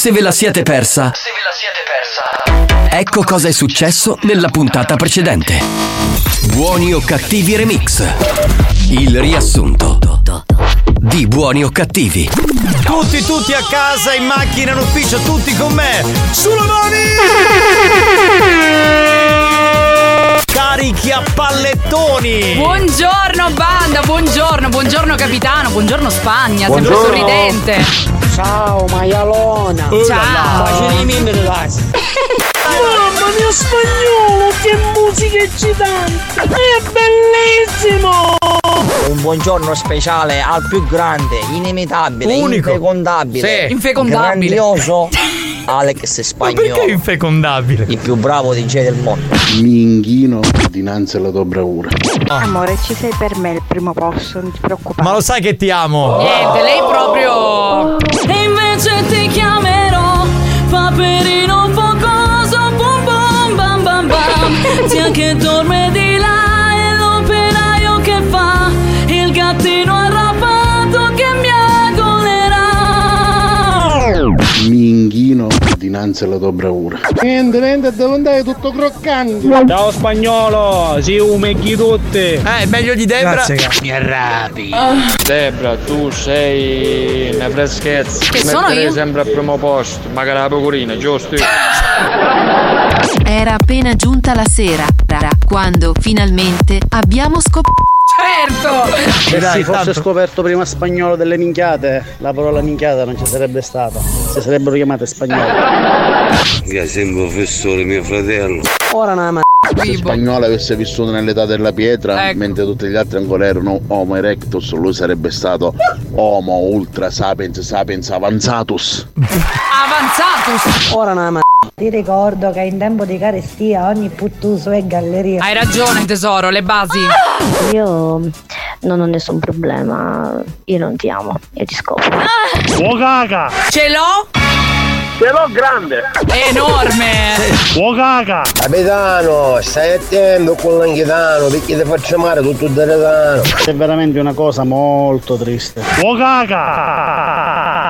[0.00, 1.12] se ve la siete persa.
[1.14, 2.96] Se ve la siete persa.
[2.96, 5.62] Ecco cosa è successo nella puntata precedente.
[6.54, 8.02] Buoni o cattivi remix.
[8.88, 9.98] Il riassunto
[10.98, 12.30] di buoni o cattivi.
[12.82, 16.02] Tutti, tutti a casa, in macchina, in ufficio, tutti con me.
[16.30, 17.08] Sulle mani!
[20.70, 22.54] Carichi a pallettoni!
[22.54, 27.06] Buongiorno banda, buongiorno, buongiorno capitano, buongiorno Spagna, sempre Buongiorno.
[27.06, 27.84] sorridente.
[28.32, 29.88] Ciao maialona.
[30.06, 30.88] Ciao.
[31.02, 31.32] Mimmi
[33.40, 36.40] mia spagnolo, che musica eccitante!
[36.42, 38.36] È bellissimo!
[39.08, 42.68] Un buongiorno speciale al più grande, inimitabile, Unico.
[42.68, 43.72] infecondabile, Sì.
[43.72, 44.54] Infecondabile.
[44.54, 45.08] grandioso
[45.66, 46.74] Alex Spagnolo.
[46.74, 47.84] Perché infecondabile?
[47.88, 49.34] Il più bravo DJ del mondo.
[49.60, 51.88] Minghino dinanzi alla tua bravura.
[52.28, 55.02] Amore, ci sei per me il primo posto, non ti preoccupare.
[55.02, 56.18] Ma lo sai che ti amo?
[56.18, 57.69] Niente, lei proprio.
[76.10, 76.98] Dinanzi alla tua bravura.
[77.22, 79.66] Niente, niente, devo andare tutto croccante.
[79.66, 82.34] Ciao spagnolo, si umecchi tutte.
[82.34, 83.44] Eh, meglio di Debra.
[83.82, 84.74] Mi arrabbi.
[85.24, 88.30] Debra, tu sei una freschezza.
[88.30, 88.90] Che sono io?
[88.90, 91.36] sempre al primo posto, magari la pecorina, giusto?
[93.24, 94.84] Era appena giunta la sera,
[95.46, 97.99] quando finalmente abbiamo scoperto.
[98.16, 98.96] Certo!
[99.30, 103.26] Se dai, si fosse tanto- scoperto prima spagnolo delle minchiate, la parola minchiata non ci
[103.26, 104.00] sarebbe stata.
[104.00, 105.52] Si sarebbero chiamate spagnole.
[106.66, 108.62] Che sei un professore, mio fratello.
[108.92, 109.40] Ora una ma.
[109.82, 112.38] Se spagnolo avesse vissuto nell'età della pietra, Ecco.
[112.38, 115.74] mentre tutti gli altri ancora erano Homo erectus, lui sarebbe stato
[116.14, 119.06] Homo ultra sapiens sapiens avanzatus.
[119.14, 120.92] Avanzatus!
[120.92, 121.40] Ora una ma.
[121.74, 125.42] Ti ricordo che in tempo di carestia ogni puttuso è galleria.
[125.42, 127.00] Hai ragione tesoro, le basi.
[127.72, 128.20] Io
[128.80, 132.18] non ho nessun problema, io non ti amo, io ti scopro.
[132.82, 133.50] Oh caca!
[133.68, 134.26] Ce l'ho?
[135.18, 136.02] Ce l'ho grande!
[136.50, 137.36] Enorme!
[137.76, 138.42] Oh caca!
[138.54, 143.42] Capitano, stai attento con l'anghitano, perché ti faccio male tutto il deretano.
[143.64, 145.82] È veramente una cosa molto triste.
[146.02, 147.89] Oh caca!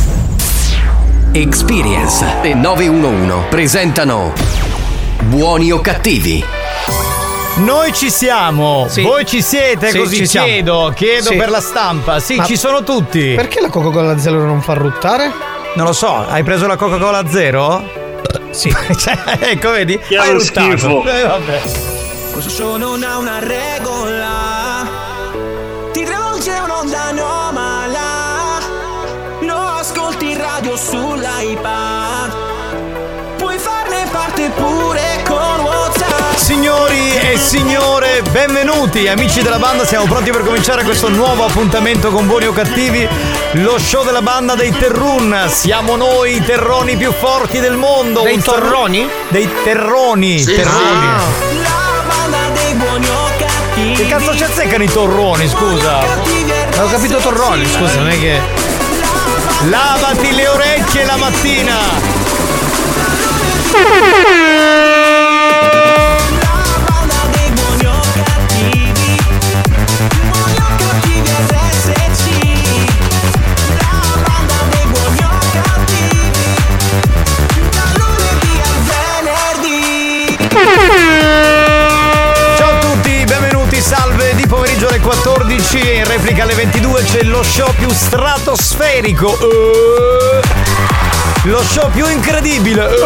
[1.33, 4.33] Experience e 911 presentano
[5.23, 6.43] Buoni o cattivi?
[7.57, 9.01] Noi ci siamo, Sì.
[9.01, 10.47] voi ci siete, Sì, così ci siamo.
[10.47, 11.35] chiedo, chiedo Sì.
[11.37, 12.19] per la stampa.
[12.19, 13.33] Sì, Ma- ci sono tutti.
[13.35, 15.31] Perché la Coca-Cola zero non fa ruttare?
[15.75, 17.81] Non lo so, hai preso la Coca-Cola zero?
[18.51, 18.69] Sì.
[18.97, 19.97] Cioè, ecco, vedi?
[19.99, 20.77] Che Hai è lo ruttato.
[20.77, 21.03] schifo.
[21.05, 21.61] Eh, vabbè.
[22.31, 24.20] Questo show non ha una regola
[30.91, 32.35] sull'iPad
[33.37, 40.31] Puoi farne parte pure con WhatsApp Signori e signore, benvenuti amici della banda, siamo pronti
[40.31, 43.07] per cominciare questo nuovo appuntamento con buoni o cattivi,
[43.53, 45.45] lo show della banda dei Terrun.
[45.47, 48.21] Siamo noi i terroni più forti del mondo.
[48.23, 49.07] Dei saluto- torroni?
[49.29, 51.05] Dei terroni, terroni.
[51.61, 55.99] La banda dei buoni o cattivi Che cazzo ci azzeccano i torroni, scusa?
[56.79, 58.80] Ho capito Torroni, scusa, non è che.
[59.69, 61.79] Lavati le orecchie la mattina.
[84.71, 89.37] Pomeriggio alle 14 e in replica alle 22 c'è lo show più stratosferico.
[89.39, 90.39] eh,
[91.43, 92.89] lo show più incredibile.
[92.89, 92.99] eh,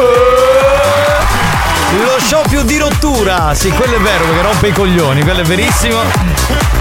[2.03, 3.53] lo show più di rottura.
[3.55, 6.01] Sì, quello è vero perché rompe i coglioni, quello è verissimo.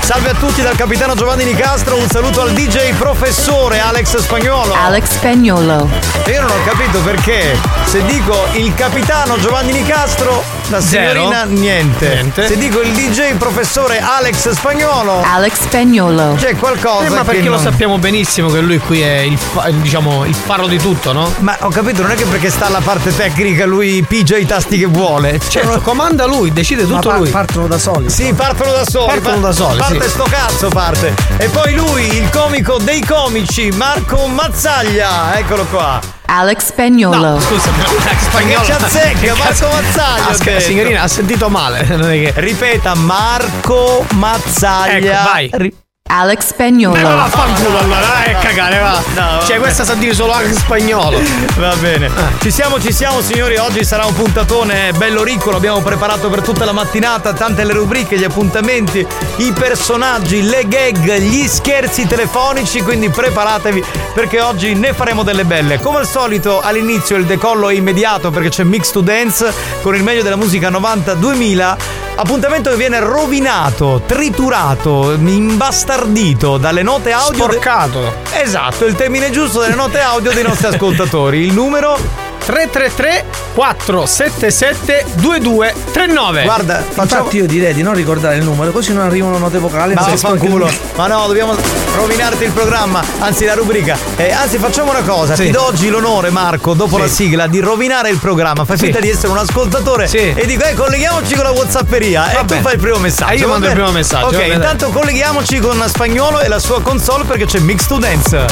[0.04, 4.74] Salve a tutti dal capitano Giovanni Nicastro, un saluto al DJ professore Alex Spagnolo.
[4.74, 5.88] Alex Spagnolo.
[6.26, 11.08] Io non ho capito perché se dico il capitano Giovanni Nicastro, la Zero.
[11.22, 12.08] signorina niente.
[12.14, 12.46] Niente.
[12.48, 16.34] Se dico il DJ professore Alex Spagnolo, Alex Spagnolo.
[16.38, 19.38] c'è qualcosa Eh, ma che perché lo non- sappiamo benissimo che lui qui è il,
[19.38, 21.32] fa- diciamo, il faro di tutto, no?
[21.38, 24.78] Ma ho capito, non è che perché sta alla parte tecnica lui pigia i tasti
[24.78, 25.40] che vuole.
[25.48, 27.30] Certo, comanda lui, decide tutto Ma pa- lui.
[27.30, 28.10] partono da soli.
[28.10, 29.06] Sì, partono da soli.
[29.06, 31.14] Partono pa- da soli, Parte sto cazzo, parte.
[31.36, 35.36] E poi lui, il comico dei comici, Marco Mazzaglia.
[35.38, 36.00] Eccolo qua.
[36.26, 37.16] Alex Spagnolo.
[37.34, 38.58] No, scusami, Alex Spagnolo.
[38.60, 41.84] Che ci azzecca, Marco Mazzaglia, Ah, sc- signorina, ha sentito male.
[41.94, 42.32] Non è che.
[42.40, 45.20] Ripeta, Marco Mazzaglia.
[45.22, 45.50] Ecco, vai.
[45.52, 47.00] Ri- Alex Spagnolo.
[47.00, 49.02] Ma vaffanculo allora, dai, a cagare, va.
[49.14, 51.18] No, cioè, questa sa dire solo anche spagnolo.
[51.56, 52.10] Va bene.
[52.40, 53.56] Ci siamo, ci siamo, signori.
[53.56, 55.50] Oggi sarà un puntatone bello ricco.
[55.50, 57.32] Lo abbiamo preparato per tutta la mattinata.
[57.32, 59.04] Tante le rubriche, gli appuntamenti,
[59.36, 62.82] i personaggi, le gag, gli scherzi telefonici.
[62.82, 65.80] Quindi preparatevi perché oggi ne faremo delle belle.
[65.80, 70.02] Come al solito, all'inizio il decollo è immediato perché c'è Mix to Dance con il
[70.02, 72.03] meglio della musica 90-2000.
[72.16, 77.46] Appuntamento che viene rovinato, triturato, imbastardito dalle note audio.
[77.46, 78.12] de- Sporcato.
[78.30, 81.40] Esatto, il termine giusto delle note audio dei nostri ascoltatori.
[81.40, 81.98] Il numero
[82.44, 83.24] 333
[83.54, 86.42] 477 2239.
[86.42, 87.20] Guarda, facciamo.
[87.22, 89.94] Infatti io direi di non ricordare il numero, così non arrivano note vocali.
[89.94, 90.68] Ma fanculo.
[90.68, 91.54] spacca- Ma no, dobbiamo
[91.96, 93.96] rovinarti il programma, anzi la rubrica.
[94.16, 95.34] Eh, anzi, facciamo una cosa.
[95.34, 95.44] Sì.
[95.44, 97.00] Ti do oggi l'onore, Marco, dopo Sì.
[97.02, 98.64] la sigla, di rovinare il programma.
[98.64, 98.84] Fai Sì.
[98.84, 100.32] finta di essere un ascoltatore Sì.
[100.34, 102.30] e dico, eh, colleghiamoci con la Whatsapperia.
[102.30, 102.60] E Va tu bene.
[102.62, 103.30] fai il primo messaggio.
[103.30, 107.24] Ah, io mando il primo messaggio, Ok, intanto colleghiamoci con Spagnolo e la sua console
[107.24, 108.46] perché c'è Mix to Dance.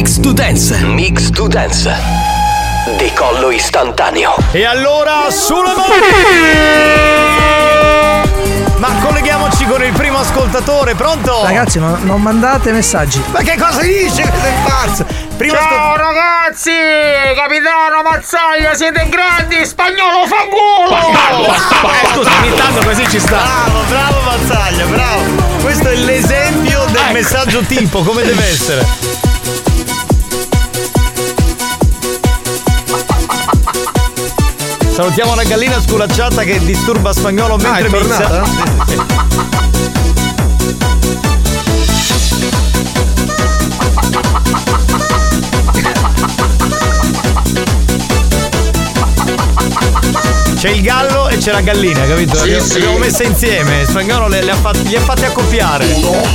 [0.00, 0.78] Mix to Dance.
[0.78, 1.94] Mix to Dance.
[2.96, 4.34] Decollo istantaneo.
[4.50, 6.00] E allora sulle mani!
[8.78, 11.42] Ma colleghiamoci con il primo ascoltatore, pronto?
[11.42, 13.22] Ragazzi, ma non mandate messaggi.
[13.26, 14.22] Ma che cosa dice?
[14.22, 15.04] Che sei pazzo?
[15.36, 16.72] Primo Ciao ragazzi!
[17.36, 19.66] Capitano Mazzaglia, siete grandi!
[19.66, 20.96] Spagnolo fanculo!
[20.96, 23.36] Eh, scusa, ogni tanto così ci sta.
[23.36, 25.24] Bravo, bravo Mazzaglia, bravo.
[25.60, 27.12] Questo è l'esempio del Ecco.
[27.12, 29.28] messaggio tipo, come deve essere.
[35.00, 38.44] Salutiamo una gallina sculacciata che disturba spagnolo mentre Ah, tornata?
[38.44, 38.52] Sì,
[38.86, 40.10] sì.
[50.56, 52.36] C'è il gallo e c'è la gallina, capito?
[52.36, 52.76] Sì, le, le sì.
[52.76, 53.86] abbiamo messe insieme.
[53.86, 55.86] Spagnolo le, le ha fatti, li ha fatti accoppiare.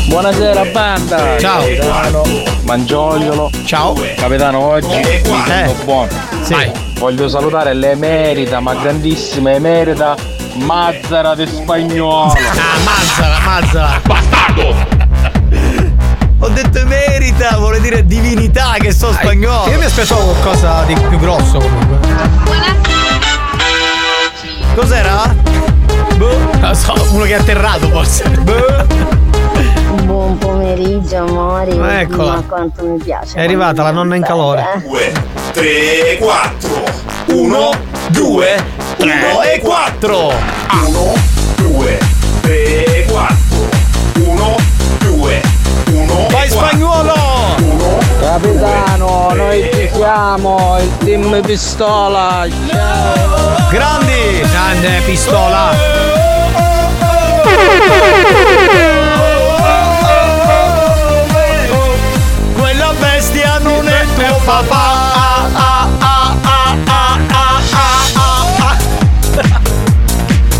[0.07, 1.37] Buonasera banda!
[1.37, 1.61] Ciao.
[1.61, 2.23] Capitano,
[2.63, 3.51] Mangiogliolo.
[3.63, 3.93] Ciao.
[4.15, 5.75] Capitano, oggi Eh.
[5.83, 6.09] buono.
[6.41, 6.84] Sì.
[7.05, 10.15] Voglio salutare l'emerita, ma grandissima emerita
[10.55, 12.31] Mazzara di Spagnolo.
[12.31, 14.01] Ah, Mazzara, Mazzara.
[16.39, 19.69] Ho detto emerita, vuole dire divinità che so spagnolo.
[19.69, 21.99] Io mi aspettavo qualcosa di più grosso comunque.
[24.73, 25.31] Cos'era?
[26.17, 26.37] Boh.
[26.59, 28.27] Non so, uno che è atterrato forse.
[28.29, 29.23] Boh.
[30.05, 31.77] Buon pomeriggio, amori.
[31.77, 32.31] Ma eccola.
[32.31, 33.37] Ma quanto mi piace.
[33.37, 34.81] È arrivata la nonna in calore.
[34.83, 35.13] 2,
[35.55, 36.83] 3, 4.
[37.27, 37.71] 1,
[38.09, 38.63] 2,
[38.97, 40.33] 3 e 4.
[40.87, 41.13] 1,
[41.55, 41.97] 2,
[42.41, 43.35] 3, 4.
[44.15, 44.55] 1,
[44.99, 45.41] 2,
[45.93, 46.27] 1.
[46.29, 47.13] Vai spagnolo!
[48.19, 52.45] Capitano, noi ci siamo, il team pistola.
[52.67, 53.69] Ciao.
[53.69, 54.41] Grandi!
[54.51, 55.73] Grande pistola.
[64.45, 64.75] Tuo papà.
[64.75, 68.77] Ah, ah, ah, ah, ah, ah, ah.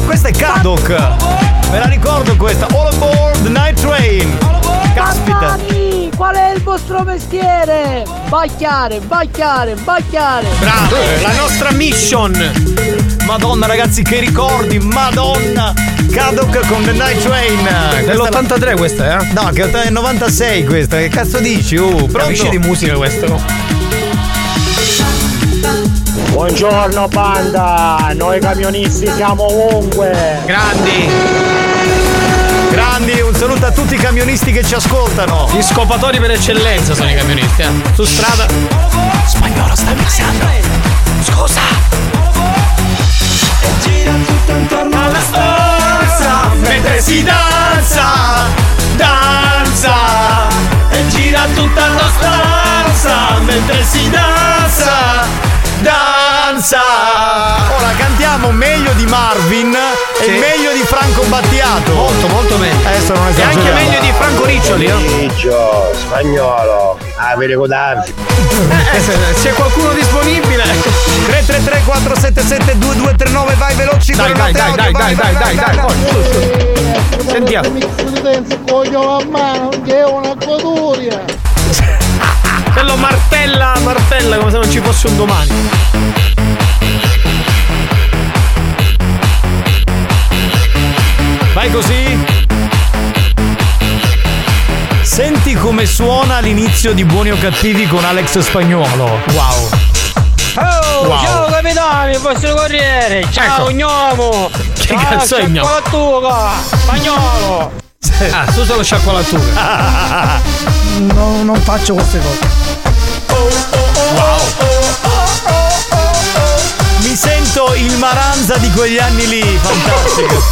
[0.06, 0.89] Questa è Kadok.
[1.70, 2.65] Me la ricordo questa.
[2.68, 4.38] All aboard the night train.
[4.96, 5.58] Caspita.
[6.15, 8.04] qual è il vostro mestiere?
[8.27, 10.48] Bacchiare, bacchiare, bacchiare.
[10.60, 12.34] Bravo, la nostra mission.
[13.25, 15.74] Madonna ragazzi che ricordi, madonna!
[16.12, 17.58] Kadok con The Night Train!
[18.06, 19.34] Questa è la- Dell'83 questa, eh?
[19.34, 21.75] No, che è 96 questa, che cazzo dici?
[21.75, 22.68] Uh, Capisci di pronto?
[22.68, 23.75] musica questo, no?
[26.32, 30.42] Buongiorno banda, noi camionisti siamo ovunque.
[30.46, 31.10] Grandi.
[32.72, 35.50] Grandi, un saluto a tutti i camionisti che ci ascoltano!
[35.54, 37.70] Gli scopatori per eccellenza sono i camionisti, eh.
[37.94, 38.46] Su strada.
[39.25, 40.46] Spagnolo sta mixando.
[41.24, 41.62] Scusa.
[44.92, 48.04] Alla stanza, mentre si danza,
[48.96, 49.94] danza,
[50.96, 55.46] e gira tutta la stanza mentre si danza
[55.86, 56.80] danza!
[57.78, 59.75] Ora cantiamo meglio di Marvin
[60.20, 60.25] sì.
[60.25, 61.94] e meglio di Franco Battiato.
[61.94, 62.88] Molto, molto meglio.
[62.88, 63.68] Adesso non esageriamo.
[63.68, 64.86] E anche meglio di Franco Riccioli.
[64.86, 65.20] Eh.
[65.20, 67.34] Riccio, spagnolo, spagnolo.
[67.34, 68.13] Avere codarsi.
[68.93, 70.63] Eh, se c'è qualcuno disponibile.
[71.25, 77.27] 333 477 2239 vai veloci Dai, dai, dai, dai, vai, dai, dai, dai, dai, poi,
[77.27, 77.77] Sentiamo.
[78.67, 81.24] Coglio a mano, che è una goduria.
[82.74, 85.69] Quello martella, martella come se non ci fosse un domani.
[91.53, 92.35] Vai così.
[95.15, 99.17] Senti come suona l'inizio di Buoni o Cattivi con Alex Spagnuolo.
[99.31, 99.69] Wow.
[100.57, 101.19] Oh, Wow.
[101.24, 103.25] ciao capitani, il vostro corriere.
[103.31, 103.72] Ciao, Ecco.
[103.72, 104.50] gnomo.
[104.74, 105.69] Che Ciao, cazzo è gnomo?
[106.69, 107.72] Spagnolo.
[108.31, 110.41] Ah, tu solo sciacqualatura.
[110.98, 112.39] No, non faccio queste cose.
[117.00, 120.43] Mi sento il Maranza di quegli anni lì, fantastico.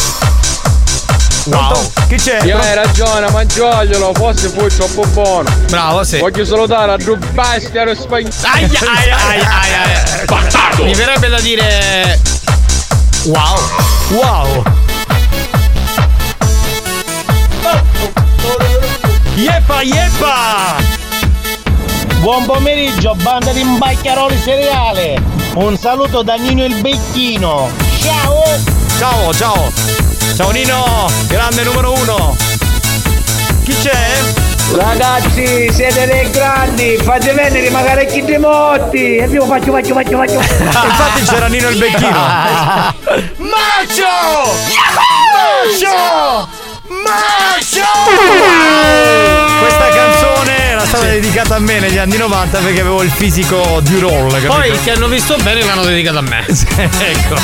[1.46, 1.92] Wow.
[2.08, 2.42] Chi c'è?
[2.46, 5.50] Io hai ragione, mangiaglielo, forse fu troppo buono.
[5.68, 6.20] Bravo, sì.
[6.20, 8.34] Voglio salutare a Drew Bastiano spagnolo.
[8.44, 10.26] Aia, aia, aia, aia, aia.
[10.26, 10.84] Bastardo!
[10.86, 12.22] Mi verrebbe da dire.
[13.26, 13.60] Wow.
[14.10, 14.64] Wow.
[19.36, 20.76] Yeppa, yeppa!
[22.20, 25.22] Buon pomeriggio, banda di imbacchiaroli cereale.
[25.56, 27.70] Un saluto da Nino il Becchino.
[28.02, 28.44] Ciao!
[28.98, 29.93] Ciao, ciao!
[30.36, 32.36] Ciao Nino, grande numero uno!
[33.64, 34.42] Chi c'è?
[34.76, 39.18] Ragazzi, siete dei grandi, fate venire magari chi dei morti.
[39.18, 40.40] E io faccio, faccio, faccio, faccio.
[40.40, 42.10] Infatti c'era Nino il becchino.
[43.38, 44.04] Macio!
[45.34, 46.48] Macio!
[46.88, 47.86] Macio!
[49.60, 54.00] Questa canzone era stata dedicata a me negli anni 90 perché avevo il fisico di
[54.00, 54.54] roll, capito?
[54.54, 56.46] Poi che hanno visto bene l'hanno dedicata a me.
[56.46, 57.36] ecco.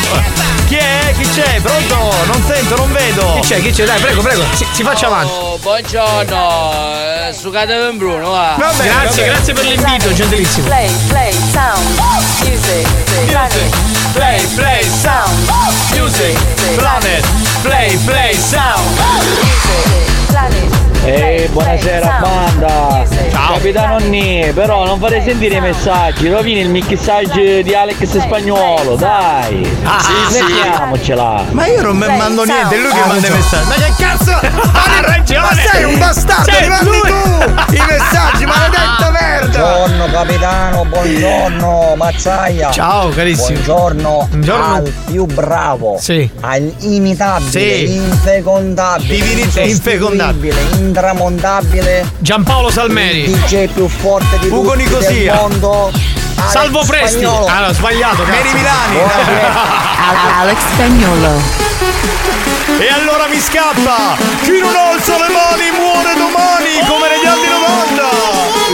[0.68, 1.14] Chi è?
[1.18, 1.60] Chi c'è?
[1.62, 2.14] Pronto?
[2.26, 3.40] Non sento, non vedo.
[3.40, 3.62] Chi c'è?
[3.62, 3.86] Chi c'è?
[3.86, 4.44] Dai, prego, prego.
[4.54, 5.32] Si, si faccia avanti.
[5.32, 8.56] Oh, buongiorno, eh, sucate Bruno, va.
[8.58, 9.34] Vabbè, grazie, vabbè.
[9.34, 10.66] grazie per l'invito, gentilissimo.
[10.68, 12.00] Play, play, sound,
[12.44, 12.88] music,
[13.28, 13.76] planet,
[14.14, 15.50] Play, play, sound,
[15.94, 16.38] music,
[16.76, 17.26] planet,
[17.62, 19.00] play, play, sound.
[20.28, 20.69] planet.
[21.06, 23.04] Ehi, buonasera banda!
[23.32, 29.78] Capitano Nì, però non fate sentire i messaggi, rovini il mixaggio di Alex Spagnuolo, dai!
[29.84, 30.44] Ah, sì, sì.
[30.44, 31.46] Mettiamocela!
[31.52, 33.68] Ma io non mi mando niente, è lui che Ah, manda i messaggi.
[33.68, 34.32] Ma che cazzo?
[34.80, 35.40] Ha ragione.
[35.40, 37.00] Ma sei un bastardo, Sei li mandi lui.
[37.02, 39.58] tu i messaggi, maledetta merda!
[39.60, 42.72] Buongiorno capitano, buongiorno Mazzaia.
[42.72, 43.48] Ciao, carissimo.
[43.60, 44.74] Buongiorno, Buongiorno.
[44.76, 45.98] al più bravo.
[46.00, 46.30] Sì.
[46.42, 47.94] Al imitabile, Sì.
[47.96, 50.56] infecondabile, Divinità infecondabile.
[50.90, 52.10] Intramontabile.
[52.18, 53.30] Giampaolo Salmeri.
[53.30, 55.34] Il DJ più forte di Ugo tutti Nicosia.
[55.34, 55.92] del mondo.
[56.36, 57.20] Alex Salvo Presti.
[57.20, 57.46] Spagnolo.
[57.46, 58.24] Ah, no, sbagliato.
[58.26, 58.50] Meri.
[58.54, 58.98] Milani.
[60.40, 61.68] Alex Spagnolo.
[62.80, 64.16] E allora mi scappa!
[64.44, 67.48] Chi non alza le mani muore domani, come negli anni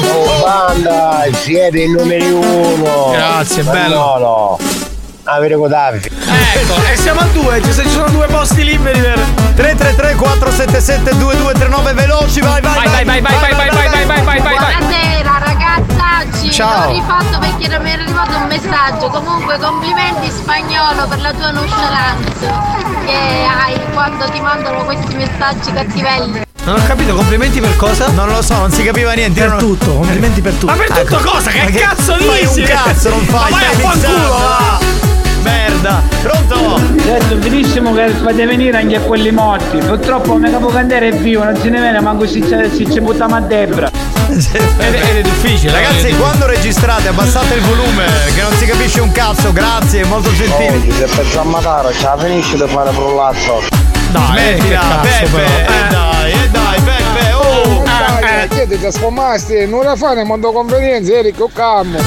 [0.03, 0.13] 90!
[0.13, 3.11] Oh banda, siete i numeri uno.
[3.11, 3.95] Grazie, bello.
[3.95, 4.59] Spagnolo.
[5.23, 6.09] Avere codarsi.
[6.57, 9.19] Ecco, e siamo a due, ci ci sono due posti liberi per.
[9.55, 14.21] 333 477 2239 veloci, vai, vai, Vai, vai, vai, vai, vai, vai, vai, vai, vai,
[14.23, 14.75] vai, vai, vai.
[14.77, 16.89] Buonasera ragazzacci, Ciao.
[16.89, 19.07] ho rifatto perché non mi era arrivato un messaggio.
[19.09, 22.53] Comunque complimenti spagnolo per la tua nonchalance
[23.05, 26.43] che hai quando ti mandano questi messaggi cattivelli.
[26.63, 28.07] Non ho capito, complimenti per cosa?
[28.09, 29.39] Non lo so, non si capiva niente.
[29.39, 30.65] Per erano- tutto, complimenti per tutto.
[30.73, 31.49] Ma per tutto cosa?
[31.51, 32.59] Che, Ma che- cazzo fai dici?
[32.59, 35.04] un cazzo, non fai, Ma vai a fanculo, va!
[35.45, 36.81] Merda, pronto?
[37.03, 39.77] Certo, benissimo che fate venire anche a quelli morti.
[39.77, 42.41] Purtroppo mio capocannoniere è vivo, non se ne viene manco se
[42.75, 43.89] ci, ci buttiamo a Debra.
[44.27, 49.11] Ed, ed è difficile, Ragazzi, quando registrate abbassate il volume, che non si capisce un
[49.11, 50.91] cazzo, grazie, molto gentili.
[50.91, 53.61] se per Giammataro ce la finisce di fare prollazzo.
[54.09, 55.89] Dai, eh, Smettila, cazzo, Peppe, e Eh.
[55.89, 57.83] dai, e dai, Peppe, oh!
[57.83, 61.99] Dai, chiedi che sfumasti, non la fai nel mondo convenienza, eri che cammo.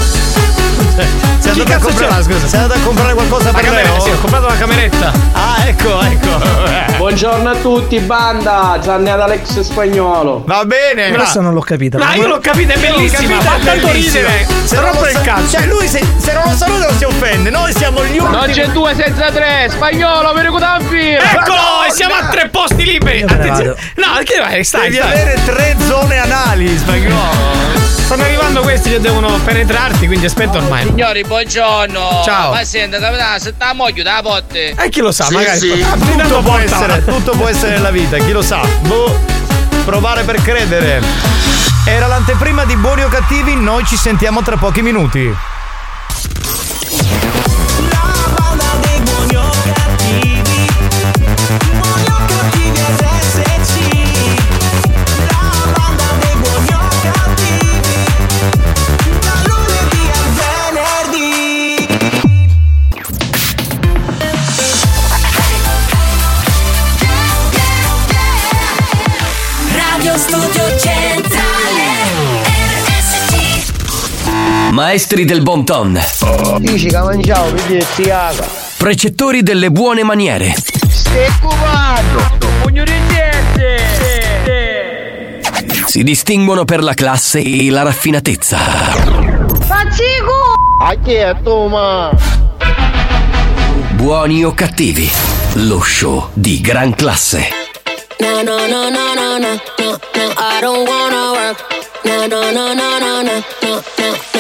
[1.05, 2.47] Sei andato, a comprare, scusa?
[2.47, 4.01] sei andato a comprare qualcosa per cameretta, Leo?
[4.01, 5.13] sì, ho comprato la cameretta.
[5.33, 6.97] Ah, ecco, ecco.
[6.97, 8.79] Buongiorno a tutti, banda!
[8.83, 10.43] Gianni ad Alex Spagnolo.
[10.47, 11.11] Va bene.
[11.13, 11.99] Questa non l'ho capita.
[11.99, 14.47] No, io l'ho capita, è bellissima, fa tanto ridere.
[14.65, 15.57] Se rompe lo il cazzo.
[15.57, 17.51] Cioè, lui se, se non lo saluta non si offende.
[17.51, 18.37] Noi siamo gli ultimi.
[18.37, 21.15] Non c'è due senza tre, spagnolo, mi ricordavi!
[21.15, 23.23] Eccolo, e siamo a tre posti liberi.
[23.23, 23.75] Attenzione.
[23.95, 25.11] No, che vai, stai, Devi stai.
[25.13, 27.78] avere tre zone anali, spagnolo.
[28.09, 30.83] Stanno arrivando questi che devono penetrarti, quindi aspetta ormai.
[30.87, 32.23] Signori, buongiorno.
[32.25, 32.53] Ciao.
[32.55, 32.99] Ma senta,
[33.39, 34.71] se sta a moglie da botte.
[34.71, 35.59] E chi lo sa, Sì, magari.
[35.59, 35.83] sì.
[35.87, 38.63] Ah, Tutto può, essere, tutto può essere nella vita, chi lo sa.
[38.81, 39.15] Boh,
[39.85, 41.03] provare per credere.
[41.85, 45.31] Era l'anteprima di Buoni o Cattivi, noi ci sentiamo tra pochi minuti.
[74.79, 76.01] Maestri del bon ton.
[78.77, 80.55] Precettori delle buone maniere.
[85.85, 88.59] Si distinguono per la classe e la raffinatezza.
[93.95, 95.11] Buoni o cattivi.
[95.55, 97.49] Lo show di gran classe.
[98.21, 101.67] No, no, no, no, no, no, no, no, I don't wanna work.
[102.05, 104.38] No, no, no, no, no, no, no, no.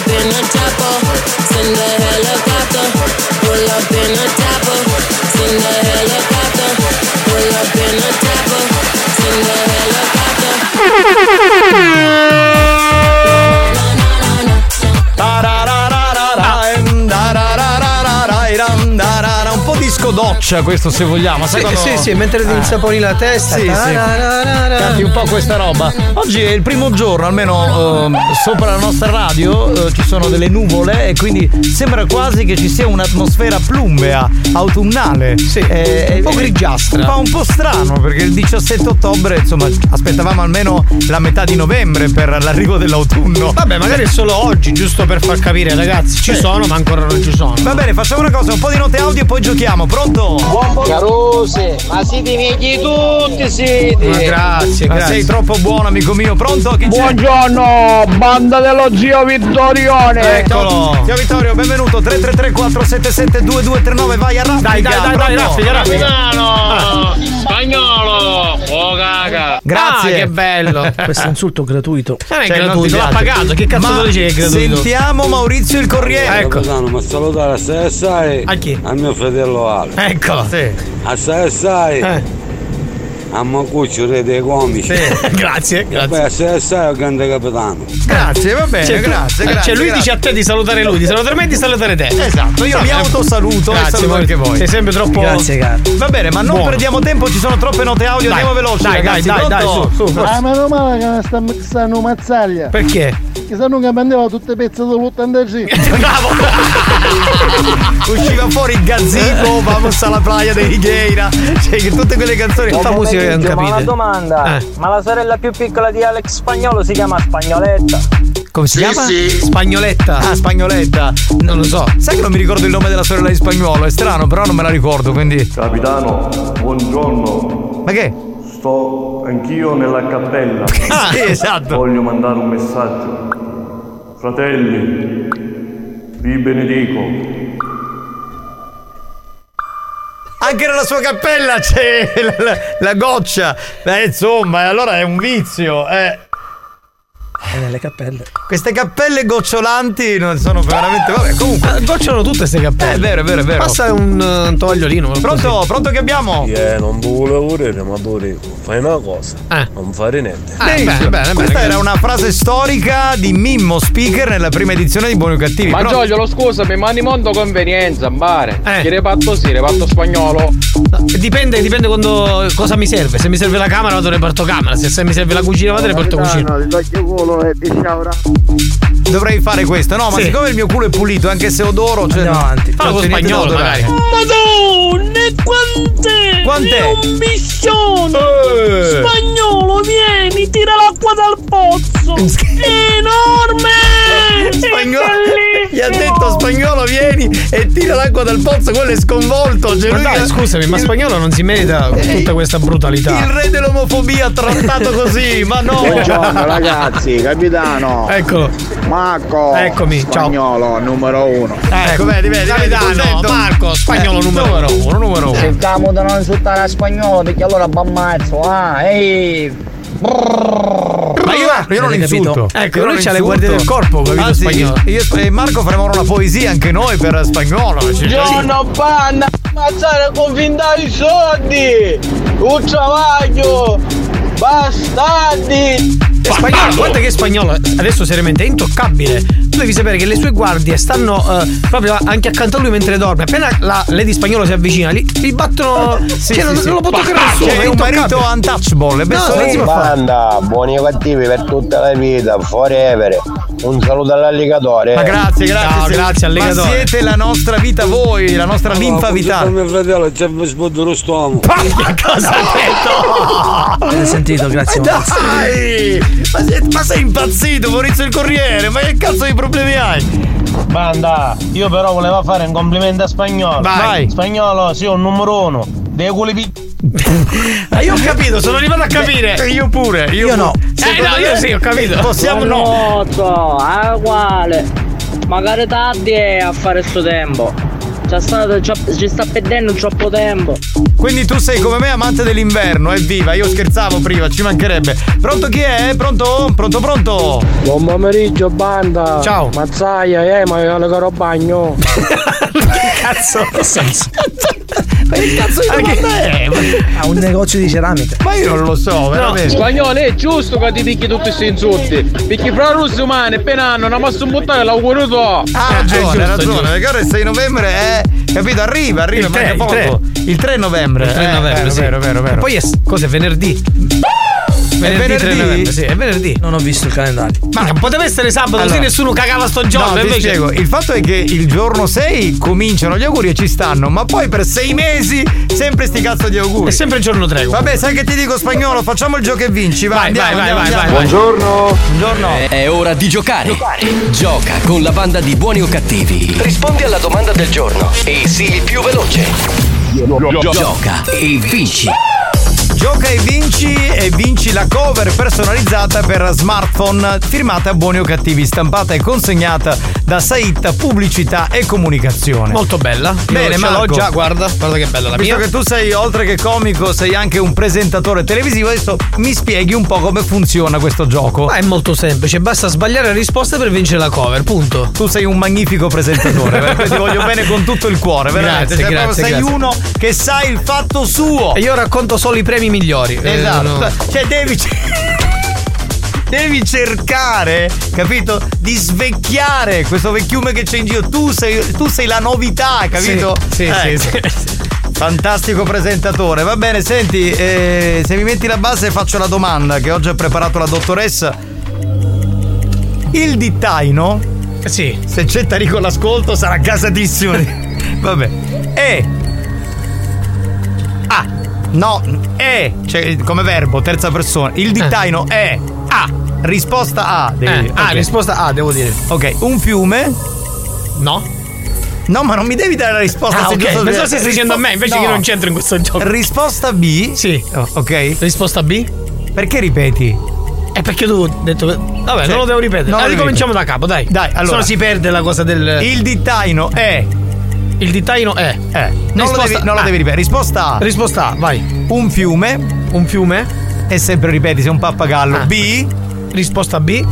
[0.00, 0.87] Up in a.
[20.48, 21.46] doccia questo se vogliamo.
[21.46, 22.56] Sì, quando- sì, sì, mentre ti Eh.
[22.56, 23.56] insaponi la testa.
[23.56, 23.92] Sì, sì.
[23.92, 25.92] Canti un po' questa roba.
[26.14, 30.48] Oggi è il primo giorno, almeno ehm, sopra la nostra radio eh, ci sono delle
[30.48, 35.36] nuvole e quindi sembra quasi che ci sia un'atmosfera plumbea, autunnale.
[35.36, 37.00] Sì, un po' grigiastra.
[37.00, 41.56] Un po', un po' strano perché il 17 ottobre, insomma, aspettavamo almeno la metà di
[41.56, 43.52] novembre per l'arrivo dell'autunno.
[43.52, 47.22] Vabbè, magari è solo oggi, giusto per far capire, ragazzi, ci sono, ma ancora non
[47.22, 47.54] ci sono.
[47.60, 49.84] Va bene, facciamo una cosa, un po' di note audio e poi giochiamo.
[49.86, 50.36] Pronto?
[50.84, 54.06] Carose, ma siete miei tutti siete.
[54.06, 55.14] Ma grazie, Ma grazie.
[55.14, 56.34] sei troppo buono, amico mio.
[56.34, 56.70] Pronto?
[56.78, 56.98] Chi c'è?
[57.00, 60.38] Buongiorno, banda dello zio Vittorione.
[60.38, 61.02] Eccolo.
[61.04, 62.00] Zio Vittorio, benvenuto.
[62.00, 64.68] 333 477 2239 vai a raffica.
[64.68, 67.37] Dai, dai, dai, dai, raffica, raffica.
[67.48, 68.58] Spagnolo!
[68.68, 69.58] Oh caga!
[69.62, 70.14] Grazie.
[70.14, 70.92] Ah, che bello.
[71.02, 72.18] Questo è insulto gratuito.
[72.28, 73.54] Non è Cioè, gratuito, ti l'ha pagato.
[73.54, 74.74] Che cazzo Ma lo dici che è gratuito?
[74.74, 76.40] Sentiamo Maurizio il Corriere.
[76.40, 76.48] Ecco.
[76.48, 78.78] Capitano, ma salutare assai assai A chi?
[78.82, 79.92] a mio fratello Ale.
[79.94, 80.44] Ecco.
[80.48, 80.70] Sì.
[81.04, 82.22] Assai assai Eh.
[83.30, 84.92] A Macuccio re dei comici.
[85.32, 86.22] Grazie, Beh, grazie.
[86.24, 87.84] assai assai al grande capitano.
[88.06, 89.62] Grazie, va bene, Cioè, grazie, eh, grazie.
[89.62, 90.02] Cioè, lui grazie.
[90.02, 92.06] dice a te di salutare lui, di salutare me e di salutare te.
[92.06, 94.56] Esatto, io mi autosaluto e Grazie, saluto anche voi.
[94.56, 95.20] Sei sempre troppo.
[95.20, 95.78] Grazie, caro.
[95.96, 96.70] Va bene, ma non Buono.
[96.70, 98.82] perdiamo tempo, ci sono troppe note audio, Dai, andiamo veloci.
[98.82, 99.26] dai, ragazzi.
[99.28, 99.62] dai, dai, dai,
[99.94, 100.18] su, su.
[100.18, 102.68] Ah, meno male che ne sta mixando mazzaglia.
[102.68, 103.14] Perché?
[103.32, 105.98] Che se non che prendeva tutte le pezze dell'85.
[105.98, 106.28] Bravo!
[108.08, 111.28] Usciva fuori il gazebo, vamos alla playa de Higueira.
[111.30, 113.84] Cioè, che tutte quelle canzoni Fa musica che non Ma una capite.
[113.84, 114.66] domanda, Eh.
[114.78, 117.98] ma la sorella più piccola di Alex Spagnolo si chiama Spagnoletta?
[118.50, 119.02] Come si Sì, chiama?
[119.06, 119.28] sì.
[119.28, 120.16] Spagnoletta.
[120.18, 121.12] Ah, Spagnoletta.
[121.40, 121.84] Non lo so.
[121.98, 123.84] Sai che non mi ricordo il nome della sorella di spagnolo?
[123.84, 125.46] È strano, però non me la ricordo, quindi.
[125.48, 126.28] Capitano,
[126.60, 127.82] buongiorno.
[127.84, 128.12] Ma che?
[128.58, 130.64] Sto anch'io nella cappella.
[130.88, 131.76] Ah, sì, esatto.
[131.76, 134.14] Voglio mandare un messaggio.
[134.18, 135.28] Fratelli,
[136.20, 137.36] vi benedico.
[140.40, 143.56] Anche nella sua cappella c'è la, la- la goccia.
[143.82, 145.88] Beh, insomma, allora è un vizio.
[145.88, 146.18] Eh.
[147.40, 148.24] E nelle cappelle.
[148.46, 151.12] Queste cappelle gocciolanti non sono veramente.
[151.12, 151.80] Vabbè, comunque.
[151.84, 152.90] Gocciolano tutte queste cappelle.
[152.92, 153.58] Eh, È vero, è vero, è vero.
[153.64, 155.12] Passa un eh, tovagliolino.
[155.20, 155.64] Pronto?
[155.66, 156.44] Pronto che abbiamo?
[156.46, 158.40] Eh, non volevo volere, ma volevo.
[158.62, 159.36] Fai una cosa.
[159.72, 160.52] Non fare niente.
[160.58, 161.10] Benissimo.
[161.34, 165.70] Questa era una frase storica di Mimmo Speaker nella prima edizione di Buoni o Cattivi.
[165.70, 168.60] Ma Giorgio, scusami, ma di mondo convenienza, bare.
[168.64, 168.82] Eh.
[168.82, 170.50] Che reparto sì, reparto spagnolo.
[171.18, 173.18] Dipende, dipende quando cosa mi serve.
[173.18, 174.74] Se mi serve la camera vado reparto camera.
[174.76, 176.56] Se, se mi serve la cucina vado reparto cucina.
[176.56, 176.68] il
[177.28, 178.10] culo e sciaura.
[179.10, 180.08] Dovrei fare questo, no?
[180.10, 180.24] Ma Sì.
[180.24, 182.18] siccome il mio culo è pulito, anche se odoro, cioè.
[182.20, 182.72] Andiamo avanti.
[182.72, 183.82] Fallo non con spagnolo, odorare.
[183.86, 186.42] Madonna, quant'è?
[186.42, 186.78] Quant'è?
[186.78, 188.18] È un biscione!
[188.18, 189.04] Eh.
[189.06, 192.14] Spagnolo, vieni, tira l'acqua dal pozzo!
[192.16, 193.76] È enorme!
[194.50, 199.78] Spagnolo, È gli ha detto spagnolo vieni e tira l'acqua dal pozzo, quello è sconvolto.
[199.78, 203.18] Cioè Ma dai, che- scusami, ma spagnolo non si merita tutta questa brutalità.
[203.18, 205.80] Il re dell'omofobia trattato così, ma no!
[205.82, 208.08] Buongiorno ragazzi, capitano.
[208.10, 208.50] Eccolo.
[208.88, 209.54] Marco.
[209.54, 210.10] Eccomi, ciao.
[210.24, 211.56] Spagnolo numero uno.
[211.70, 213.20] Ecco, vedi, vedi, vedi, Capitano?
[213.26, 215.38] Marco, spagnolo Eh, numero uno, numero uno.
[215.38, 219.66] Cercamo di non insultare a spagnolo perché allora bammazzo, ah, ehi!
[220.00, 222.16] Ma io, io non Avete capito?
[222.28, 222.48] insulto.
[222.52, 223.24] Ecco, Io lui c'ha le insulto.
[223.24, 224.80] guardie del corpo, capito, Anzi, spagnolo.
[224.86, 227.80] Io e Marco faremo una poesia anche noi per spagnolo.
[227.94, 231.98] Cioè, Giorno banda, ammazzare con findare i soldi!
[232.38, 233.80] Un travaglio!
[234.38, 235.98] Bastardi!
[236.22, 239.24] Spagnolo, guarda che spagnolo adesso seriamente è intoccabile.
[239.24, 242.98] Tu devi sapere che le sue guardie stanno eh, proprio anche accanto a lui mentre
[242.98, 243.22] dorme.
[243.24, 245.98] Appena la lady spagnolo si avvicina, li, li battono.
[246.06, 246.66] Sì, cioè, sì, non, sì.
[246.66, 247.50] non lo può toccare nessuno.
[247.50, 249.94] C'è è un marito untouchable, è No, non si può fare.
[249.94, 253.16] Banda, buoni o cattivi per tutta la vita, forever.
[253.62, 254.94] Un saluto all'alligatore.
[254.94, 255.82] Ma grazie, grazie.
[255.86, 256.68] Se- grazie, Ma alligatore.
[256.76, 259.50] siete la nostra vita voi, la nostra linfa vitale.
[259.50, 261.40] mio fratello c'è mi sbondo lo stomaco.
[261.40, 263.96] Che cosa ha detto?
[264.28, 264.80] Sentito, grazie.
[264.82, 265.98] Dai!
[266.32, 268.68] Ma sei, ma sei impazzito, Maurizio il Corriere?
[268.68, 270.04] Ma che cazzo di problemi hai?
[270.66, 273.62] Banda, io però volevo fare un complimento a spagnolo.
[273.62, 274.10] Vai.
[274.10, 275.64] Spagnolo, sì, un numero uno.
[275.66, 276.52] Dei culi pi-
[277.70, 279.34] Ma io ho capito, sono arrivato a capire.
[279.38, 280.52] Eh, Io pure, io, Io no.
[280.76, 281.98] Eh, no, io sì, ho capito.
[282.00, 283.06] Possiamo no.
[283.58, 284.66] Ah, uguale.
[285.26, 287.67] Magari tardi è a fare sto tempo.
[288.08, 290.56] C'è stato, c'è- ci sta perdendo troppo tempo.
[290.96, 294.96] Quindi tu sei come me amante dell'inverno, evviva, io scherzavo prima, ci mancherebbe.
[295.20, 295.92] Pronto chi è?
[295.96, 296.50] Pronto?
[296.56, 297.42] Pronto, pronto?
[297.62, 299.20] Buon pomeriggio, banda.
[299.22, 299.50] Ciao.
[299.54, 301.76] Mazzaia, eh, ma io le caro bagno.
[303.00, 304.10] Cazzo, che senso?
[305.08, 306.48] Ma che cazzo di domanda è?
[306.48, 308.16] Ma- Ha un negozio di ceramica.
[308.24, 309.50] Ma io non lo so, veramente.
[309.50, 312.02] Spagnolo, è giusto che ti picchi tutti questi insulti.
[312.26, 315.14] Perché fra russi umani appena hanno una mossa un buttare l'auguro tu.
[315.14, 318.02] Ha Eh, ragione, ha ragione, perché ora il 6 novembre è.
[318.32, 318.60] Capito?
[318.60, 320.00] Arriva, arriva, Il tre, manca il poco.
[320.26, 321.04] Il 3 novembre.
[321.06, 321.80] Il 3 eh, novembre, vero, sì.
[321.80, 322.34] vero, vero, vero.
[322.34, 323.62] E poi è cos'è venerdì?
[324.78, 325.72] Venerdì, 3 venerdì?
[325.72, 326.36] sì, è venerdì.
[326.40, 327.38] Non ho visto il calendario.
[327.52, 328.68] Ma poteva essere sabato, Allora.
[328.68, 329.88] così nessuno cagava sto giorno.
[329.88, 330.20] No, ti invece...
[330.20, 334.04] spiego, il fatto è che il giorno 6 cominciano gli auguri e ci stanno, ma
[334.04, 336.68] poi per sei mesi sempre sti cazzo di auguri.
[336.70, 337.46] È sempre il giorno 3.
[337.46, 340.38] Vabbè, sai che ti dico spagnolo, facciamo il gioco e vinci, vai, Vai, andiamo, vai,
[340.50, 340.96] andiamo, vai, andiamo.
[340.96, 341.78] vai, Buongiorno.
[341.88, 342.28] Buongiorno.
[342.48, 343.56] È ora di giocare.
[344.10, 346.34] Gioca con la banda di buoni o cattivi.
[346.38, 349.26] Rispondi alla domanda del giorno e sii il più veloce.
[350.52, 351.88] Gioca e vinci.
[352.78, 358.94] Gioca e vinci e vinci la cover personalizzata per smartphone firmata Buoni o Cattivi, stampata
[358.94, 362.52] e consegnata da Saitta Pubblicità e Comunicazione.
[362.52, 363.16] Molto bella.
[363.32, 365.44] Bene, ce l'ho già, guarda, guarda che bella la Visto mia.
[365.44, 369.84] che tu sei, oltre che comico, sei anche un presentatore televisivo, adesso mi spieghi un
[369.84, 371.46] po' come funziona questo gioco.
[371.46, 374.90] Ma è molto semplice, basta sbagliare la risposta per vincere la cover, punto.
[374.92, 378.76] Tu sei un magnifico presentatore, ti voglio bene con tutto il cuore, veramente.
[378.76, 379.52] Grazie, Cioè, proprio grazie, sei grazie.
[379.52, 381.56] uno che sa il fatto suo.
[381.56, 383.14] E io racconto solo i premi migliori.
[383.22, 383.62] Eh, Esatto.
[383.78, 383.90] no.
[384.10, 384.56] Cioè, devi.
[386.28, 388.38] Devi cercare, capito?
[388.58, 391.08] Di svecchiare questo vecchiume che c'è in giro.
[391.08, 393.34] Tu sei, tu sei la novità, capito?
[393.48, 393.98] Sì, sì, Ecco.
[394.28, 394.56] sì, sì.
[394.92, 396.42] Fantastico presentatore.
[396.42, 400.14] Va bene, senti, eh, se mi metti la base faccio la domanda che oggi ha
[400.14, 401.34] preparato la dottoressa.
[403.12, 404.20] Il dittaino,
[404.66, 404.98] Sì.
[405.06, 407.32] se c'è Tarico all'ascolto, sarà casatissimo.
[408.00, 408.28] Vabbè.
[408.74, 409.04] È.
[411.70, 412.02] No,
[412.36, 412.72] è.
[412.86, 414.50] Cioè, come verbo, terza persona.
[414.54, 415.58] Il dittaino è.
[415.88, 416.08] A.
[416.42, 417.32] risposta A.
[417.36, 417.72] devi Eh, dire.
[417.74, 417.92] ah, Ok.
[417.94, 418.92] risposta A, devo dire.
[419.08, 420.12] Ok, un fiume.
[420.98, 421.22] No.
[422.06, 423.44] No, ma non mi devi dare la risposta.
[423.44, 423.60] Ah, se ok.
[423.60, 425.00] giusto- Pensavo stessi dicendo a me, invece No.
[425.02, 425.98] che non c'entro in questo gioco.
[426.08, 427.12] Risposta B.
[427.12, 427.42] Sì.
[427.52, 428.16] ok.
[428.18, 428.88] Risposta B?
[429.34, 430.16] Perché ripeti?
[430.72, 431.66] È perché tu hai detto.
[431.66, 432.28] Vabbè, Sì.
[432.30, 432.90] non lo devo ripetere.
[432.90, 434.06] Non lo Ah, ricominciamo da capo, dai.
[434.08, 434.46] Dai, allora.
[434.46, 435.80] Se no si perde la cosa del.
[435.82, 437.04] Il dittaino è.
[437.78, 438.56] Il dittaino è.
[438.72, 438.90] Eh.
[439.12, 440.20] Non, lo Risposta- devi, non lo devi ripetere.
[440.20, 440.78] Risposta A.
[440.80, 441.84] Risposta A, vai.
[441.88, 442.58] Un fiume.
[442.92, 443.46] Un fiume.
[443.88, 445.36] E sempre ripeti, sei un pappagallo.
[445.38, 445.46] Ah.
[445.46, 445.86] B.
[446.32, 447.04] Risposta B.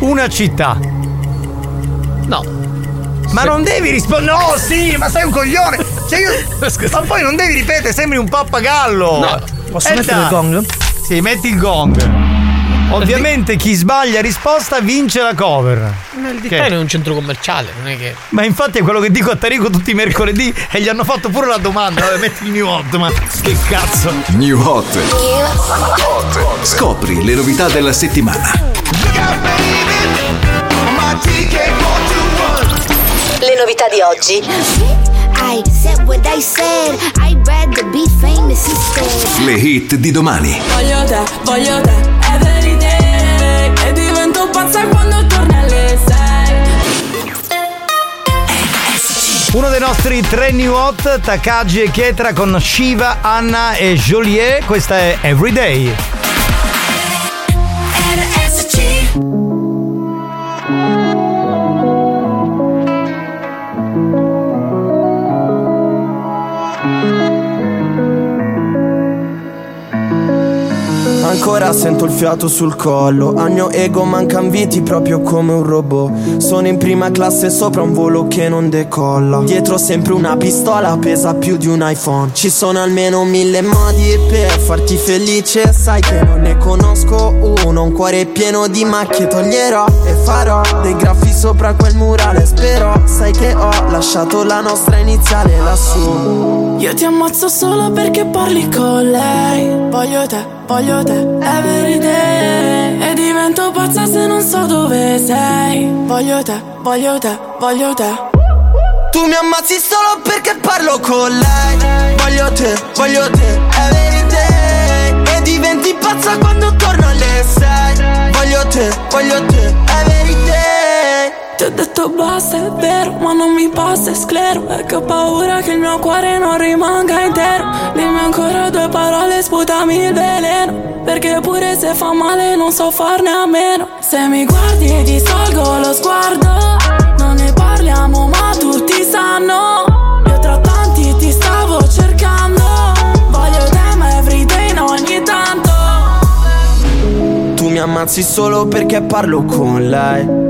[0.00, 0.78] Una città.
[2.26, 2.44] No.
[3.32, 4.32] Ma non devi rispondere.
[4.32, 5.78] No, sì, ma sei un coglione.
[6.08, 6.30] Cioè io...
[6.92, 9.18] Ma poi non devi ripetere, sembri un pappagallo.
[9.20, 9.38] No.
[9.70, 10.22] Posso Eh, mettere dai.
[10.24, 10.64] il gong?
[11.04, 12.29] Sì, metti il gong.
[12.92, 15.94] Ovviamente chi sbaglia risposta vince la cover.
[16.20, 16.48] Ma il Che?
[16.48, 18.14] dittaino è un centro commerciale, non è che.
[18.30, 21.28] Ma infatti è quello che dico a Tarico tutti i mercoledì e gli hanno fatto
[21.28, 22.00] pure la domanda.
[22.02, 23.10] Vabbè, metti il new hot, ma
[23.42, 24.12] che cazzo.
[24.30, 24.98] New Hot.
[26.62, 28.52] Scopri le novità della settimana.
[33.38, 34.42] Le novità di oggi.
[35.42, 36.98] I said what I said.
[37.20, 39.44] I'd rather be famous instead.
[39.44, 40.60] Le hit di domani.
[40.74, 41.94] Voglio te, voglio te,
[44.70, 46.68] pazza quando torni alle sei
[49.52, 54.64] Uno dei nostri tre new hot, Takagi e Ketra con Shiva, Anna e Joliet.
[54.64, 56.19] Questa è Everyday.
[71.30, 73.34] Ancora sento il fiato sul collo.
[73.36, 76.38] Al mio ego mancan viti proprio come un robot.
[76.38, 79.40] Sono in prima classe sopra un volo che non decolla.
[79.44, 82.30] Dietro sempre una pistola pesa più di un iPhone.
[82.32, 85.72] Ci sono almeno mille modi per farti felice.
[85.72, 87.32] Sai che non ne conosco
[87.64, 89.28] uno Un cuore pieno di macchie.
[89.28, 92.44] Toglierò E farò dei graffi sopra quel murale.
[92.44, 96.76] Spero sai che ho lasciato la nostra iniziale lassù.
[96.78, 99.88] Io ti ammazzo solo perché parli con lei.
[99.90, 103.10] Voglio te, voglio te, every day.
[103.10, 105.90] E divento pazza se non so dove sei.
[106.06, 108.10] Voglio te, voglio te, voglio te.
[109.10, 112.14] Tu mi ammazzi solo perché parlo con lei.
[112.18, 113.48] Voglio te, voglio te,
[113.84, 115.36] every day.
[115.36, 118.30] E diventi pazza quando torno alle sei.
[118.30, 120.19] Voglio te, voglio te, every day
[121.60, 124.64] Ti ho detto basta, è vero, ma non mi passa, è sclero.
[124.86, 127.68] Che ho paura che il mio cuore non rimanga intero.
[127.92, 131.02] Dimmi ancora due parole, sputami il veleno.
[131.04, 133.88] Perché pure se fa male non so farne a meno.
[133.98, 136.48] Se mi guardi e ti salgo lo sguardo
[137.18, 140.22] Non ne parliamo ma tutti sanno.
[140.28, 142.62] Io tra tanti ti stavo cercando.
[143.28, 145.70] Voglio te ma everyday no ogni tanto.
[147.54, 150.49] Tu mi ammazzi solo perché parlo con lei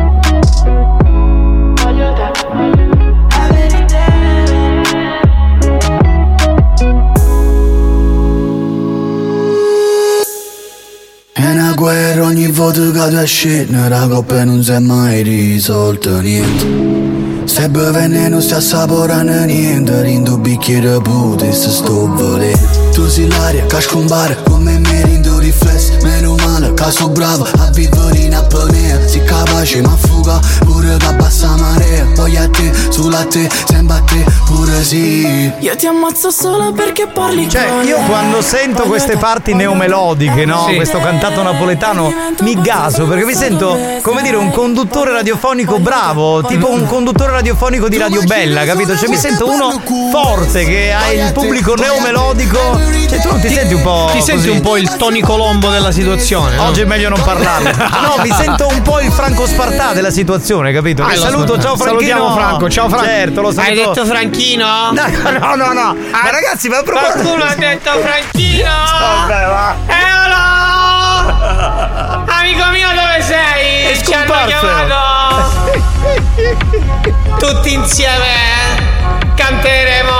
[11.81, 17.43] guerra ogni volta che tu esci La coppa non si è mai risolta niente.
[17.45, 20.03] Se beve non si assaporano niente.
[20.03, 22.91] Rindo bicchiere pute se sto volendo.
[22.93, 25.93] Tu sei l'aria che scompare come me rindo riflesso.
[26.03, 28.27] Meno male che sono bravo a vivere
[29.43, 34.25] capace ma fuga pure che bassa marea Poi a te, sulla te, sempre a te
[34.45, 39.53] pure sì Io ti ammazzo solo perché parli Cioè, con io quando sento queste parti
[39.53, 40.65] neomelodiche, no?
[40.67, 40.75] Sì.
[40.75, 46.69] Questo cantato napoletano, mi gaso perché mi sento, come dire, un conduttore radiofonico bravo, tipo
[46.69, 48.97] un conduttore radiofonico di Radio Bella, capito?
[48.97, 52.79] Cioè, mi sento uno forte che ha il pubblico neomelodico.
[53.09, 54.09] Cioè, tu ti senti un po'.
[54.11, 54.49] Ti senti così?
[54.49, 56.55] un po' il Tony Colombo della situazione.
[56.55, 56.65] no?
[56.65, 57.69] Oggi è meglio non parlarne.
[58.01, 61.03] No, mi sento un po' il Franco Spartà della situazione, capito?
[61.03, 62.17] Ah, saluto, ciao Franchino.
[62.17, 63.05] Salutiamo Franco, ciao Franco.
[63.05, 63.69] Certo, lo saluto.
[63.69, 64.91] Hai detto Franchino?
[64.91, 65.07] No,
[65.39, 65.95] no, no, no.
[66.11, 67.11] Ma ragazzi, ma a proposito.
[67.13, 68.69] Qualcuno ha detto Franchino?
[68.99, 69.75] Vabbè, va.
[69.87, 70.39] Eolo!
[72.27, 73.85] Amico mio dove sei?
[73.91, 75.79] È Ci hanno chiamato
[77.39, 78.25] Tutti insieme
[79.35, 80.13] Canteremo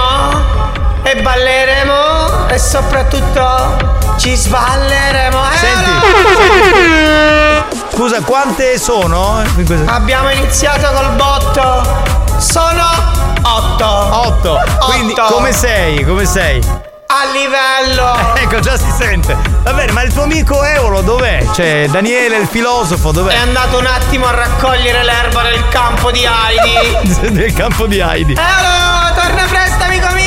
[1.03, 5.91] E balleremo E soprattutto Ci sballeremo Eh, Senti.
[7.93, 9.43] Scusa, quante sono?
[9.85, 11.83] Abbiamo iniziato col botto
[12.37, 12.83] Sono
[13.43, 13.85] Otto.
[13.85, 14.59] 8.
[14.85, 15.33] Quindi Otto.
[15.33, 16.03] come sei?
[16.03, 16.59] Come sei?
[17.07, 18.29] A livello.
[18.41, 19.37] Ecco, già si sente.
[19.63, 21.45] Va bene, ma il tuo amico Eolo dov'è?
[21.53, 23.33] Cioè, Daniele il filosofo dov'è?
[23.33, 27.29] È andato un attimo a raccogliere l'erba nel campo di Heidi.
[27.29, 28.33] Nel campo di Heidi.
[28.33, 30.20] Eolo, torna presto, amico mio.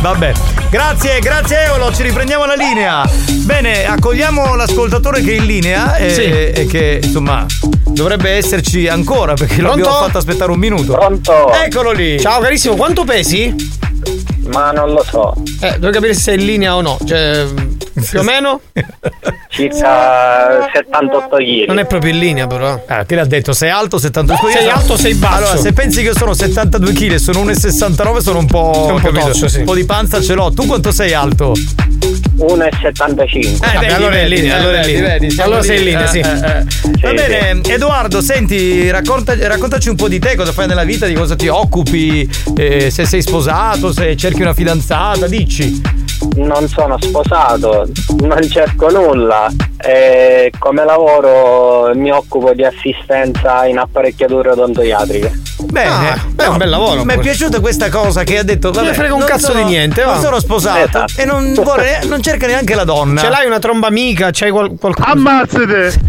[0.00, 0.32] Vabbè,
[0.70, 3.02] grazie, grazie Eolo, ci riprendiamo la linea.
[3.44, 6.22] Bene, accogliamo l'ascoltatore che è in linea e, Sì.
[6.22, 7.44] e che insomma
[7.86, 9.76] dovrebbe esserci ancora perché Pronto?
[9.78, 10.92] l'abbiamo fatto aspettare un minuto.
[10.92, 11.52] Pronto?
[11.52, 12.20] Eccolo lì.
[12.20, 13.54] Ciao carissimo, quanto pesi?
[14.52, 15.34] Ma non lo so.
[15.60, 16.98] Eh, devo capire se sei in linea o no.
[17.04, 17.46] Cioè,
[18.08, 18.60] più o meno?
[19.48, 21.66] Circa 78 kg.
[21.66, 22.82] Non è proprio in linea, però.
[22.86, 23.52] Ah, che l'ha detto?
[23.52, 24.58] Sei alto 72 kg?
[24.58, 25.36] Sei alto, sei basso.
[25.36, 28.88] Allora, se pensi che sono 72 kg e sono 1,69 sono un po'.
[28.92, 29.26] Un po' capito?
[29.26, 29.58] tozzo, sì.
[29.60, 30.52] Un po' di panza ce l'ho.
[30.52, 31.52] Tu quanto sei alto?
[31.54, 33.64] 1,75.
[33.64, 35.18] Eh, vedi, allora è in vedi, linea, eh, allora è in linea.
[35.18, 36.20] vedi, Allora sei in linea, sì.
[36.20, 41.14] Va bene, Edoardo, senti, racconta- raccontaci un po' di te, cosa fai nella vita, di
[41.14, 46.04] cosa ti occupi, eh, se sei sposato, se cerchi una fidanzata, dici.
[46.34, 47.86] Non sono sposato,
[48.18, 49.50] non cerco nulla.
[49.78, 55.32] E come lavoro mi occupo di assistenza in apparecchiature odontoiatriche.
[55.66, 57.04] Bene, Ah, beh, è un bel lavoro.
[57.04, 58.68] Mi è piaciuta questa cosa che ha detto.
[58.68, 60.20] Non Vabbè, ne frega un non cazzo sono- di niente, Non va.
[60.20, 61.12] sono sposato Esatto.
[61.20, 63.20] e non, vuole- non cerca neanche la donna.
[63.20, 64.30] Ce l'hai una tromba amica?
[64.32, 65.08] C'hai qual- qualcosa?
[65.10, 66.00] Ammazzate!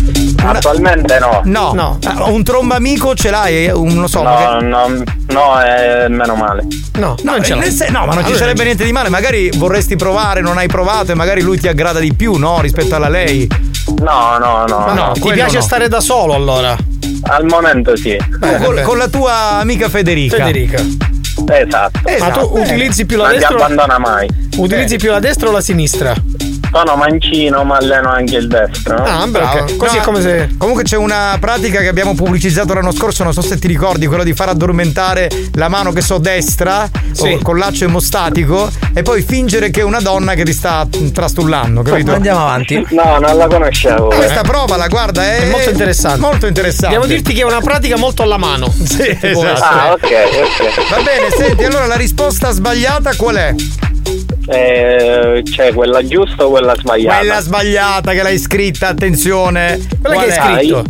[0.46, 1.42] Attualmente no.
[1.46, 2.00] No, No.
[2.06, 3.68] Ah, un tromba amico ce l'hai?
[3.70, 4.88] Un, non so, No, no,
[5.28, 6.66] no, è meno male.
[6.98, 7.72] No, No, non ce l'hai.
[7.72, 9.10] sen- no, ma non ci Allora, sarebbe niente di male.
[9.10, 12.60] Magari vorresti provare, non hai provato e magari lui ti aggrada di più, no?
[12.62, 13.48] Rispetto alla lei.
[14.00, 14.80] No, no, no.
[14.80, 15.12] Ma no, no.
[15.14, 15.62] Ti piace no.
[15.62, 16.76] stare da solo allora?
[17.24, 18.16] Al momento sì.
[18.18, 20.38] Tu Eh, con, con la tua amica Federica.
[20.38, 20.78] Federica.
[21.50, 22.00] Esatto.
[22.04, 22.62] Ma Esatto, tu eh.
[22.62, 24.28] utilizzi più la Non ti destra o abbandona mai.
[24.58, 26.14] utilizzi più la destra o la sinistra?
[26.72, 28.98] Sono mancino, ma alleno anche il destro.
[28.98, 29.04] no?
[29.04, 29.60] Ah, bravo.
[29.60, 29.76] Ok.
[29.78, 30.50] Così No, è come se.
[30.58, 34.24] Comunque c'è una pratica che abbiamo pubblicizzato l'anno scorso, non so se ti ricordi, quello
[34.24, 37.34] di far addormentare la mano che so destra Sì.
[37.34, 41.82] o con laccio emostatico e poi fingere che è una donna che ti sta trastullando,
[41.82, 42.14] capito?
[42.14, 42.86] Andiamo avanti.
[42.92, 44.08] No, non la conoscevo.
[44.08, 46.20] Questa provala, guarda, è, È molto interessante.
[46.20, 46.96] Molto interessante.
[46.96, 48.72] Devo dirti che è una pratica molto alla mano.
[48.84, 49.64] Sì, esatto.
[49.64, 50.90] Ah, ok, ok.
[50.90, 53.56] Va bene, senti, allora la risposta sbagliata qual è?
[54.50, 57.18] Eh, c'è quella giusta o quella sbagliata?
[57.20, 59.80] Quella sbagliata che l'hai scritta, attenzione.
[60.02, 60.84] Quella Qual che hai scritto.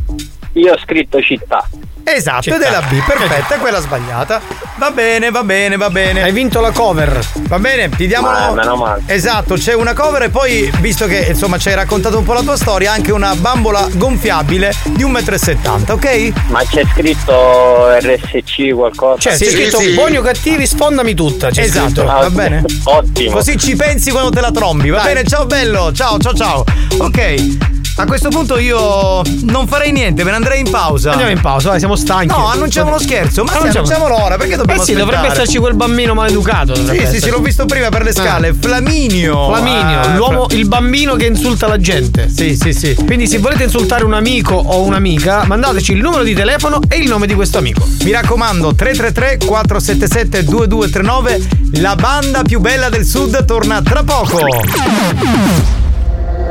[0.54, 1.68] Io ho scritto città.
[2.10, 2.56] Esatto, Città.
[2.56, 4.40] ed è la B, perfetta, è quella sbagliata.
[4.78, 6.22] Va bene, va bene, va bene.
[6.24, 7.20] Hai vinto la cover.
[7.48, 8.30] Va bene, ti diamo.
[8.30, 9.02] Ma meno male.
[9.08, 12.42] Esatto, c'è una cover e poi, visto che insomma ci hai raccontato un po' la
[12.42, 16.32] tua storia, anche una bambola gonfiabile di 1,70 m, ok?
[16.48, 19.20] Ma c'è scritto RSC qualcosa?
[19.20, 19.94] Cioè, Sì, c'è scritto sì.
[19.94, 21.50] buoni o cattivi, sfondami tutta.
[21.50, 22.06] C'è Esatto, scritto.
[22.06, 22.64] va bene.
[22.86, 23.32] Ottimo.
[23.32, 25.14] Così ci pensi quando te la trombi, va Dai.
[25.14, 25.28] bene?
[25.28, 26.64] Ciao bello, ciao ciao ciao.
[27.00, 27.77] Ok.
[28.00, 31.10] A questo punto io non farei niente, me ne andrei in pausa.
[31.12, 32.28] Andiamo in pausa, vai, siamo stanchi.
[32.28, 33.44] No, annunciamo lo scherzo.
[33.44, 33.86] Ma sì, Annunciamo.
[33.88, 35.16] annunciamolo ora, perché dobbiamo Eh sì, aspettare?
[35.18, 36.76] dovrebbe esserci quel bambino maleducato.
[36.76, 38.54] Sì, sì, sì, l'ho visto prima per le scale.
[38.54, 39.48] Flaminio.
[39.48, 42.30] Flaminio, Ah, l'uomo, il bambino che insulta la gente.
[42.30, 42.94] Sì, sì, sì.
[42.94, 47.08] Quindi se volete insultare un amico o un'amica, mandateci il numero di telefono e il
[47.10, 47.84] nome di questo amico.
[48.04, 51.48] Mi raccomando, 333 477 2239,
[51.82, 54.46] la banda più bella del sud torna tra poco.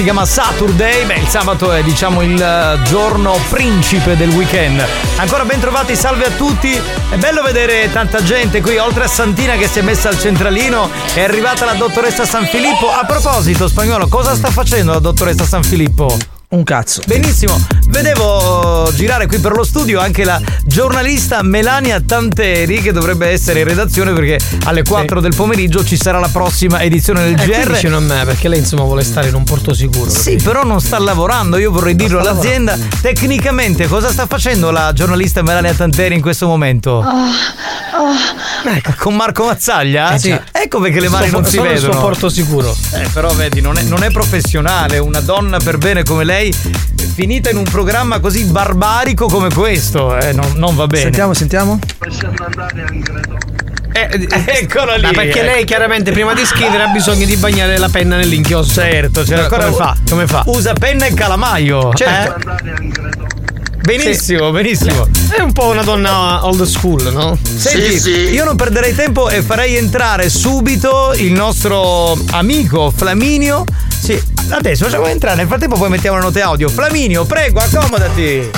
[0.00, 1.04] Si chiama Saturday.
[1.04, 4.82] Beh, il sabato è diciamo il eh, giorno principe del weekend.
[5.16, 6.72] Ancora ben trovati, salve a tutti.
[6.72, 10.88] È bello vedere tanta gente qui, oltre a Santina che si è messa al centralino,
[11.12, 12.90] è arrivata la dottoressa San Filippo.
[12.90, 16.16] A proposito, spagnolo, cosa sta facendo la dottoressa San Filippo?
[16.48, 17.02] Un cazzo.
[17.04, 23.60] Benissimo, vedevo girare qui per lo studio anche la giornalista Melania Tanteri che dovrebbe essere
[23.60, 27.72] in redazione perché alle 4 del pomeriggio ci sarà la prossima edizione del Eh, GR.
[27.72, 30.08] vicino a me, perché lei insomma vuole stare in un porto sicuro.
[30.10, 32.78] Sì, però non sta lavorando, io vorrei dirlo sta all'azienda.
[33.00, 37.04] Tecnicamente cosa sta facendo la giornalista Melania Tanteri in questo momento?
[38.64, 40.14] Ecco, con Marco Mazzaglia?
[40.14, 40.38] Eh, sì.
[40.52, 41.92] Ecco perché le mani Sono- non si sono il vedono.
[41.92, 42.76] suo porto sicuro.
[42.94, 46.54] Eh, però vedi, non è, non è professionale, una donna per bene come lei,
[47.14, 51.04] finita in un programma così barbarico come questo, eh, non, non va bene.
[51.04, 51.78] Sentiamo, sentiamo.
[53.92, 54.28] Eh,
[54.60, 55.02] eccola lì.
[55.02, 58.82] Ma perché lei chiaramente prima di scrivere ha bisogno di bagnare la penna nell'inchiostro.
[58.82, 59.96] Certo, c'era Eh, ancora come fa?
[60.10, 60.42] Come fa?
[60.46, 61.90] Usa penna e calamaio.
[61.94, 62.38] Certo.
[62.54, 62.68] eh?
[63.80, 65.08] Benissimo, benissimo.
[65.34, 67.38] È un po' una donna old school, no?
[67.42, 73.64] Senti, io non perderei tempo e farei entrare subito il nostro amico Flaminio.
[74.50, 76.68] Adesso facciamo entrare, nel frattempo poi mettiamo le note audio.
[76.68, 78.50] Flaminio, prego, accomodati.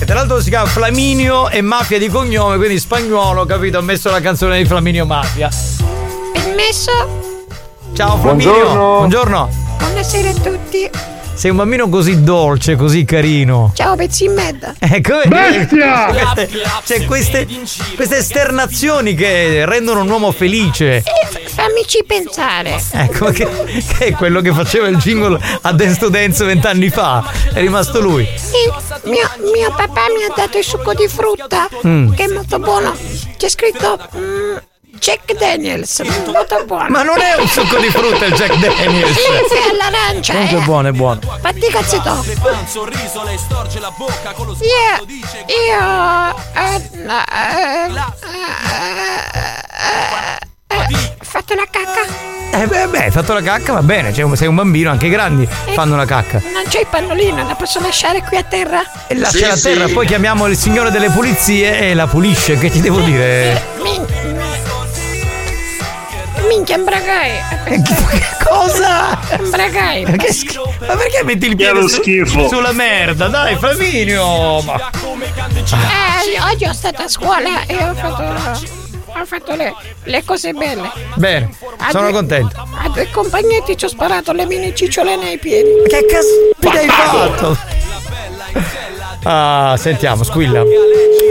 [0.00, 3.78] E tra l'altro si chiama Flaminio e Mafia di cognome, quindi spagnolo, capito?
[3.78, 5.50] Ho messo la canzone di Flaminio Mafia.
[6.32, 6.92] Permesso?
[7.92, 8.52] Ciao Flaminio.
[8.52, 8.96] Buongiorno.
[8.96, 9.50] Buongiorno.
[9.78, 10.90] Buonasera a tutti.
[11.38, 13.70] Sei un bambino così dolce, così carino.
[13.72, 14.74] Ciao pezzi in merda.
[14.80, 16.06] Ecco, Bestia!
[16.34, 16.48] Queste-
[16.84, 17.46] C'è queste,
[17.94, 21.04] queste esternazioni che rendono un uomo felice.
[21.46, 22.82] Fammici pensare.
[22.90, 23.46] Ecco, che,
[23.98, 27.24] che è quello che faceva il jingle a Dance to Dance vent'anni fa.
[27.52, 28.28] È rimasto lui.
[28.34, 32.14] Sì, mio, mio papà mi ha dato il succo di frutta, Mm.
[32.14, 32.92] che è molto buono.
[33.36, 34.56] C'è scritto mm,
[34.98, 36.88] Jack Daniels, molto buono.
[36.88, 39.12] Ma non è un succo di frutta il Jack Daniels.
[39.12, 40.32] Sì, sì, all'arancia.
[40.32, 40.64] Comunque è eh.
[40.64, 41.20] buono, è buono.
[41.40, 42.08] Fatti cazzetto.
[42.08, 42.34] Io,
[45.46, 45.78] io,
[46.54, 47.92] eh, eh, eh,
[50.68, 52.36] eh, ho fatto la cacca.
[52.50, 54.12] Eh beh, beh, hai fatto la cacca, va bene.
[54.12, 56.40] Cioè, sei un bambino, anche i grandi fanno la cacca.
[56.42, 58.82] Non c'è il pannolino, la posso lasciare qui a terra?
[59.06, 62.58] E lascia a terra, poi chiamiamo il signore delle pulizie e la pulisce.
[62.58, 63.62] Che ti devo dire?
[63.82, 64.06] Min-
[66.48, 67.30] Minchia, imbragai.
[68.44, 69.18] Cosa?
[69.38, 70.04] Imbragai.
[70.04, 70.72] Ma che schifo.
[70.80, 72.48] Ma perché metti il piede su- schifo.
[72.48, 73.28] sulla merda?
[73.28, 74.60] Dai, Flaminio!
[74.62, 74.90] Ma...
[74.90, 78.22] Eh, oggi ho stato a scuola e ho fatto,
[79.06, 79.74] ho fatto le,
[80.04, 80.90] le cose belle.
[81.14, 82.56] Bene, A sono due- contento.
[82.82, 85.68] A due compagnetti ci ho sparato le mini cicciole nei piedi.
[85.86, 87.56] Che caspita hai fatto?
[89.24, 90.62] Ah, sentiamo, squilla.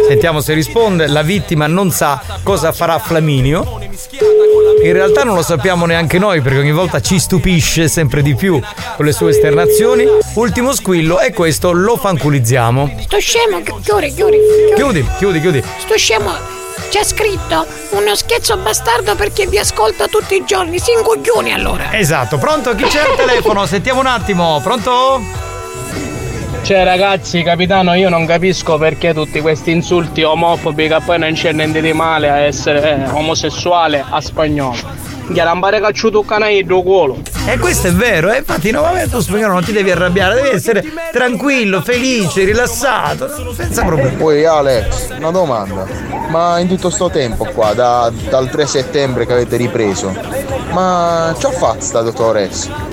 [0.08, 1.08] Sentiamo se risponde.
[1.08, 3.80] La vittima non sa cosa farà Flaminio.
[4.84, 8.60] In realtà non lo sappiamo neanche noi perché ogni volta ci stupisce sempre di più
[8.96, 10.06] con le sue esternazioni.
[10.36, 13.00] Ultimo squillo e questo lo fanculizziamo.
[13.02, 14.38] Sto scemo, chi- chiudi, chiudi.
[14.76, 15.64] Chiudi, chiudi, chiudi.
[15.80, 16.56] Sto scemo
[16.90, 20.80] c'è scritto uno scherzo bastardo perché vi ascolta tutti i giorni.
[20.80, 21.92] Si incoglioni allora.
[21.98, 22.76] Esatto, pronto?
[22.76, 23.66] Chi c'è al telefono?
[23.66, 24.62] Sentiamo un attimo.
[24.64, 25.47] Pronto?
[26.64, 31.54] Cioè ragazzi, capitano, io non capisco perché tutti questi insulti omofobi che poi non c'è
[31.54, 34.76] niente di male a essere eh, omosessuale a spagnolo.
[35.32, 37.20] Chiarambare cacciuto un canaido culo.
[37.48, 38.40] E questo è vero, eh?
[38.40, 40.84] infatti no, vabbè, tu spagnolo non ti devi arrabbiare, devi essere
[41.14, 44.16] tranquillo, felice, rilassato, senza problemi.
[44.18, 45.86] Poi Alex, una domanda.
[46.30, 50.14] Ma in tutto sto tempo qua, da- dal 3 settembre che avete ripreso,
[50.72, 52.87] ma ci ha fatto sta dottoressa?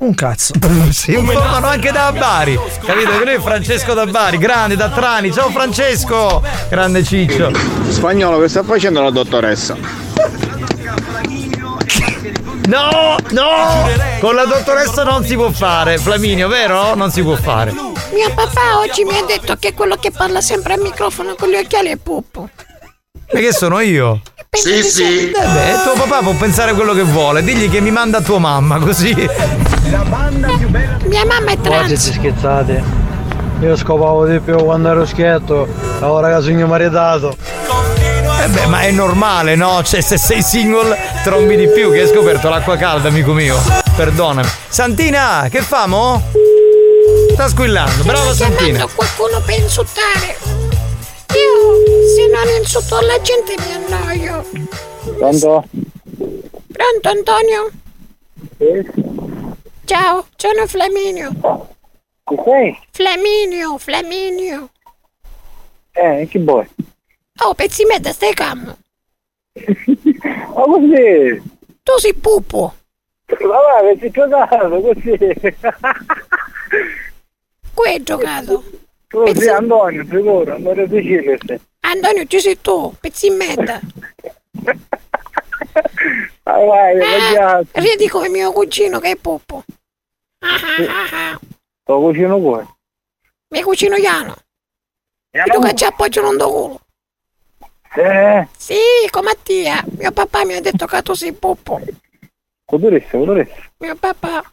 [0.00, 0.54] Un cazzo.
[0.90, 3.10] Si informano anche da Bari, capito?
[3.10, 5.30] Che lui è Francesco da Bari, grande da Trani.
[5.30, 6.42] Ciao Francesco!
[6.68, 7.52] Grande Ciccio.
[7.88, 9.76] Spagnolo, che sta facendo la dottoressa?
[12.70, 13.88] No, no!
[14.20, 16.94] Con la dottoressa non si può fare, Flaminio, vero?
[16.94, 17.72] Non si può fare.
[17.72, 21.56] Mio papà oggi mi ha detto che quello che parla sempre al microfono con gli
[21.56, 22.48] occhiali è Puppo.
[23.26, 24.20] Perché sono io?
[24.50, 25.30] Sì, sì.
[25.30, 28.78] Eh beh, tuo papà può pensare quello che vuole, digli che mi manda tua mamma,
[28.78, 29.16] così.
[29.90, 31.92] Mia mamma è Oggi trans.
[31.94, 32.82] si scherzate.
[33.60, 35.66] Io scopavo di più quando ero schietto,
[36.00, 37.36] ora che sono maritato.
[38.42, 39.82] Eh beh, ma è normale, no?
[39.82, 43.58] Cioè, se sei single, trombi di più, che hai scoperto l'acqua calda, amico mio.
[43.96, 44.48] Perdonami.
[44.68, 46.22] Santina, che famo?
[47.32, 48.86] Sta squillando, brava Santina.
[48.94, 50.36] qualcuno per insultare.
[51.32, 54.44] Io, se non insulto la gente, mi annoio.
[55.18, 55.64] Pronto?
[56.72, 57.70] Pronto, Antonio?
[59.90, 61.32] Ciao, sono Flaminio.
[62.22, 62.78] Chi sei?
[62.92, 64.68] Flaminio, Flaminio.
[65.90, 66.64] Eh, chi vuoi?
[67.42, 68.78] Oh, pezzi merda, stai calmo.
[70.54, 71.42] Ma così?
[71.82, 72.72] Tu sei Pupo.
[73.40, 75.18] Ma va, ci giocato così.
[77.74, 78.62] Qui hai giocato.
[79.08, 81.36] Tu sei Antonio, sicuro, Antonio Sicilia.
[81.80, 83.80] Antonio, ci sei tu, pezzimetta.
[86.44, 89.64] Vai, vai, Ah, vai, ridi come mio cugino che è Poppo.
[90.40, 91.40] Ah, ah, ah, ah.
[91.86, 92.64] Lo cucino poi.
[93.48, 94.36] Mio cugino Iano.
[95.30, 96.80] E tu che ci appoggiano un culo.
[97.94, 98.74] Eh, Sì,
[99.10, 99.84] come a tia.
[99.98, 101.80] Mio papà mi ha detto che tu sei Poppo.
[102.64, 103.54] culturista, culturista.
[103.78, 104.52] Mio papà.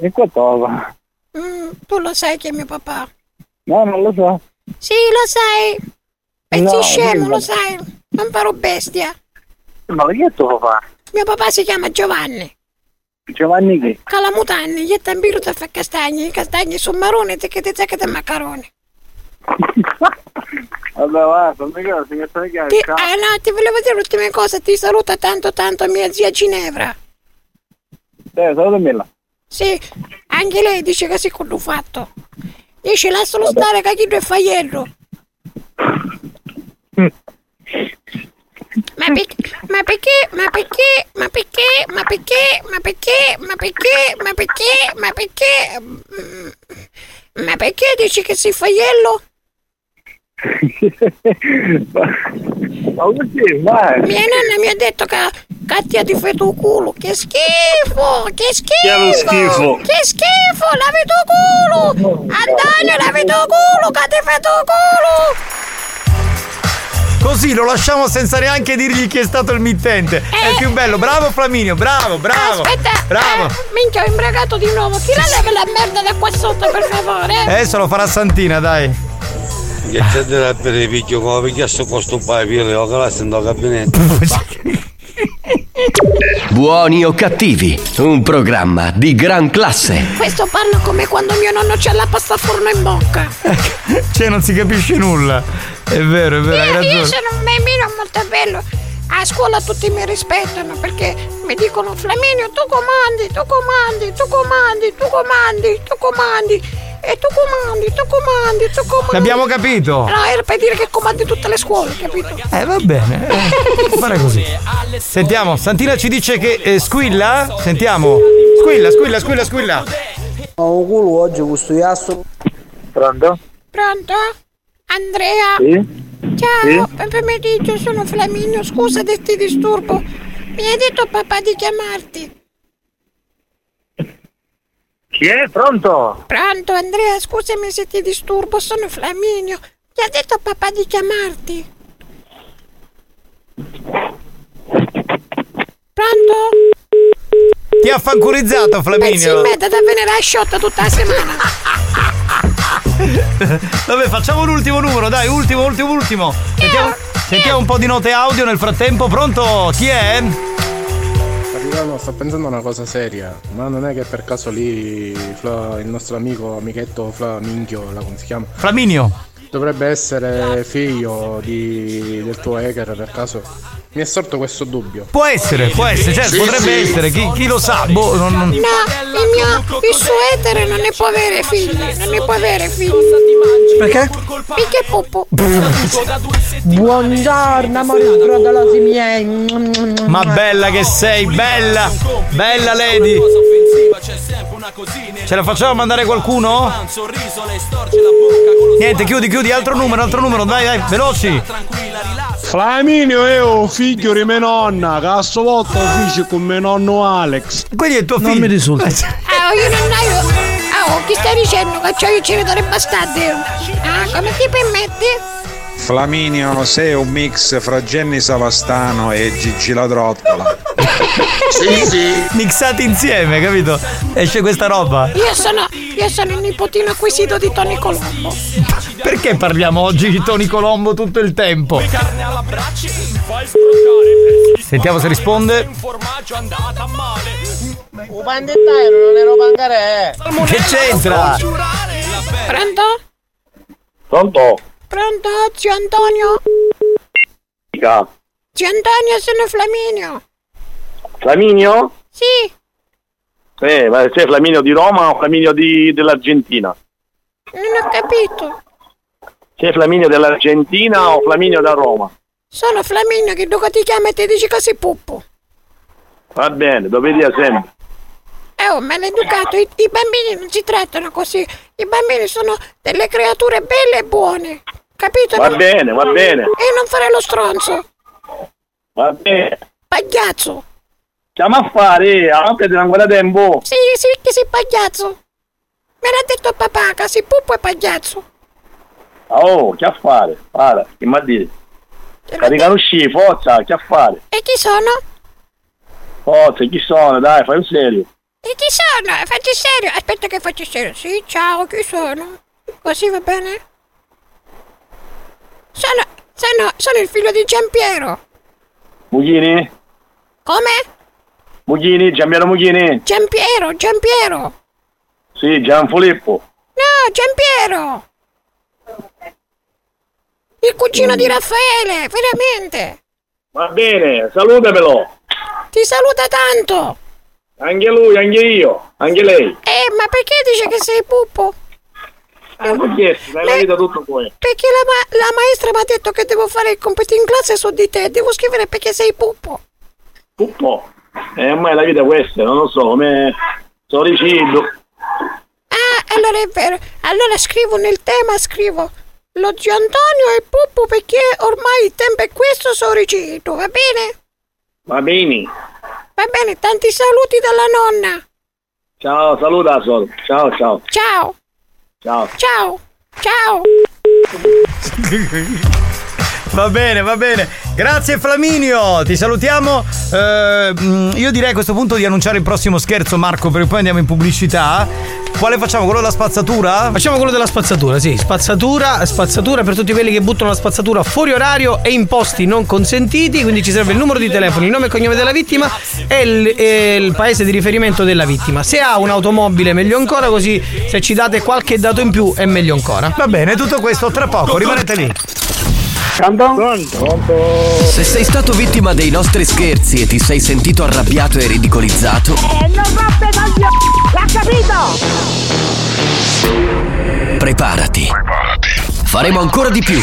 [0.00, 0.94] E qua trova.
[1.38, 3.08] mm, tu lo sai che è mio papà.
[3.64, 4.40] No, non lo so.
[4.78, 5.76] Sì, lo sai.
[6.46, 7.78] Pezzi No, scemo, non- lo sai.
[8.10, 9.14] Non farò bestia.
[9.86, 10.82] Ma che tu lo fa?
[11.12, 12.54] Mio papà si chiama Giovanni.
[13.32, 13.98] Giovanni che?
[14.02, 18.68] Calamutanni, gli tambiro te fa castagni, i castagni sono marroni, te che te te maccaroni.
[20.98, 24.58] Vabbè, va, sono mica, si mette le Ti, ah no, ti volevo dire l'ultima cosa,
[24.58, 26.94] ti saluta tanto tanto mia zia Ginevra.
[28.34, 29.06] Eh, salutamela.
[29.46, 29.78] Sì,
[30.28, 32.10] anche lei dice che si quello fatto.
[32.80, 34.86] Dice lascialo stare che chi è faiello.
[38.96, 44.32] Ma, perché, ma perché, ma perché, ma perché, ma perché, ma perché, ma perché, ma
[44.34, 46.48] perché, ma perché, mm,
[47.44, 49.22] ma perché dici che sei faiello?
[52.94, 54.00] Ma così, vai.
[54.02, 55.16] Mia nonna mi ha detto che
[55.66, 56.94] Katia ti fai tu culo.
[56.96, 59.10] Che schifo, che schifo.
[59.10, 59.76] Che schifo?
[59.82, 62.26] Che schifo, lavi tu culo.
[62.30, 65.66] Antonio, lavi tu culo, che ti fai tu culo.
[67.20, 70.18] Così lo lasciamo senza neanche dirgli chi è stato il mittente.
[70.30, 70.98] È il più bello.
[70.98, 72.62] Bravo Flaminio, bravo, bravo.
[72.62, 73.46] Aspetta, Bravo.
[73.46, 74.98] eh, minchia, ho imbragato di nuovo.
[74.98, 77.34] Tira leve la merda da qua sotto, per favore.
[77.46, 79.06] Adesso lo farà Santina, dai.
[79.90, 82.86] Che c'è da per il picchio come perché sto con sto paio io le ho
[82.86, 83.98] classe in gabinetto.
[86.50, 90.06] Buoni o cattivi, un programma di gran classe.
[90.16, 93.26] Questo parla come quando mio nonno c'ha la pasta al forno in bocca.
[94.12, 95.42] Cioè, non si capisce nulla.
[95.84, 97.04] È vero, è vero, hai Io, io ragione.
[97.06, 98.62] sono un bambino molto bello.
[99.10, 101.14] A scuola tutti mi rispettano perché
[101.46, 106.62] mi dicono Flaminio tu comandi, tu comandi, tu comandi, tu comandi, tu comandi.
[107.10, 109.12] E tu comandi, tu comandi, tu comandi.
[109.12, 110.04] L'abbiamo capito.
[110.06, 112.28] No, era per dire che comandi tutte le scuole, capito?
[112.50, 113.28] Eh, va bene.
[113.28, 114.44] eh, fare così.
[114.98, 117.56] Sentiamo, Santina ci dice che eh, squilla?
[117.60, 118.18] Sentiamo.
[118.60, 119.84] Squilla, squilla, squilla, squilla.
[120.56, 122.24] Ho un culo oggi questo iasso.
[122.92, 123.38] Pronto?
[123.70, 124.12] Pronto?
[124.86, 125.56] Andrea?
[125.56, 126.36] Sì?
[126.36, 127.06] Ciao, Sì?
[127.08, 129.94] pomeriggio, sono Flaminio, scusa se ti disturbo.
[129.94, 132.37] Mi ha detto papà di chiamarti.
[135.18, 135.48] Chi è?
[135.50, 136.22] Pronto?
[136.28, 139.58] Pronto Andrea, scusami se ti disturbo, sono Flaminio.
[139.92, 141.72] Ti ha detto papà di chiamarti.
[145.92, 146.48] Pronto?
[147.82, 149.36] Ti ha fancurizzato, Flaminio.
[149.38, 151.36] in merda da venire a sciotta tutta la settimana.
[153.86, 156.32] Vabbè, facciamo l'ultimo numero, dai, ultimo, ultimo, ultimo.
[156.56, 156.94] Sentiamo,
[157.26, 159.08] sentiamo un po' di note audio nel frattempo.
[159.08, 159.72] Pronto?
[159.74, 160.22] Chi è?
[161.78, 165.78] Capitano, sto pensando a una cosa seria, ma non è che per caso lì Fla-
[165.78, 168.46] il nostro amico, amichetto Flaminchio, la come si chiama?
[168.50, 169.08] Flaminio.
[169.48, 173.42] Dovrebbe essere figlio di- del tuo hacker per caso?
[173.92, 175.06] Mi è sorto questo dubbio.
[175.10, 177.86] Può essere, può essere, certo, potrebbe essere, chi, chi lo sa?
[177.88, 178.58] Boh, non, non- No, il
[179.34, 182.92] mio il suo etere non ne può avere figli, non ne può avere figli.
[183.78, 184.10] Perché?
[184.54, 185.26] Perché Poppo?
[186.62, 189.24] Buongiorno, amore brodolosi miei.
[190.06, 191.90] Ma bella che sei, bella!
[192.28, 193.18] Bella lady!
[195.24, 196.70] Ce la facciamo mandare qualcuno?
[198.78, 201.42] Niente, chiudi, chiudi, altro numero, altro numero, dai, dai, veloci!
[202.48, 207.04] Flaminio è un figlio di mia nonna, che a sua volta fece con mio nonno
[207.04, 207.66] Alex.
[207.76, 208.30] Quindi è tuo figlio.
[208.30, 208.86] Non mi risulta.
[208.86, 210.28] Ah, io non ho.
[210.72, 213.20] Ah, chi stai dicendo che c'ho io genitore bastardi?
[213.26, 215.04] Ah, come ti permetti?
[215.76, 220.56] Flaminio, sei un mix fra Jenny Savastano e Gigi la Trottola.
[221.50, 222.12] Sì, sì.
[222.30, 223.78] Mixati insieme, capito?
[224.14, 225.10] Esce questa roba.
[225.12, 225.66] Io sono,
[225.98, 228.32] io sono il nipotino acquisito di Tony Colombo.
[229.02, 231.80] Perché parliamo oggi di Tony Colombo tutto il tempo?
[234.60, 235.68] Sentiamo se risponde.
[238.06, 240.14] Un pandettaio non ero pangare.
[240.46, 241.36] Che c'entra?
[242.46, 242.82] Pronto?
[244.06, 244.58] Pronto?
[244.86, 246.40] Pronto, zio Antonio?
[248.52, 250.22] Zio Antonio, sono Flaminio.
[251.18, 251.92] Flaminio?
[252.08, 252.52] Sì,
[253.60, 256.74] Eh, ma sei Flaminio di Roma o Flaminio di- dell'Argentina?
[257.52, 258.62] non ho capito.
[259.56, 262.10] Sei Flaminio dell'Argentina o Flaminio da Roma?
[262.46, 265.22] Sono Flaminio che dopo ti chiama e ti dici che sei puppo.
[266.34, 267.74] Va bene, dove dia sempre.
[268.70, 271.44] oh, maleducato, i, i bambini non si trattano così.
[271.74, 274.62] I bambini sono delle creature belle e buone.
[274.94, 275.36] Capito?
[275.36, 276.42] Va Non- bene, va bene.
[276.42, 277.84] E non fare lo stronzo.
[278.92, 279.58] Va bene.
[279.88, 280.64] Pagliazzo.
[281.38, 283.60] Chiama a fare, a notte di ancora tempo.
[283.62, 285.06] Sì, sì, che sei pagliazzo.
[285.06, 288.30] Me l'ha detto papà, che sei puppo e pagliazzo.
[289.28, 290.36] Oh, che a fare?
[290.50, 291.48] Guarda, che mi dire?
[292.24, 294.22] Caricano sci, forza, che a fare?
[294.30, 294.90] E chi sono?
[296.24, 297.20] Forza, chi sono?
[297.20, 298.04] Dai, fai un serio.
[298.40, 299.16] E chi sono?
[299.24, 299.90] Facci serio.
[299.94, 300.92] Aspetta che faccio serio.
[300.92, 302.42] Sì, ciao, chi sono?
[302.82, 303.60] Così va bene?
[305.70, 306.02] Sono,
[306.34, 308.26] sono, sono il figlio di Giampiero.
[309.10, 309.70] Mughini?
[310.42, 310.96] Come?
[311.68, 313.02] Mughini, Giampiero Mughini?
[313.04, 314.52] Giampiero, Giampiero.
[315.34, 316.42] Sì, Gianfilippo.
[316.72, 318.08] No, Giampiero.
[320.60, 323.02] Il cugino di Raffaele, veramente.
[323.50, 325.18] Va bene, salutamelo.
[325.68, 326.96] Ti saluta tanto.
[327.58, 329.44] Anche lui, anche io, anche lei.
[329.44, 331.52] Eh, ma perché dice che sei puppo?
[332.56, 334.32] Ah, non chiesto, dai la vita tutto poi.
[334.38, 337.58] Perché la, ma- la maestra mi ha detto che devo fare il compito in classe
[337.58, 338.10] su di te.
[338.10, 339.60] Devo scrivere perché sei puppo.
[340.34, 340.92] Puppo.
[341.36, 343.34] Eh, ormai la vita è questa, non lo so, come
[343.86, 344.60] sono rigido.
[345.68, 346.78] Ah, allora è vero.
[347.02, 348.90] Allora scrivo nel tema, scrivo.
[349.32, 354.16] Lo zio Antonio è puppo perché ormai il tempo è questo, sono rigito, va bene?
[354.84, 355.42] Va bene.
[356.14, 358.26] Va bene, tanti saluti dalla nonna.
[358.96, 360.12] Ciao, saluta Sol.
[360.26, 360.82] Ciao, ciao.
[360.86, 361.34] Ciao,
[362.00, 362.28] Ciao.
[362.36, 362.80] ciao,
[363.20, 363.62] ciao.
[366.58, 367.48] Va bene, va bene.
[367.76, 369.84] Grazie Flaminio, ti salutiamo.
[370.12, 373.76] Eh, mm, io direi a questo punto di annunciare il prossimo scherzo, Marco, perché poi
[373.78, 374.88] andiamo in pubblicità.
[375.38, 375.84] Quale facciamo?
[375.84, 376.90] Quello della spazzatura?
[376.90, 378.16] Facciamo quello della spazzatura, sì.
[378.18, 382.66] Spazzatura, spazzatura per tutti quelli che buttano la spazzatura fuori orario e in posti non
[382.66, 383.42] consentiti.
[383.42, 385.70] Quindi ci serve il numero di telefono, il nome e cognome della vittima
[386.08, 388.64] e il, e il paese di riferimento della vittima.
[388.64, 392.74] Se ha un'automobile, meglio ancora, così se ci date qualche dato in più è meglio
[392.74, 393.14] ancora.
[393.16, 395.12] Va bene, tutto questo tra poco, rimanete lì.
[397.90, 402.66] Se sei stato vittima dei nostri scherzi e ti sei sentito arrabbiato e ridicolizzato, Eh,
[402.68, 403.76] non roppe coglioni,
[404.12, 404.74] l'ha capito?
[407.38, 408.08] preparati.
[409.04, 410.00] Faremo ancora di più.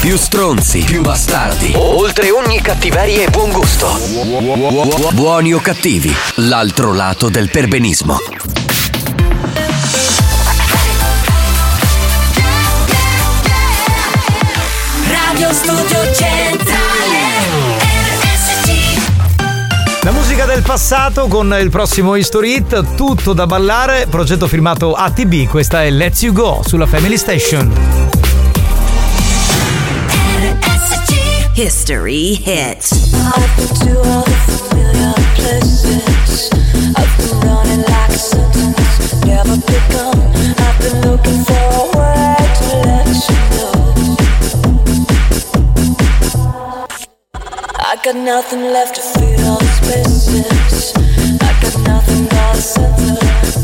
[0.00, 1.72] Più stronzi, più bastardi.
[1.74, 3.88] Oltre ogni cattiveria e buon gusto.
[5.12, 8.18] Buoni o cattivi, l'altro lato del perbenismo.
[20.66, 26.22] Passato con il prossimo History Hit, tutto da ballare, progetto firmato ATB, questa è Let's
[26.22, 27.72] You Go sulla Family Station.
[31.54, 32.42] History
[39.66, 40.54] begun.
[40.58, 43.45] I've been looking for a way to let you
[48.12, 50.92] got nothing left to feed all the spaces.
[51.42, 53.18] I got nothing but a center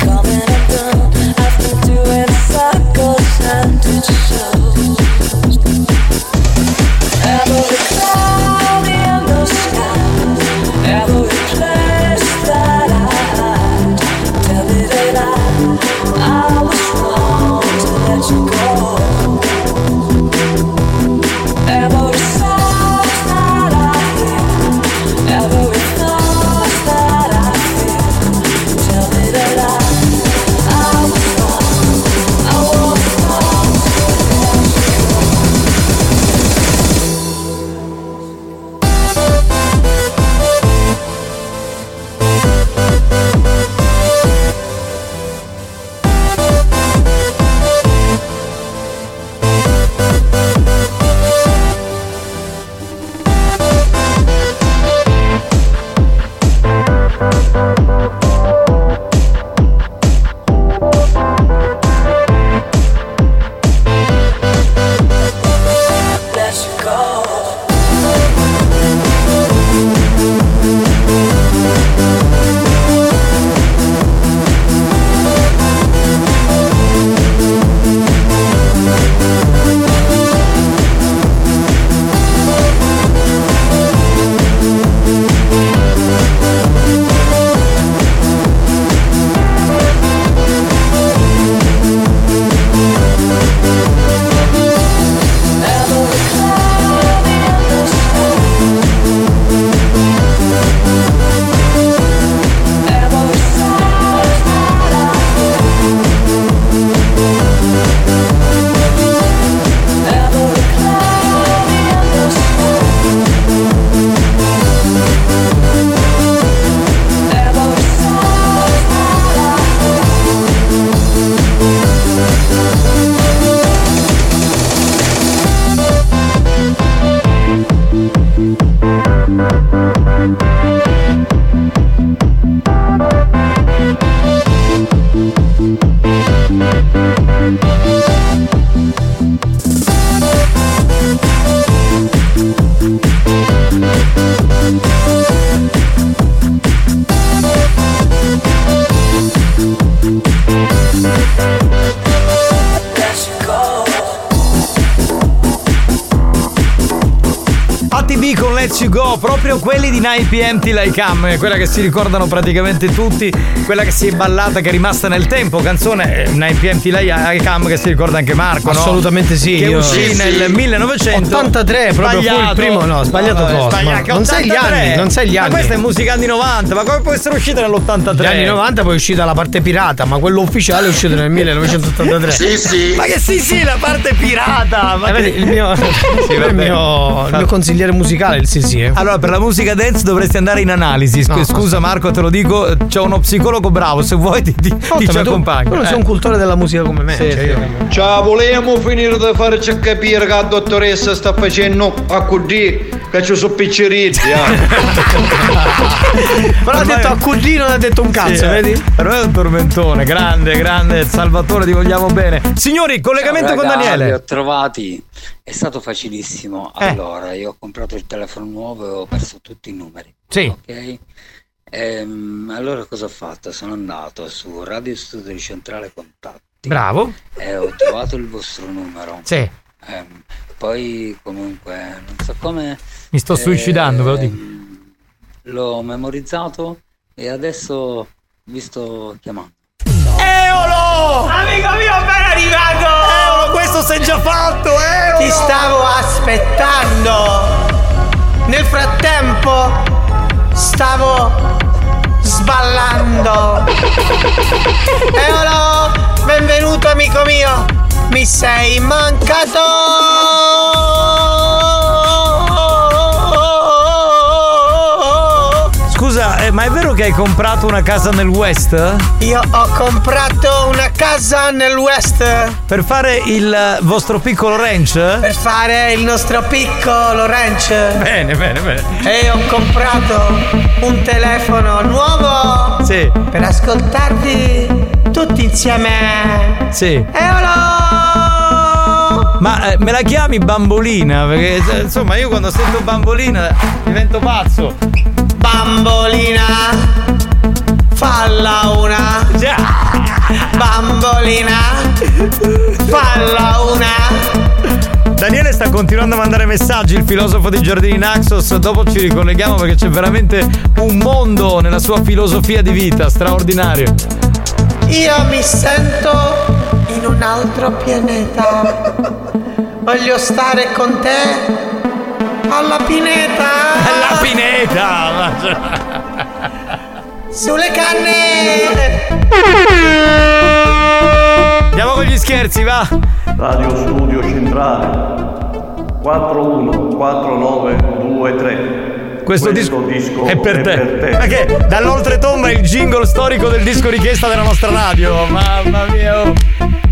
[0.05, 1.12] coming and gone.
[1.38, 5.59] I've been doing circles and it shows.
[7.22, 8.11] Every cloud
[160.33, 163.30] quelli di 9pm Till I Come, quella che si ricordano praticamente tutti,
[163.64, 167.42] quella che si è ballata, che è rimasta nel tempo, canzone eh, 9pm Till I
[167.44, 168.78] Come che si ricorda anche Marco, no?
[168.78, 170.52] Assolutamente sì, Che io- uscì Sì, nel sì.
[170.52, 171.36] 1900.
[171.36, 172.54] 83, proprio fu il Sbagliato.
[172.54, 174.76] primo- no, sbagliato vabbè, cosa, sbagliato, ma non sai gli 83.
[174.80, 175.50] anni, non sai gli Ma anni.
[175.50, 178.16] questa è musica anni 90, ma come può essere uscita nell'83?
[178.16, 181.30] Negli anni 90 poi è uscita la parte pirata, ma quello ufficiale è uscito nel
[181.30, 182.30] 1983.
[182.30, 182.94] Sì, sì.
[182.96, 184.96] Ma che sì, sì, la parte pirata.
[184.96, 186.52] Ma Eh, vedi, il mio, Sì, il vabbè.
[186.52, 188.80] mio, il mio consigliere musicale, il sì sì.
[188.82, 188.90] eh.
[188.94, 191.24] Allora, per la musica dance dovresti andare in analisi.
[191.28, 191.44] No.
[191.44, 195.12] Scusa Marco, te lo dico, c'è uno psicologo bravo, se vuoi ti, ti, ti Ascolta,
[195.12, 195.68] ci accompagno.
[195.70, 195.96] tu non sei Eh.
[195.98, 197.14] un cultore della musica come me.
[197.16, 197.44] Sì, cioè sì.
[197.46, 203.22] io- Ciao, volevamo finire di farci capire che la dottoressa sta facendo a così che
[203.22, 204.20] ci sono picciritti.
[206.64, 208.48] Però ha detto a cugino non ha detto un cazzo, Sì, eh.
[208.48, 208.82] vedi?
[208.94, 212.40] Per me è un tormentone, grande, grande, Salvatore, ti vogliamo bene.
[212.54, 214.04] Signori, collegamento Ciao, con raga, Daniele.
[214.06, 215.02] Li ho trovati.
[215.42, 216.72] È stato facilissimo.
[216.78, 216.86] Eh.
[216.88, 220.12] Allora, io ho comprato il telefono nuovo e ho perso tutti i numeri.
[220.33, 220.47] Sì.
[220.47, 220.99] Ok?
[221.70, 223.53] Ehm, allora cosa ho fatto?
[223.53, 226.68] Sono andato su Radio Studio di Centrale Contatti.
[226.68, 227.12] Bravo.
[227.37, 229.20] E ho trovato il vostro numero.
[229.24, 229.49] Sì.
[229.87, 230.22] Ehm,
[230.57, 232.78] poi comunque non so come.
[233.11, 234.35] Mi sto suicidando, ve lo dico.
[234.35, 234.93] ehm,
[235.47, 236.80] L'ho memorizzato
[237.14, 238.09] e adesso
[238.45, 239.53] vi sto chiamando.
[239.85, 241.26] Eolo!
[241.26, 242.87] Amico mio, appena arrivato!
[243.45, 245.18] Eolo, questo sei già fatto, Eolo!
[245.18, 247.61] Ti stavo aspettando!
[248.47, 250.01] Nel frattempo
[250.62, 251.32] stavo
[252.20, 253.64] sballando!
[255.12, 255.90] Eolo,
[256.24, 257.66] benvenuto amico mio!
[258.10, 260.82] Mi sei mancato!
[266.53, 268.94] Ma è vero che hai comprato una casa nel West?
[269.18, 272.22] Io ho comprato una casa nel West
[272.66, 274.92] Per fare il eh, vostro piccolo ranch?
[275.20, 277.68] per fare il nostro piccolo ranch.
[277.98, 278.82] Bene, bene, bene.
[279.05, 280.26] E ho comprato
[280.80, 283.11] un telefono nuovo Sì.
[283.30, 286.68] per ascoltarvi tutti insieme.
[286.70, 286.94] Sì.
[287.12, 287.71] Eolo!
[289.43, 291.26] Ma eh, me la chiami bambolina?
[291.26, 294.76] Perché eh, insomma io quando sento bambolina divento pazzo.
[295.34, 296.45] Bambolina,
[297.93, 299.26] falla una.
[300.57, 301.59] Bambolina,
[302.86, 305.11] falla una.
[305.14, 308.55] Daniele sta continuando a mandare messaggi, il filosofo dei giardini Naxos.
[308.59, 313.93] Dopo ci ricolleghiamo perché c'è veramente un mondo nella sua filosofia di vita, straordinario.
[314.86, 319.21] Io mi sento in un altro pianeta.
[319.83, 321.11] Voglio stare con te
[322.49, 323.51] alla pineta.
[323.99, 325.33] La pineta!
[327.28, 329.09] Sulle canne.
[331.70, 332.87] Andiamo con gli scherzi, va!
[333.37, 334.87] Radio Studio Centrale
[336.01, 338.91] 414923
[339.33, 341.11] Questo, disco, è per te.
[341.12, 345.24] Ma che dall'oltretomba è il jingle storico del disco richiesta della nostra radio.
[345.24, 346.35] Mamma mia, oh.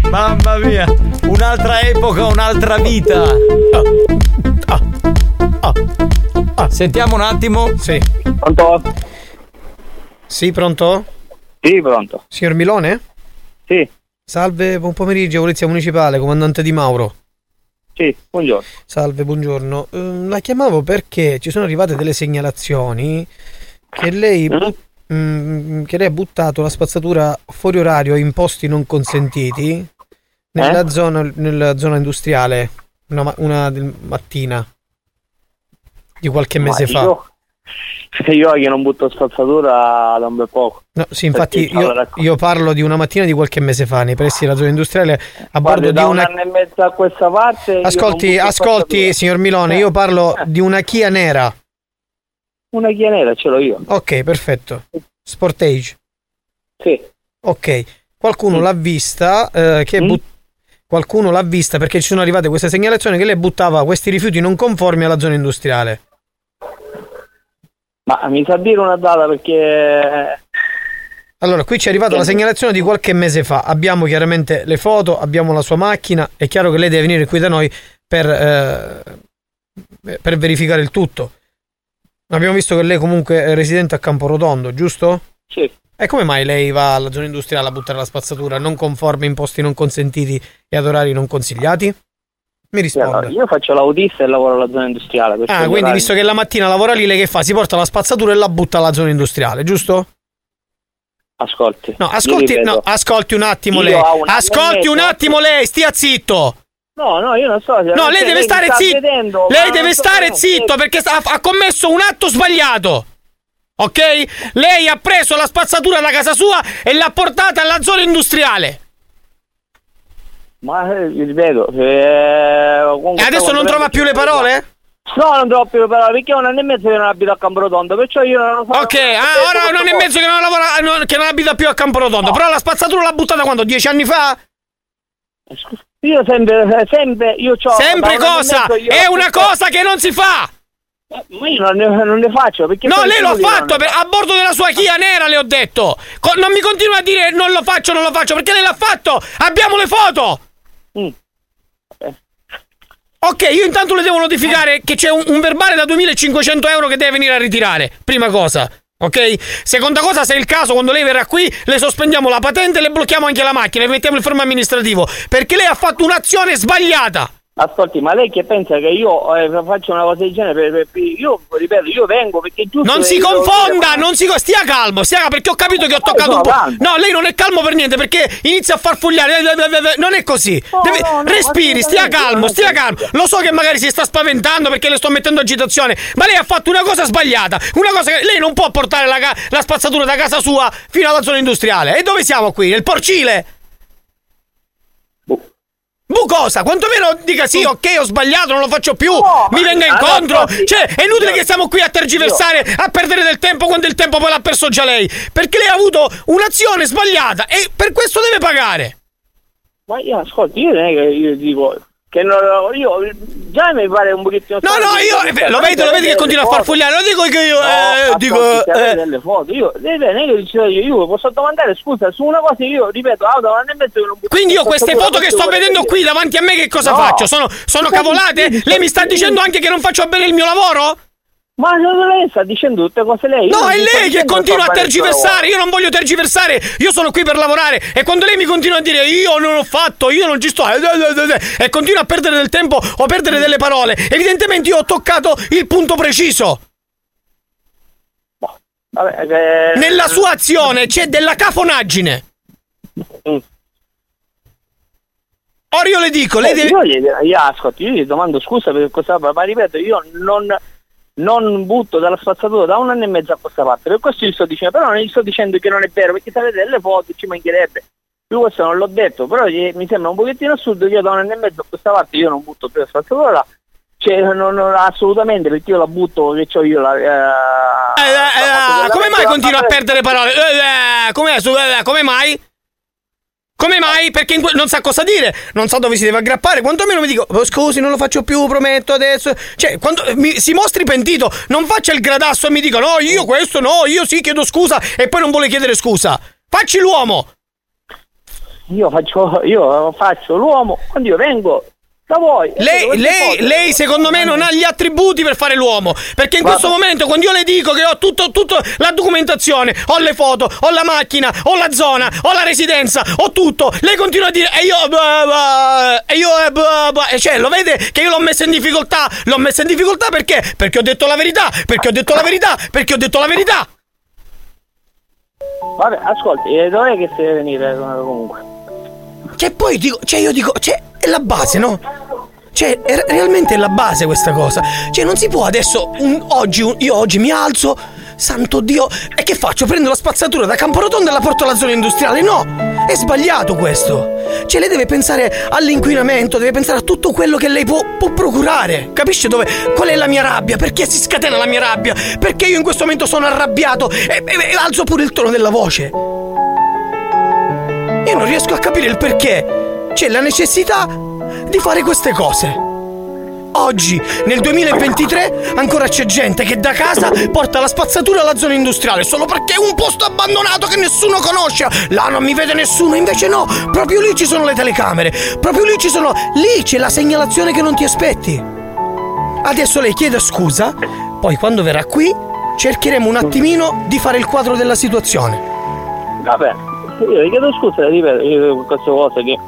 [0.09, 0.87] mamma mia.
[1.25, 3.25] Un'altra epoca, un'altra vita.
[4.65, 4.81] Ah.
[5.61, 5.73] Ah.
[6.55, 6.71] Ah.
[6.71, 7.77] Sentiamo un attimo.
[7.77, 8.01] Sì.
[8.39, 8.83] Pronto?
[10.27, 11.05] Sì, pronto?
[11.61, 12.25] Sì, pronto.
[12.27, 13.01] Signor Milone?
[13.67, 13.87] Sì.
[14.25, 17.17] Salve, buon pomeriggio, Polizia Municipale, comandante Di Mauro.
[18.01, 18.67] Sì, buongiorno.
[18.87, 19.89] Salve, buongiorno.
[19.91, 23.27] Ehm, la chiamavo perché ci sono arrivate delle segnalazioni
[23.91, 24.49] che lei,
[25.13, 29.87] mm, che lei ha buttato la spazzatura fuori orario in posti non consentiti
[30.53, 30.89] nella, Eh?
[30.89, 32.71] zona, nella zona industriale
[33.09, 34.67] una, una mattina
[36.19, 37.03] di qualche mese Ma fa.
[37.03, 37.30] Io,
[38.29, 40.83] io che non butto spazzatura da un bel poco.
[40.93, 44.45] No, sì, infatti io, io parlo di una mattina di qualche mese fa nei pressi
[44.45, 45.21] della zona industriale
[45.53, 47.81] a Guardi, bordo di un una anno e mezzo a questa parte.
[47.81, 51.55] Ascolti, ascolti, signor Milone, io parlo di una Kia nera.
[52.71, 53.81] Una Kia nera ce l'ho io.
[53.87, 54.85] Ok, perfetto.
[55.23, 55.97] Sportage.
[56.83, 57.01] Sì.
[57.43, 57.85] Ok.
[58.17, 60.23] Qualcuno l'ha vista, eh, che but-
[60.87, 64.57] qualcuno l'ha vista perché ci sono arrivate queste segnalazioni che lei buttava questi rifiuti non
[64.57, 66.01] conformi alla zona industriale.
[68.11, 70.41] Ma mi sa dire una data perché.
[71.39, 73.63] Allora, qui ci è arrivata la segnalazione di qualche mese fa.
[73.63, 76.29] Abbiamo chiaramente le foto, abbiamo la sua macchina.
[76.37, 77.71] È chiaro che lei deve venire qui da noi
[78.07, 79.03] per, eh,
[80.21, 81.33] per verificare il tutto.
[82.33, 85.21] Abbiamo visto che lei comunque è residente a Camporotondo, giusto?
[85.47, 85.71] Sì.
[85.97, 89.35] E come mai lei va alla zona industriale a buttare la spazzatura non conforme in
[89.35, 91.95] posti non consentiti e ad orari non consigliati?
[92.73, 93.29] Mi risponda.
[93.29, 95.45] Io faccio l'autista e lavoro alla zona industriale.
[95.47, 97.43] Ah, quindi orari- visto che la mattina lavora lì, lei che fa?
[97.43, 100.07] Si porta la spazzatura e la butta alla zona industriale, giusto?
[101.37, 101.95] Ascolti.
[101.99, 103.95] No, ascolti, no, ascolti un attimo io lei.
[103.95, 106.57] un Ascolti un attimo lei, stia zitto.
[106.95, 107.81] No, no, io non so.
[107.81, 109.01] No, lei deve stare sta zitto.
[109.01, 113.07] vedendo, Lei deve so stare zitto perché ha commesso un atto sbagliato.
[113.77, 114.01] Ok?
[114.53, 118.81] Lei ha preso la spazzatura da casa sua e l'ha portata alla zona industriale.
[120.63, 122.85] Ma eh, ripeto, eh,
[123.17, 124.75] E adesso non trova più le parole?
[125.17, 127.33] No, non trovo più le parole perché è un anno e mezzo che non abito
[127.33, 128.79] a Camprotondo, perciò io non lo so.
[128.79, 131.67] Ok, ah, ora un anno e mezzo che non lavora, non- che non abita più
[131.67, 132.31] a Camporotondo.
[132.31, 133.65] Però la spazzatura l'ha buttata quando?
[133.65, 134.37] Dieci anni fa?
[136.03, 137.71] Io sempre, sempre, io c'ho...
[137.73, 138.67] Sempre un cosa?
[138.77, 140.49] io- È una cosa che non si fa!
[141.41, 142.87] Ma io non ne, non ne faccio perché...
[142.87, 145.97] No, lei l'ha fatto per- a bordo della sua Kia nera, le ho detto.
[146.37, 149.21] Non mi continua a dire non lo faccio, non lo faccio, perché lei l'ha fatto.
[149.39, 150.39] Abbiamo le foto.
[150.99, 151.09] Mm.
[153.23, 156.97] Ok, io intanto le devo notificare che c'è un, un verbale da 2500 euro che
[156.97, 157.93] deve venire a ritirare.
[158.03, 158.71] Prima cosa.
[159.03, 159.63] Ok?
[159.63, 162.83] Seconda cosa, se è il caso, quando lei verrà qui, le sospendiamo la patente e
[162.83, 165.09] le blocchiamo anche la macchina e mettiamo il fermo amministrativo.
[165.29, 167.31] Perché lei ha fatto un'azione sbagliata.
[167.63, 170.71] Ascolti, ma lei che pensa che io eh, faccio una cosa del genere?
[170.71, 172.91] Per, per- io, ripeto, io vengo perché è giusto...
[172.91, 174.27] Non si confonda, non si.
[174.37, 176.51] Stia calmo, stia calmo, perché ho capito che ho toccato un po'.
[176.79, 179.41] No, lei non è calmo per niente perché inizia a farfugliare.
[179.41, 179.43] eh,
[179.99, 180.63] Non è così.
[180.83, 182.97] Deve- no, no, respiri, stia calmo, stia calmo.
[183.13, 186.45] Lo so che magari si sta spaventando perché le sto mettendo agitazione, ma lei ha
[186.45, 187.59] fatto una cosa sbagliata.
[187.75, 189.19] Una cosa che lei non può portare la,
[189.51, 191.99] la spazzatura da casa sua fino alla zona industriale.
[191.99, 192.71] E dove siamo qui?
[192.71, 193.45] Nel porcile?
[196.11, 196.65] Bu cosa?
[196.65, 199.13] Quantomeno dica sì, ok, ho sbagliato, non lo faccio più.
[199.51, 200.39] Mi venga allora, incontro.
[200.39, 203.87] ascolti, Cioè, è inutile io- che siamo qui a tergiversare, a perdere del tempo quando
[203.87, 205.09] il tempo poi l'ha perso già lei.
[205.33, 208.99] Perché lei ha avuto un'azione sbagliata e per questo deve pagare.
[209.85, 211.77] Ma io, ascolti, io non è che io dico...
[212.11, 212.99] Che non, io
[213.53, 214.59] già mi pare un pochettino...
[214.63, 216.93] No, no, io cioè, lo vedi, lo vedi che continua a farfugliare.
[216.97, 218.65] Lo dico che io, No, eh, dico.
[218.67, 222.41] eh, delle foto, io, eh, non che dicevo io, io posso domandare scusa su una
[222.41, 224.97] cosa che io ripeto, ah, da un anno e mezzo che non Quindi io queste
[224.97, 226.97] foto che sto vedendo qui davanti a me che cosa No.
[226.97, 227.29] faccio?
[227.29, 228.61] Sono, sono cavolate?
[228.65, 230.97] Lei mi sta dicendo anche che non faccio bene il mio lavoro?
[231.61, 233.49] Ma non lei sta dicendo tutte cose lei.
[233.49, 235.47] No, è lei che continua a tergiversare.
[235.49, 236.59] Io non voglio tergiversare.
[236.79, 237.83] Io sono qui per lavorare.
[237.95, 240.65] E quando lei mi continua a dire io non ho fatto, io non ci sto,
[241.59, 245.37] e continua a perdere del tempo o a perdere delle parole, evidentemente io ho toccato
[245.51, 246.61] il punto preciso.
[248.41, 248.59] lavoro.
[248.93, 252.25] Vabbè, eh, Nella sua azione c'è della cafonaggine.
[253.29, 253.37] Mm.
[255.73, 256.69] Ora io le dico, lei Eh, deve.
[256.69, 260.47] Io, gli, io ascolti, io gli domando scusa per questa ma ma ripeto, io non,
[261.23, 264.33] non butto dalla spazzatura da un anno e mezzo a questa parte, per questo gli
[264.33, 266.81] sto dicendo, però non gli sto dicendo che non è vero, perché se avete delle
[266.81, 267.85] foto ci mancherebbe.
[268.33, 271.19] Io questo non l'ho detto, però mi sembra un pochettino assurdo che io da un
[271.19, 273.47] anno e mezzo a questa parte io non butto più la spazzatura là.
[273.97, 276.97] Cioè, non, non- assolutamente, perché io la butto che ho io la...
[276.97, 280.31] eh, Eh, eh, eh, come mai continua a perdere parole?
[280.33, 282.41] Eh, eh, come, eh, come mai?
[283.61, 284.11] Come mai?
[284.11, 286.63] Perché que- non sa cosa dire, non sa dove si deve aggrappare.
[286.63, 289.35] Quantomeno mi dico, "Oh, scusi, non lo faccio più, prometto adesso.
[289.55, 293.27] Cioè, quando mi- si mostri pentito, non faccia il gradasso e mi dica, no, io
[293.27, 296.19] questo no, io sì chiedo scusa e poi non vuole chiedere scusa.
[296.49, 297.29] Facci l'uomo.
[298.69, 301.65] Io faccio, io faccio l'uomo, quando io vengo
[302.11, 302.53] da voi...
[302.57, 305.95] Lei, queste lei, foto- lei, secondo me non ha gli attributi per fare l'uomo.
[306.17, 309.99] Perché in questo momento, quando io le dico che ho tutto, tutto la documentazione, ho
[310.01, 314.27] le foto, ho la macchina, ho la zona, ho la residenza, ho tutto, lei continua
[314.27, 314.77] a dire e io.
[316.07, 316.47] E io.
[316.47, 319.09] eh, bah, bah", e cioè, lo vede che io l'ho messa in difficoltà?
[319.27, 320.43] L'ho messa in difficoltà perché?
[320.57, 323.69] Perché ho detto la verità, perché ho detto la verità, perché ho detto la verità.
[325.79, 328.60] Vabbè, ascolti, eh, dov'è che si deve venire eh, comunque?
[329.41, 331.81] Che poi dico, cioè io dico, cioè è la base, no?
[332.53, 334.61] Cioè, è, realmente è la base questa cosa.
[334.91, 337.75] Cioè, non si può adesso, un- oggi, un- io oggi mi alzo,
[338.17, 338.87] santo Dio,
[339.17, 339.65] e che faccio?
[339.65, 342.21] Prendo la spazzatura da Camporotondo e la porto alla zona industriale?
[342.21, 342.45] No,
[342.87, 344.45] è sbagliato questo.
[344.47, 348.91] Cioè, lei deve pensare all'inquinamento, deve pensare a tutto quello che lei può, può procurare.
[348.93, 349.47] Capisce dove?
[349.75, 350.59] Qual è la mia rabbia?
[350.59, 351.95] Perché si scatena la mia rabbia?
[352.19, 355.49] Perché io in questo momento sono arrabbiato e, e- e alzo pure il tono della
[355.49, 355.91] voce.
[358.07, 359.89] Io non riesco a capire il perché.
[359.95, 362.69] C'è la necessità di fare queste cose.
[363.53, 369.03] Oggi, nel 2023, ancora c'è gente che da casa porta la spazzatura alla zona industriale
[369.03, 371.67] solo perché è un posto abbandonato che nessuno conosce.
[371.89, 375.77] Là non mi vede nessuno, invece no, proprio lì ci sono le telecamere, proprio lì
[375.79, 376.13] ci sono.
[376.35, 378.43] Lì c'è la segnalazione che non ti aspetti.
[379.43, 380.73] Adesso lei chiede scusa,
[381.21, 382.15] poi quando verrà qui
[382.57, 385.49] cercheremo un attimino di fare il quadro della situazione.
[386.23, 386.70] Vabbè,
[387.05, 389.39] io vi chiedo scusa, ripeto, io queste cose che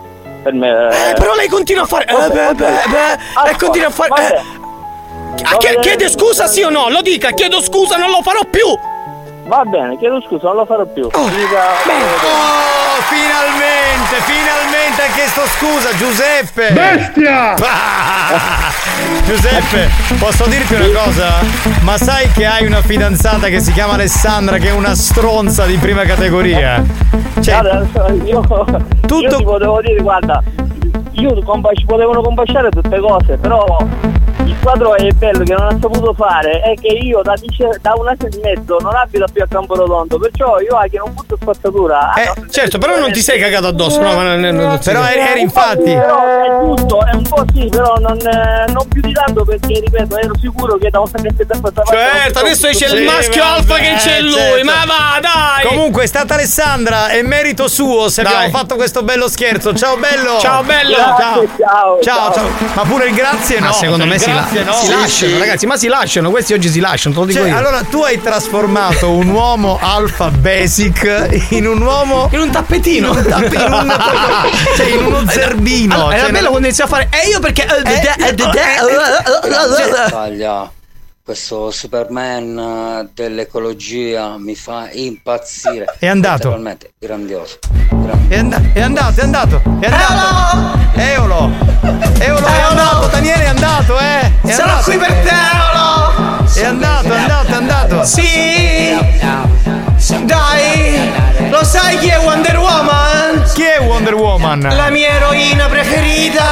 [0.43, 0.69] per me...
[0.71, 2.05] Eh, però lei continua a fare.
[2.07, 4.37] Eh, beh, beh, beh, e continua a fare.
[4.37, 4.41] Eh.
[5.45, 6.89] Ah, chie- chiede scusa sì o no?
[6.91, 8.67] Lo dica, chiedo scusa, non lo farò più!
[9.47, 11.05] Va bene, chiedo scusa, non lo farò più.
[11.05, 11.81] Dica-
[12.23, 16.73] Oh, finalmente, finalmente ha chiesto scusa Giuseppe!
[16.73, 17.55] Bestia!
[19.27, 19.89] Giuseppe,
[20.19, 21.29] posso dirti una cosa?
[21.81, 25.77] Ma sai che hai una fidanzata che si chiama Alessandra che è una stronza di
[25.77, 26.85] prima categoria?
[27.41, 28.45] Cioè, Guarda, io,
[29.19, 30.41] io ti potevo dire, guarda,
[31.13, 33.65] io combaci- potevano combaciare tutte cose, però
[34.45, 37.93] il quadro è bello che non ha saputo fare è che io da, dice- da
[37.97, 41.37] un anno e mezzo non abito più a Campo Rotondo, perché io anche non butto
[41.41, 42.13] spazzatura.
[42.15, 44.15] Eh, Certo, però non ti sei cagato addosso, no?
[44.15, 45.93] Ma non- non- Però eri, eri infatti.
[45.93, 49.81] Però è giusto, è un po' sì, però non, eh, non più di tanto perché
[49.81, 51.41] ripeto, ero sicuro che da un anno e mezzo
[51.87, 54.65] Certo, adesso c'è il maschio alfa che c'è lui, certo.
[54.65, 55.67] ma va, dai!
[55.67, 58.33] Comunque è stata Alessandra, è merito suo se Dai.
[58.35, 59.75] abbiamo fatto questo bello scherzo.
[59.75, 60.39] Ciao bello!
[60.39, 60.95] Ciao, bello!
[60.97, 62.33] Ciao, Grazie, ciao, ciao, ciao.
[62.33, 62.49] ciao.
[62.75, 63.67] Ma pure il grazie no.
[63.67, 64.73] Ma secondo cioè, me si, grazie no.
[64.73, 65.39] si Sì, lasciano, sì.
[65.39, 67.57] ragazzi, ma si lasciano, questi oggi si lasciano, te lo dico Cioè, io.
[67.57, 73.17] allora tu hai trasformato un uomo alfa basic in un uomo in un tappetino, in
[73.19, 73.95] un, tapp- in un-
[74.77, 75.95] cioè in uno zerbino.
[75.95, 78.35] Allora, era Cioè, bello quando inizia a fare e io perché eh,
[81.33, 85.87] Questo Superman eh, dell'ecologia mi fa impazzire.
[85.99, 86.49] È andato.
[86.49, 87.59] Letteralmente grandioso.
[88.29, 90.79] È, and- è andato, è andato, è andato.
[90.93, 91.51] Eolo!
[92.19, 94.31] Eolo è andato, Daniele è andato, eh!
[94.43, 94.91] È Sono andato.
[94.91, 96.42] qui per te, Eolo!
[96.55, 98.05] È andato, è andato, è andato.
[98.05, 98.97] Sì!
[100.25, 101.11] Dai!
[101.49, 103.45] Lo sai chi è Wonder Woman?
[103.55, 104.61] Chi è Wonder Woman?
[104.71, 106.45] La mia eroina preferita!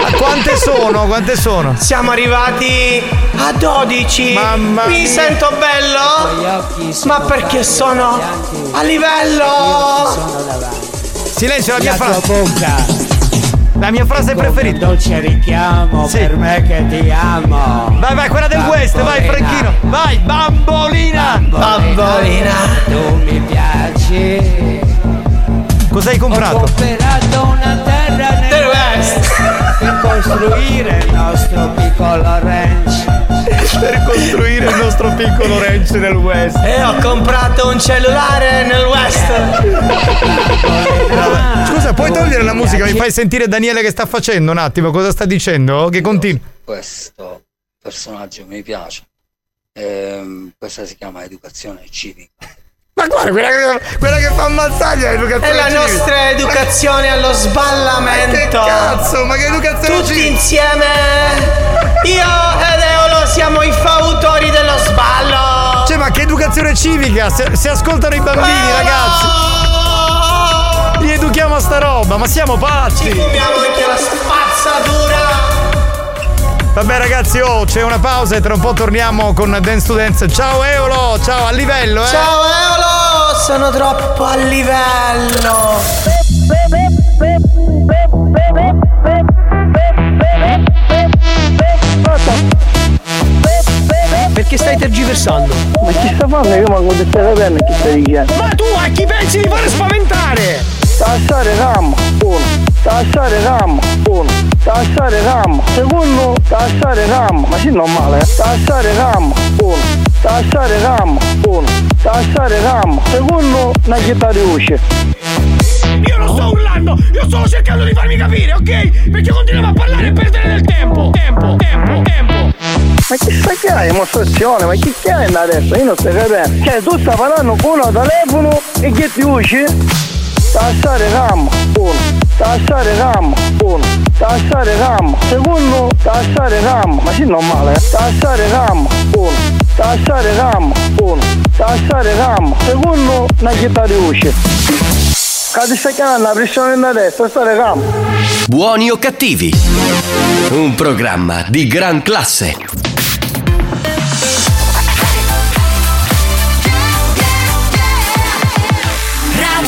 [0.00, 1.06] Ma quante sono?
[1.06, 1.74] Quante sono?
[1.78, 3.02] Siamo arrivati
[3.36, 4.32] a 12!
[4.34, 5.08] Mamma Mi mia.
[5.08, 6.92] sento bello?
[7.04, 8.20] Ma perché sono
[8.72, 10.74] a livello?
[11.34, 13.05] Silenzio, la mia frase.
[13.78, 14.86] La mia frase preferita.
[14.86, 16.18] dolce richiamo Sì.
[16.18, 17.96] per me che ti amo.
[18.00, 19.72] Vai, vai, quella del West, vai, Franchino.
[19.82, 21.38] Vai, bambolina.
[21.46, 22.52] Bambolina,
[22.86, 24.80] tu mi piaci.
[25.90, 26.58] Cosa hai Ho comprato?
[26.58, 29.78] comprato una terra nel Del West.
[29.78, 33.05] per costruire il nostro piccolo ranch.
[33.78, 36.56] Per costruire il nostro piccolo ranch nel West.
[36.56, 39.26] E ho comprato un cellulare nel West!
[41.68, 42.84] Scusa, puoi togliere la musica?
[42.84, 44.90] Mi fai sentire Daniele che sta facendo un attimo?
[44.90, 45.88] Cosa sta dicendo?
[45.88, 46.40] Che continua.
[46.64, 47.44] Questo
[47.80, 49.02] personaggio mi piace.
[49.72, 52.32] Ehm, questa si chiama educazione civica.
[52.98, 55.80] Ma guarda, quella che, quella che fa ammazzaglia è educazione È la civica.
[55.80, 58.32] nostra educazione allo sballamento!
[58.32, 60.28] Ma che cazzo, ma che educazione Tutti civica?
[60.28, 60.86] insieme!
[62.04, 62.24] Io
[62.72, 65.84] ed Eolo siamo i fautori dello sballo!
[65.86, 67.28] Cioè, ma che educazione civica?
[67.28, 69.26] Se, se ascoltano i bambini, ragazzi.
[71.00, 73.10] Li educhiamo a sta roba, ma siamo pazzi!
[73.10, 75.55] Fumiamo anche la spazzatura!
[76.76, 80.28] Vabbè ragazzi, oh, c'è una pausa e tra un po' torniamo con Dance to Dance.
[80.28, 82.06] Ciao Eolo, ciao a livello, eh!
[82.06, 83.34] Ciao Eolo!
[83.42, 85.80] Sono troppo a livello!
[94.34, 95.54] Perché stai tergiversando?
[95.82, 96.54] Ma chi sta fanno?
[96.54, 98.34] Io ma come stai sapendo chi stai dicendo?
[98.34, 100.62] Ma tu a chi pensi di fare spaventare?
[100.98, 102.74] Tassare RAM, uno.
[102.86, 104.30] Tassare RAM, uno.
[104.62, 106.36] Tassare RAM, secondo.
[106.46, 108.26] Tassare RAM, ma sì normale, eh?
[108.36, 109.76] Tassare RAM, uno.
[110.20, 111.66] Tassare RAM, uno.
[112.00, 113.72] Tassare RAM, secondo.
[113.86, 114.78] Una chitarra di voce.
[116.06, 119.10] Io non sto urlando, io sto cercando di farmi capire, ok?
[119.10, 121.10] Perché continuiamo a parlare e perdere del tempo.
[121.10, 122.34] Tempo, tempo, tempo.
[122.34, 123.90] Ma che stai che hai?
[123.90, 125.74] Dimostrazione, ma che che hai adesso?
[125.74, 126.64] Io non stai capendo.
[126.64, 130.14] Cioè tu stai parlando con uno telefono e che ti usci?
[130.56, 131.46] Tassare RAM,
[131.76, 131.92] uno.
[132.38, 133.84] Tassare RAM, uno.
[134.16, 135.90] Tassare RAM, secondo.
[136.02, 137.90] Tassare RAM, ma sì normale, eh?
[137.90, 139.30] Tassare RAM, uno.
[139.74, 141.22] Tassare RAM, uno.
[141.54, 143.26] Tassare RAM, secondo.
[143.38, 144.32] Una chitarra di voce.
[145.52, 147.82] Cade stai chiamando la pressione da destra, stare RAM.
[148.46, 149.52] Buoni o cattivi?
[150.52, 152.56] Un programma di gran classe.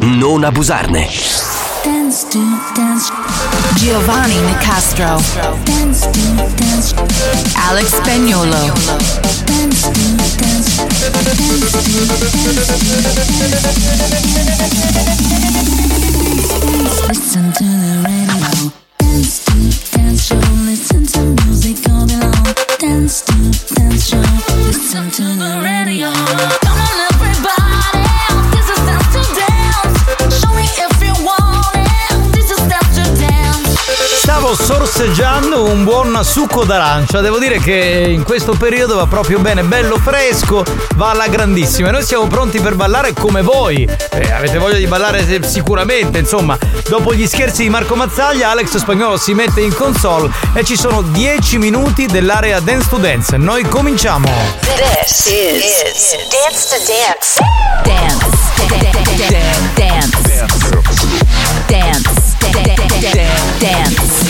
[0.00, 1.06] non abusarne.
[1.82, 2.26] Dance
[2.74, 3.12] dance.
[3.76, 5.20] Giovanni Nicastro.
[5.64, 6.94] Dance dance.
[7.68, 8.72] Alex Spagnolo.
[9.44, 9.90] Dance dance.
[9.90, 10.80] Dance dance.
[17.08, 18.72] Listen to the radio.
[18.98, 19.44] Dance
[19.92, 20.40] dance show.
[20.64, 22.54] Listen to music all day long.
[22.78, 24.22] Dance dance show.
[24.66, 26.59] Listen to the radio.
[34.90, 37.20] Assaggiando un buon succo d'arancia.
[37.20, 40.64] Devo dire che in questo periodo va proprio bene, bello fresco,
[40.96, 41.88] va alla grandissima.
[41.88, 43.88] E noi siamo pronti per ballare come voi.
[44.10, 46.58] Eh, avete voglia di ballare sicuramente, insomma.
[46.88, 51.02] Dopo gli scherzi di Marco Mazzaglia, Alex Spagnolo si mette in console e ci sono
[51.02, 53.36] 10 minuti dell'area Dance to Dance.
[53.36, 54.28] Noi cominciamo.
[54.60, 57.40] This is, Dance to Dance.
[57.84, 58.26] Dance.
[59.76, 60.18] Dance.
[61.68, 62.00] Dance.
[62.00, 62.38] Dance.
[63.58, 64.29] Dance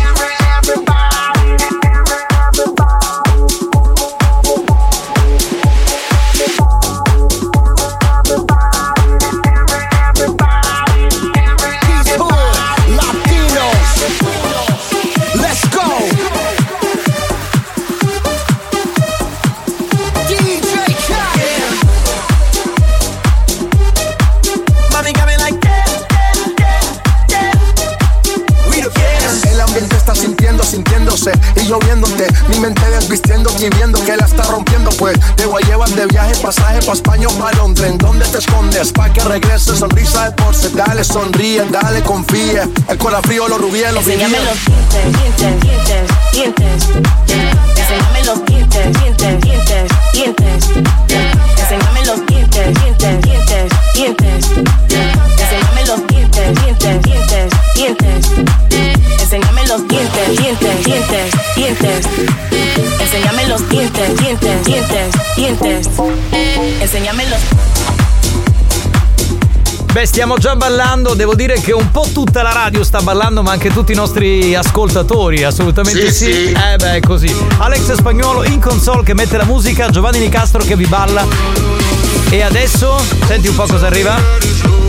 [36.41, 37.91] Pasaje pa' España o pa' Londres.
[37.91, 38.91] ¿En dónde te escondes?
[38.91, 40.69] Pa' que regrese, sonrisa de porce.
[40.69, 42.67] Dale, sonríe, dale, confía.
[42.87, 46.87] El corazón frío, los rubíes, los Enséñame los dientes, dientes, dientes, dientes.
[47.77, 50.69] Enséñame los dientes, dientes, dientes, dientes.
[51.57, 54.45] Enséñame los dientes, dientes, dientes, dientes.
[55.39, 58.31] Enséñame los dientes, dientes, dientes, dientes.
[59.19, 62.05] Enséñame los dientes, dientes, dientes, dientes.
[62.99, 65.89] Enséñame los dientes, dientes, dientes, dientes.
[66.79, 67.39] Enséñame los
[69.91, 73.51] Beh, stiamo già ballando, devo dire che un po' tutta la radio sta ballando, ma
[73.51, 76.31] anche tutti i nostri ascoltatori, assolutamente Sì, sì.
[76.31, 76.51] sì.
[76.51, 77.35] Eh beh, è così.
[77.57, 81.25] Alex Spagnolo in console che mette la musica, Giovanni Nicastro che vi balla.
[82.29, 84.80] E adesso, senti un po' cosa arriva.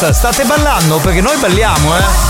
[0.00, 2.27] State ballando perché noi balliamo, eh.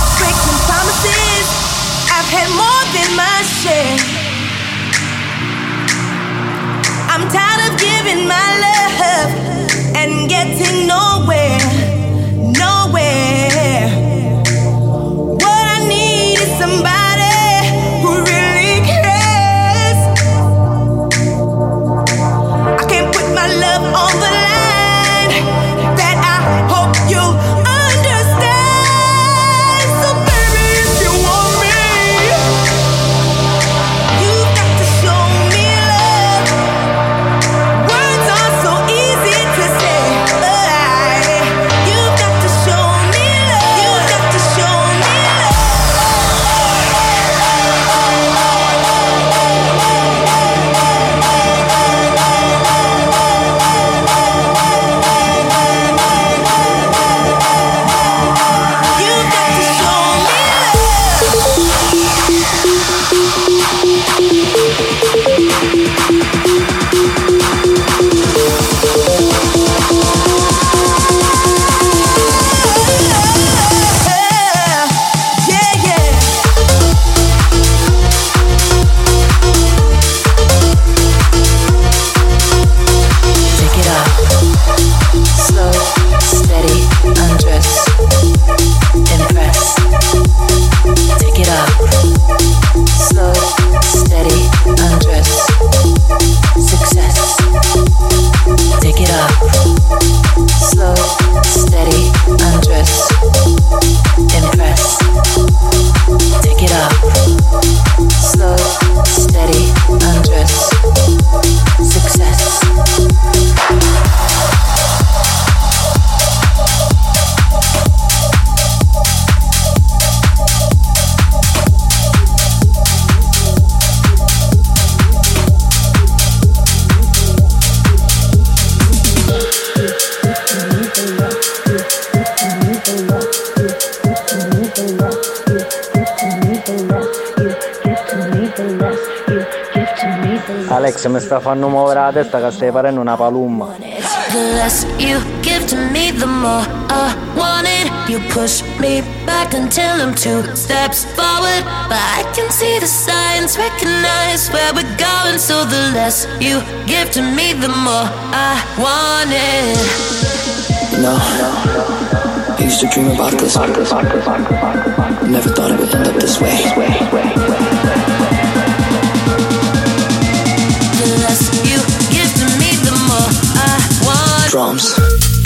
[141.39, 143.77] Alex mi sta fanno muovere la testa che stai parendo una palumma.
[144.31, 147.90] The less you give to me, the more I want it.
[148.09, 151.65] You push me back until I'm two steps forward.
[151.89, 155.39] But I can see the signs, recognize where we're going.
[155.39, 159.78] So the less you give to me, the more I want it.
[161.01, 161.16] No,
[162.59, 163.56] I used to dream about this.
[163.56, 168.08] Never thought it would end up this way.
[174.49, 175.38] Drums.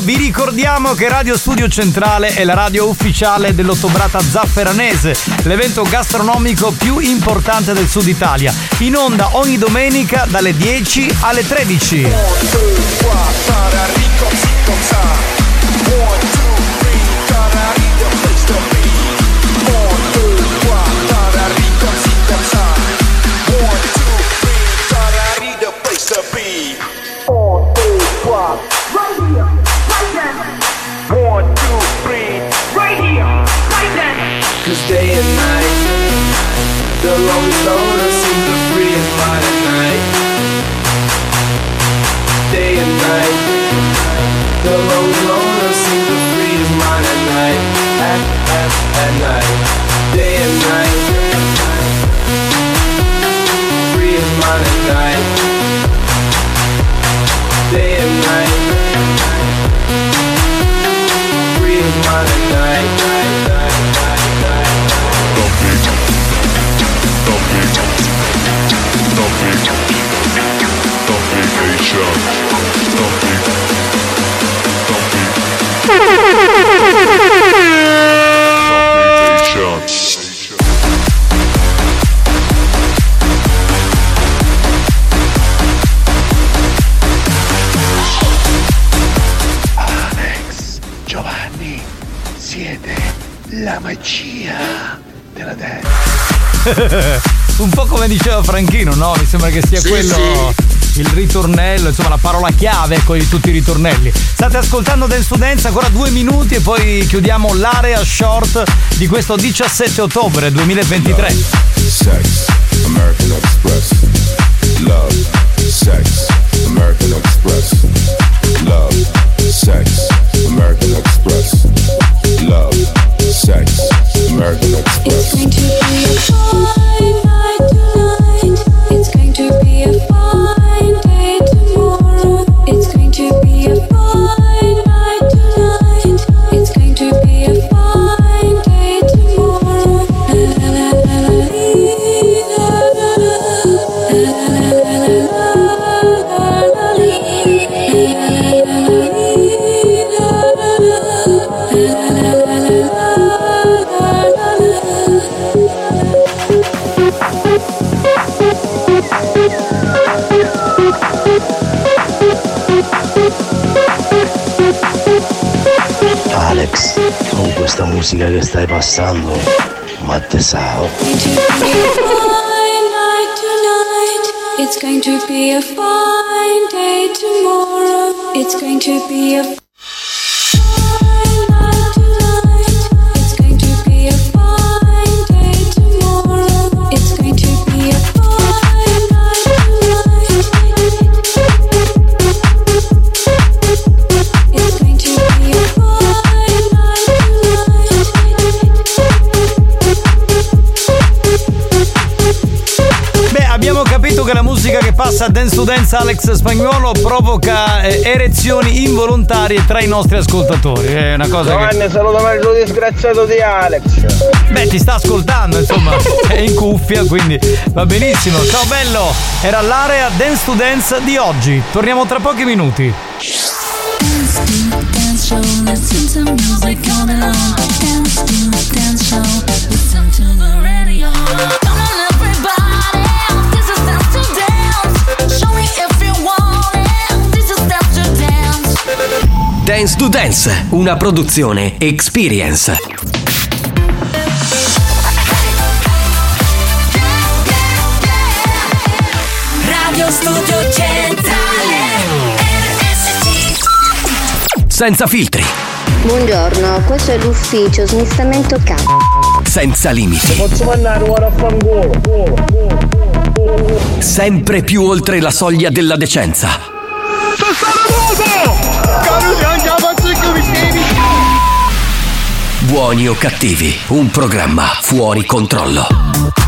[0.00, 6.98] Vi ricordiamo che Radio Studio Centrale è la radio ufficiale dell'Ottobrata Zafferanese, l'evento gastronomico più
[6.98, 8.52] importante del sud Italia.
[8.78, 12.08] In onda ogni domenica dalle 10 alle 13.
[98.24, 99.14] Diceva Franchino, no?
[99.18, 100.53] Mi sembra che sia Sì, quello
[100.96, 104.12] il ritornello, insomma la parola chiave ecco, di tutti i ritornelli.
[104.14, 108.62] State ascoltando Dance to Dance ancora due minuti e poi chiudiamo l'area short
[108.96, 111.34] di questo 17 ottobre 2023.
[111.88, 112.46] Sex,
[112.84, 113.88] American Express.
[114.80, 115.14] Love,
[115.56, 116.26] sex,
[116.66, 117.72] American Express.
[118.62, 118.94] Love,
[119.50, 120.06] sex,
[120.46, 121.66] American Express.
[122.40, 122.92] Love,
[123.32, 123.70] sex,
[124.28, 125.32] American Express.
[168.14, 169.32] Questa musica che stai passando,
[170.04, 170.86] ma te sao.
[170.86, 171.24] fine
[172.90, 174.24] night tonight.
[174.58, 178.14] It's going to be a fine day tomorrow.
[178.34, 179.63] It's going to be a
[205.24, 209.86] musica che passa a Dance to Dance Alex Spagnuolo provoca eh, erezioni involontarie tra i
[209.86, 210.86] nostri ascoltatori.
[210.88, 211.68] È una cosa che.
[211.68, 213.82] Giovanni, salutami il disgraziato di Alex.
[214.50, 215.92] Beh, ti sta ascoltando, insomma,
[216.28, 217.38] è in cuffia, quindi
[217.70, 218.44] va benissimo.
[218.44, 221.62] Ciao bello, era l'area Dance to Dance di oggi.
[221.72, 222.92] Torniamo tra pochi minuti.
[224.14, 224.42] Dance
[228.14, 229.43] to dance show,
[239.64, 239.96] dance.
[239.96, 242.76] To Dance, una produzione Experience.
[249.66, 251.32] Radio Studio Centrale.
[254.66, 255.44] Senza filtri,
[256.02, 258.74] Buongiorno, questo è l'ufficio smistamento K.
[259.44, 261.92] senza limiti, Posso mandare ora a fangolo?
[263.98, 266.73] sempre più oltre la soglia della decenza.
[272.60, 276.43] Buoni o cattivi, un programma fuori controllo.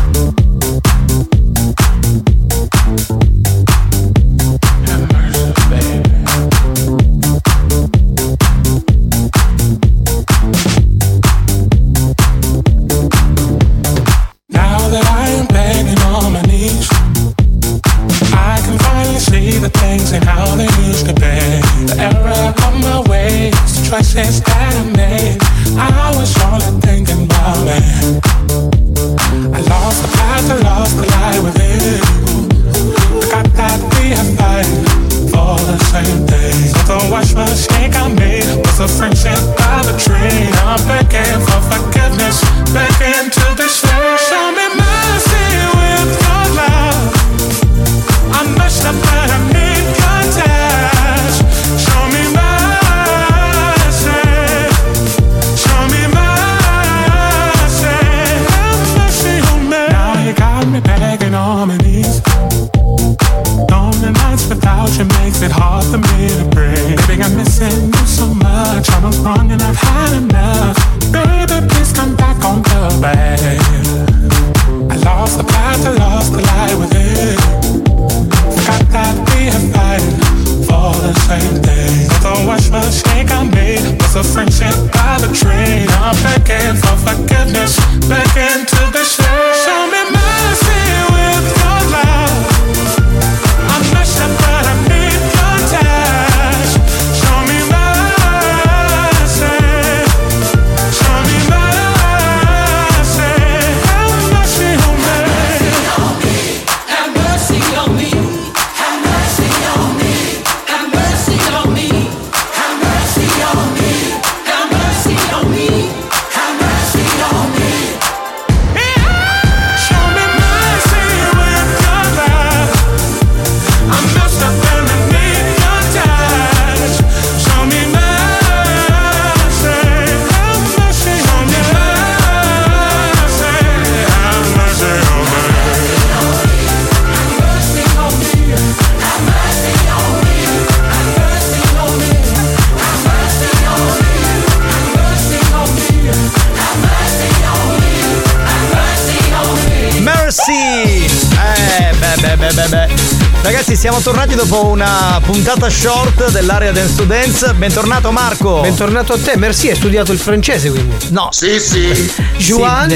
[155.47, 157.53] Puntata short dell'area Dance to Dance.
[157.53, 158.59] Bentornato Marco.
[158.59, 160.93] Bentornato a te, merci, hai studiato il francese quindi.
[161.11, 161.29] No.
[161.31, 162.11] Sì, sì.
[162.35, 162.89] Juan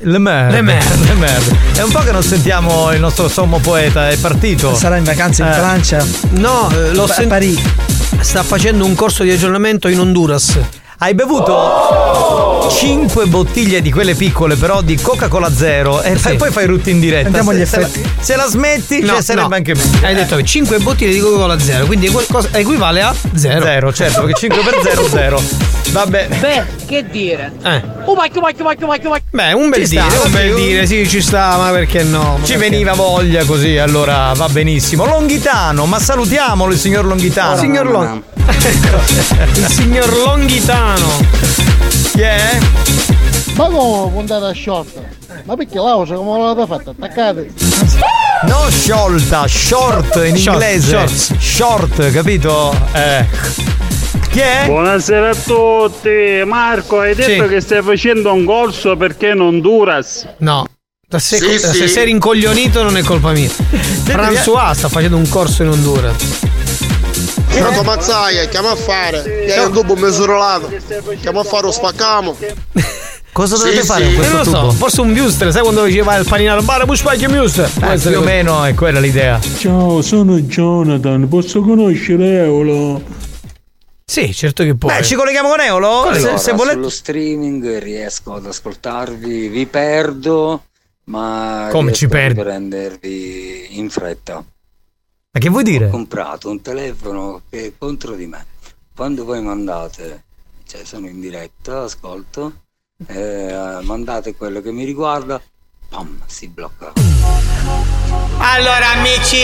[0.00, 0.50] Le Mer.
[0.50, 0.84] Le Mer.
[1.00, 1.42] Le Mer.
[1.72, 4.74] È un po' che non sentiamo il nostro sommo poeta, è partito.
[4.74, 5.54] Sarà in vacanza in Eh.
[5.54, 6.06] Francia.
[6.32, 7.28] No, eh, l'ho A sentito.
[7.28, 7.72] Parigi.
[8.20, 10.58] Sta facendo un corso di aggiornamento in Honduras.
[10.98, 16.64] Hai bevuto 5 bottiglie di quelle piccole, però di Coca-Cola zero e fai- poi fai
[16.66, 17.26] rutti in diretta.
[17.26, 18.10] Andiamo agli se, se la, effetti.
[18.18, 19.54] se la smetti, No, cioè, sarebbe no.
[19.56, 20.06] anche meglio.
[20.06, 23.62] Hai detto che 5 bottiglie di Coca-Cola zero, quindi qualcosa equivale a zero.
[23.62, 25.42] Zero, certo, perché 5 per 0 0.
[25.90, 26.28] Vabbè.
[26.40, 27.52] Beh, che dire?
[27.62, 27.82] Eh.
[28.06, 29.20] Oh, vai, vai, vai, vai, vai.
[29.30, 32.02] Beh, un bel Ci dire, sta, un bel sì, dire, sì, ci sta, ma perché
[32.04, 32.38] no?
[32.38, 32.70] Ma Ci perché?
[32.70, 35.04] veniva voglia così, allora va benissimo.
[35.04, 37.56] Longhitano, ma salutiamolo il signor Longhitano.
[37.58, 38.22] Signor Long.
[39.56, 41.08] Il signor Longhitano.
[42.12, 42.58] Chi è?
[43.56, 45.00] Ma come puntata short?
[45.44, 46.90] Ma perché l'ausa come l'avete fatta?
[46.90, 47.50] Attaccate?
[48.46, 50.88] No sciolta, short in Short, inglese.
[50.90, 51.34] shorts.
[51.38, 52.74] Short, capito?
[52.92, 53.24] Eh.
[54.30, 54.64] Chi è?
[54.66, 57.48] Buonasera a tutti, Marco, hai detto Sì.
[57.48, 60.28] che stai facendo un corso perché in Honduras?
[60.38, 60.66] No.
[61.08, 61.78] Da se, Sì, da sì.
[61.78, 63.48] se sei rincoglionito non è colpa mia.
[64.04, 66.14] François sta facendo un corso in Honduras.
[67.60, 69.22] Pronto Mazzaia, chiama a fare.
[69.22, 70.70] Che è un tubo misurolato.
[71.20, 72.36] Chiama a fare lo spaccamo.
[73.32, 74.16] Cosa Sì, dovete fare con sì.
[74.16, 74.70] Questo non lo so, tubo?
[74.72, 77.70] forse un Buster, sai quando dice vai al panino al bar, puoi spacchi Buster?
[77.82, 79.38] Eh, più o meno è quella l'idea.
[79.58, 83.02] Ciao, sono Jonathan, posso conoscere Eolo?
[84.06, 84.94] Sì, certo che puoi.
[84.96, 86.08] Beh, ci colleghiamo con Eolo?
[86.12, 86.74] Se, Allora, se volete.
[86.76, 90.62] sullo streaming riesco ad ascoltarvi, vi perdo,
[91.04, 92.38] ma Come ci a perdi?
[92.38, 94.42] riprendervi in fretta.
[95.36, 95.88] Ma che vuoi dire?
[95.88, 98.46] Ho comprato un telefono che è contro di me.
[98.94, 100.24] Quando voi mandate,
[100.66, 102.62] cioè sono in diretta, ascolto,
[103.06, 105.38] eh, mandate quello che mi riguarda,
[105.90, 106.94] pam, si blocca.
[108.38, 109.42] Allora amici,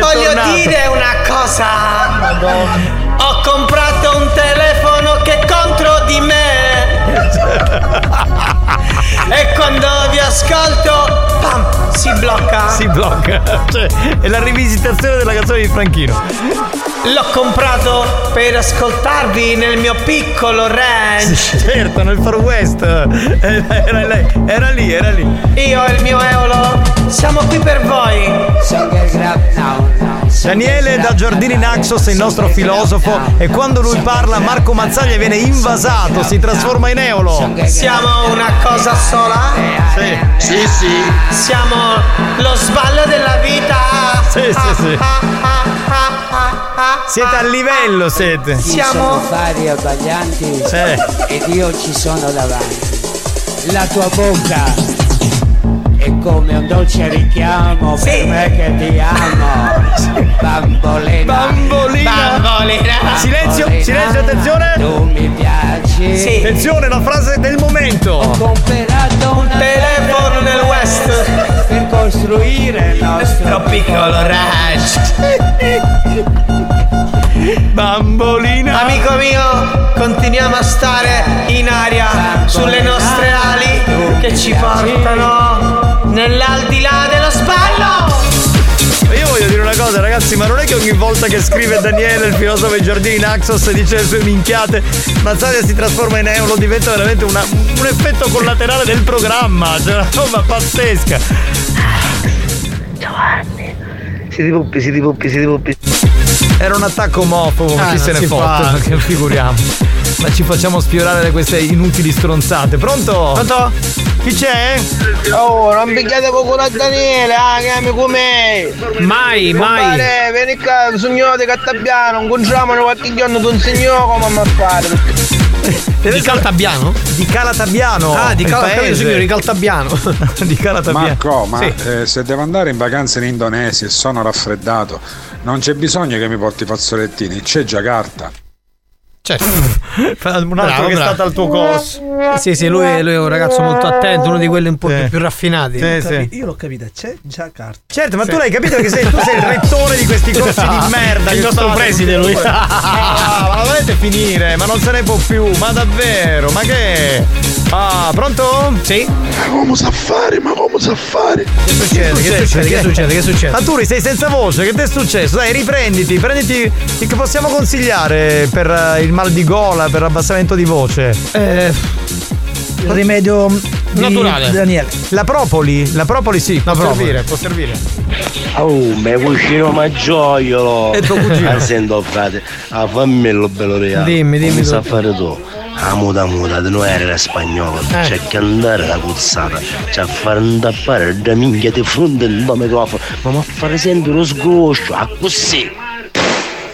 [0.00, 0.54] voglio tornato.
[0.54, 3.01] dire una cosa.
[3.24, 7.04] Ho comprato un telefono che è contro di me.
[9.30, 12.68] e quando vi ascolto, pam, si blocca.
[12.70, 13.40] Si blocca.
[13.70, 13.86] Cioè,
[14.20, 16.20] è la rivisitazione della canzone di Franchino.
[17.04, 21.56] L'ho comprato per ascoltarvi nel mio piccolo ranch.
[21.58, 22.82] Certo, nel Far West.
[22.82, 25.26] Eh, Era, lei, era lì, era lì.
[25.54, 28.30] Io e il mio Eolo siamo qui per voi.
[30.42, 35.36] Daniele da Giardini Naxos è il nostro filosofo e quando lui parla Marco Mazzaglia viene
[35.36, 37.52] invasato, si trasforma in Eolo.
[37.66, 39.52] Siamo una cosa sola?
[39.96, 40.18] Sì.
[40.36, 41.02] Sì, sì.
[41.30, 41.74] Siamo
[42.38, 43.76] lo sballo della vita.
[44.28, 44.98] Sì, sì, sì.
[47.06, 48.58] Siete a livello, siete.
[48.58, 50.76] Siamo vari abbaglianti Sì.
[51.34, 53.00] ed io ci sono davanti.
[53.72, 54.64] La tua bocca
[55.98, 59.81] è come un dolce richiamo per me che ti amo.
[60.42, 61.24] Bambolina.
[61.24, 62.10] Bambolina.
[62.40, 63.16] Bambolina.
[63.16, 64.72] Silenzio, Bambolina, silenzio, attenzione.
[64.76, 66.18] Tu mi piaci.
[66.18, 66.36] Sì.
[66.38, 68.18] Attenzione, la frase del momento.
[68.36, 71.30] Comprato un telefono nel West.
[71.68, 74.98] per costruire il nostro piccolo ranch.
[77.72, 78.80] Bambolina.
[78.82, 82.08] Amico mio, continuiamo a stare in aria
[82.46, 88.31] sulle nostre ali che ci portano nell'aldilà dello sballo.
[89.74, 92.82] Una cosa, ragazzi, ma non è che ogni volta che scrive Daniele, il filosofo dei
[92.82, 94.82] giardini Naxos, e dice le sue minchiate,
[95.22, 99.80] Mazzaglia si trasforma in euro, diventa veramente una- un effetto collaterale del programma.
[99.82, 101.18] Cioè, una roba pazzesca.
[104.28, 105.76] Siete puppi, siete puppi, siete puppi.
[106.62, 108.78] Era un attacco omofobo, ma Ah, chi se ne fotte?
[108.88, 109.58] che figuriamo.
[110.18, 112.76] Ma ci facciamo sfiorare da queste inutili stronzate.
[112.76, 113.32] Pronto?
[113.34, 113.72] Pronto?
[114.22, 114.80] Chi c'è?
[115.32, 118.72] Oh, non picchiate poco da Daniele, ah, che amico me!
[119.00, 119.80] Mai, mai.
[119.82, 125.51] Compare, vieni qua, signore di Cattabbiano, incontriamone qualche giorno con signore come a fare.
[125.62, 126.92] Di Caltabiano?
[127.14, 128.14] Di Calatabiano.
[128.14, 129.98] Ah, di Calatabiano, di Caltabiano.
[130.42, 131.06] di Calatabiano.
[131.06, 131.72] Marco, ma Sì.
[131.88, 135.00] eh, se devo andare in vacanza in Indonesia e sono raffreddato,
[135.42, 138.41] non c'è bisogno che mi porti i fazzolettini, c'è già carta.
[140.22, 140.46] Certo.
[140.48, 142.00] Un altro che è stato al tuo corso.
[142.38, 145.08] Sì, sì, lui, lui è un ragazzo molto attento, uno di quelli un po' più,
[145.08, 145.78] più raffinati.
[145.78, 146.28] Sì, sì.
[146.36, 147.80] Io l'ho capita, c'è già carta.
[147.86, 150.76] Certo, ma tu l'hai capito che sei, tu sei il rettore di questi corsi di
[150.90, 151.30] merda.
[151.32, 152.36] Il che nostro preside, lui.
[152.44, 154.56] Ah, ma la volete finire?
[154.56, 156.50] Ma non se ne può più, ma davvero?
[156.50, 157.24] Ma che?
[157.74, 158.74] Ah, pronto?
[158.82, 159.06] Sì.
[159.08, 160.38] Ma come sa fare?
[160.40, 161.46] Ma come sa fare?
[161.64, 162.20] Che succede?
[162.20, 162.68] Che succede?
[162.68, 163.14] Che succede?
[163.14, 163.56] Che succede?
[163.56, 165.36] Arturi, sei senza voce, che ti è successo?
[165.36, 166.70] Dai, riprenditi, prenditi.
[166.98, 171.16] Che possiamo consigliare per eh, il mal di gola, per abbassamento di voce?
[171.32, 171.72] Eh,
[172.88, 173.46] rimedio
[173.92, 174.50] di Naturale.
[174.50, 174.88] Daniele.
[175.08, 175.90] La propoli?
[175.92, 176.96] La propoli sì, può propoli.
[176.96, 177.72] servire, può servire.
[178.56, 180.92] Oh, mio cugino maggiolo.
[180.92, 181.48] E tuo cugino?
[181.48, 184.04] Ah, sento frate, ah, fammi il bello reale.
[184.04, 184.68] Dimmi, dimmi Come tu.
[184.68, 185.40] sa fare tu?
[185.74, 187.80] Ah, muta muta, non era spagnolo.
[187.80, 188.02] Eh.
[188.02, 189.58] C'è che andare la cuzzata.
[189.90, 193.02] C'è a fare intappare da minchia di fronte il microfono.
[193.22, 195.70] Ma mi fare sempre lo sgoscio, ah così.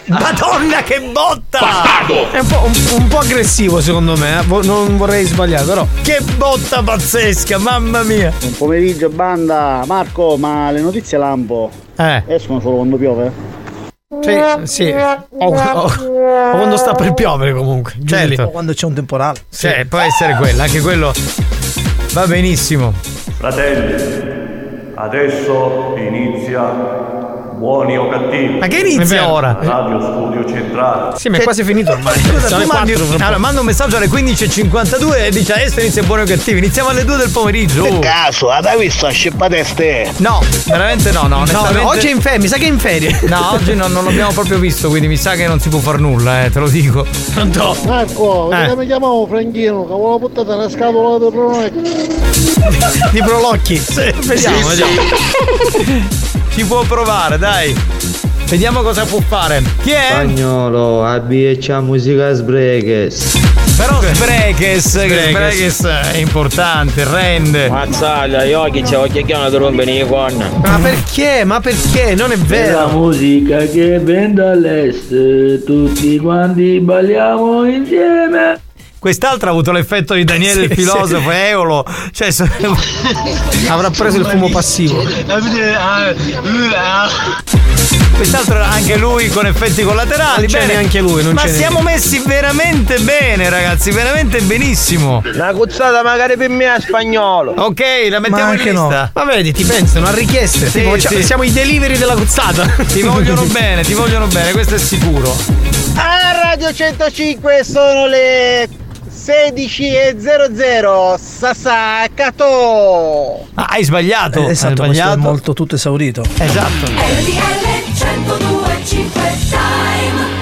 [0.07, 2.07] Madonna, che botta!
[2.31, 2.73] È un po', un,
[3.03, 4.45] un po' aggressivo secondo me, eh.
[4.65, 5.87] Non vorrei sbagliare, però.
[6.03, 8.33] Che botta pazzesca, mamma mia!
[8.41, 12.23] Buon pomeriggio banda, Marco, ma le notizie lampo Eh.
[12.27, 13.31] escono solo quando piove?
[14.21, 14.91] Sì, sì.
[14.91, 15.91] O, o- o
[16.51, 17.93] quando sta per piovere comunque.
[17.99, 18.37] giù di lì.
[18.37, 18.51] Certo.
[18.51, 19.39] Quando c'è un temporale.
[19.49, 21.13] Sì, può essere quella, anche quello
[22.13, 22.93] va benissimo.
[23.39, 26.63] Fratelli, adesso inizia
[27.59, 28.59] Buoni o cattivi.
[28.61, 29.59] Ma che inizia ora?
[29.61, 31.17] Radio Studio Centrale.
[31.19, 32.17] Sì, ma è quasi finito ormai.
[32.21, 36.23] Scusa, Sono tu mandi, allora, manda un messaggio alle 15.52 e dice adesso inizia buoni
[36.23, 36.59] o cattivi.
[36.59, 37.83] Iniziamo alle 2 del pomeriggio.
[37.83, 37.99] Per Oh.
[37.99, 40.13] caso, hai visto a scippateste?
[40.19, 41.29] No, veramente no, no.
[41.29, 43.19] No, onestamente- no, oggi è in ferie, mi sa che è in ferie.
[43.23, 45.99] No, oggi non, non l'abbiamo proprio visto, quindi mi sa che non si può far
[45.99, 47.05] nulla, eh, te lo dico.
[47.35, 47.77] Pronto?
[47.87, 48.77] Marco, Eh.
[48.77, 51.81] mi chiamavo Franchino, che avevo buttata una scatola di pronocchi.
[53.11, 53.83] Di Prolocchi.
[54.25, 54.93] Vediamo, vediamo.
[56.59, 57.73] Ci può provare, dai.
[58.49, 59.63] Vediamo cosa può fare.
[59.81, 60.07] Chi è?
[60.11, 63.39] Spagnolo, abbia musica sbreches.
[63.77, 65.07] Però Sbrekes.
[65.07, 67.69] Sbrekes è importante, rende.
[67.69, 70.35] Mazzaglia, io che c'è oggi che non rompe nei con.
[70.65, 71.45] Ma perché?
[71.45, 72.17] Ma perché?
[72.17, 72.89] Non è La vero.
[72.89, 78.61] musica che viene dall'est, tutti quanti balliamo insieme.
[78.99, 81.85] Quest'altra ha avuto l'effetto di Daniele il Sì, filosofo, Eolo.
[82.13, 82.49] Cioè, so-
[83.69, 85.05] Avrà preso il fumo passivo.
[88.17, 90.41] quest'altro anche lui con effetti collaterali.
[90.43, 90.73] Non c'è bene.
[90.73, 95.23] neanche lui, non Ma c'è siamo messi veramente bene, ragazzi, veramente benissimo.
[95.33, 97.53] Una cuzzata magari per me a spagnolo.
[97.57, 97.81] Ok,
[98.11, 98.89] la mettiamo Ma in anche no.
[98.89, 99.11] lista.
[99.15, 100.67] Ma vedi, ti pensano a richieste.
[100.69, 101.23] Sì, Tipo, faccia- sì.
[101.23, 102.67] Siamo i delivery della cuzzata.
[102.85, 105.37] Ti vogliono bene, ti vogliono bene, questo è sicuro.
[105.95, 108.69] A Radio 105 sono le
[109.29, 112.47] 16.00 Sassacato.
[113.55, 114.47] Ah, hai sbagliato.
[114.49, 115.19] Eh, esatto, hai questo è sbagliato.
[115.19, 116.23] molto tutto esaurito.
[116.39, 116.87] Esatto.
[116.87, 117.29] RTL
[118.07, 120.37] 1025 Time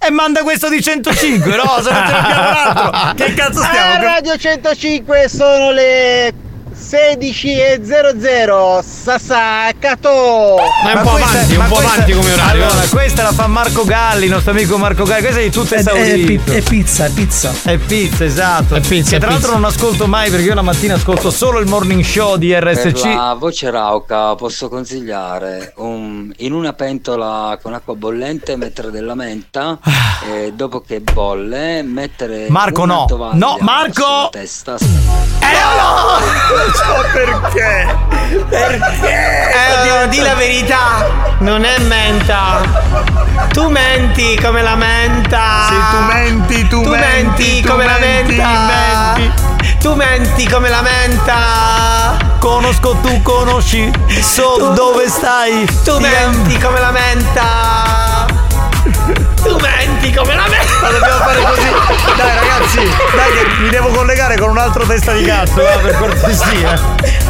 [0.00, 1.82] E manda questo di 105, no?
[1.82, 3.12] Se non ce l'abbiamo l'altro.
[3.26, 4.02] Che cazzo A stiamo?
[4.04, 6.32] Radio 105 sono le
[6.78, 10.56] 16.00 Sassacato.
[10.84, 12.64] Ma è un po' questa- avanti, un ma po' questa- avanti come orario.
[12.66, 15.20] Allora, questa la fa Marco Galli, il nostro amico Marco Galli.
[15.22, 17.52] Questa è di tutto È, è, pi- è pizza, è pizza.
[17.64, 18.74] È pizza, esatto.
[18.76, 21.58] È pizza, che è tra l'altro non ascolto mai perché io la mattina ascolto solo
[21.58, 23.04] il morning show di Per RSC.
[23.04, 29.78] la voce rauca posso consigliare un- in una pentola con acqua bollente mettere della menta
[30.32, 32.50] e dopo che bolle mettere Ah.
[32.50, 33.04] Marco, no.
[33.06, 34.28] tovaglia No, Marco!
[34.30, 36.56] testa Eh no!
[36.56, 37.96] Non so perché.
[38.48, 39.50] Perché?
[39.52, 41.06] Eh, di, di la verità,
[41.38, 42.60] non è menta.
[43.52, 45.66] Tu menti come la menta.
[45.68, 49.14] Sì, tu menti, tu Tu menti, menti tu come la menti, menta.
[49.14, 49.32] menti.
[49.80, 52.16] Tu menti come la menta.
[52.38, 53.90] Conosco, tu conosci,
[54.20, 55.64] so Tu- dove stai.
[55.84, 58.07] Tu Ti menti come la menta.
[59.42, 60.80] Tu menti come la menta.
[60.80, 61.68] Ma dobbiamo fare così.
[62.16, 65.96] Dai ragazzi, dai che mi devo collegare con un altro testa di cazzo, va, per
[65.96, 66.80] cortesia.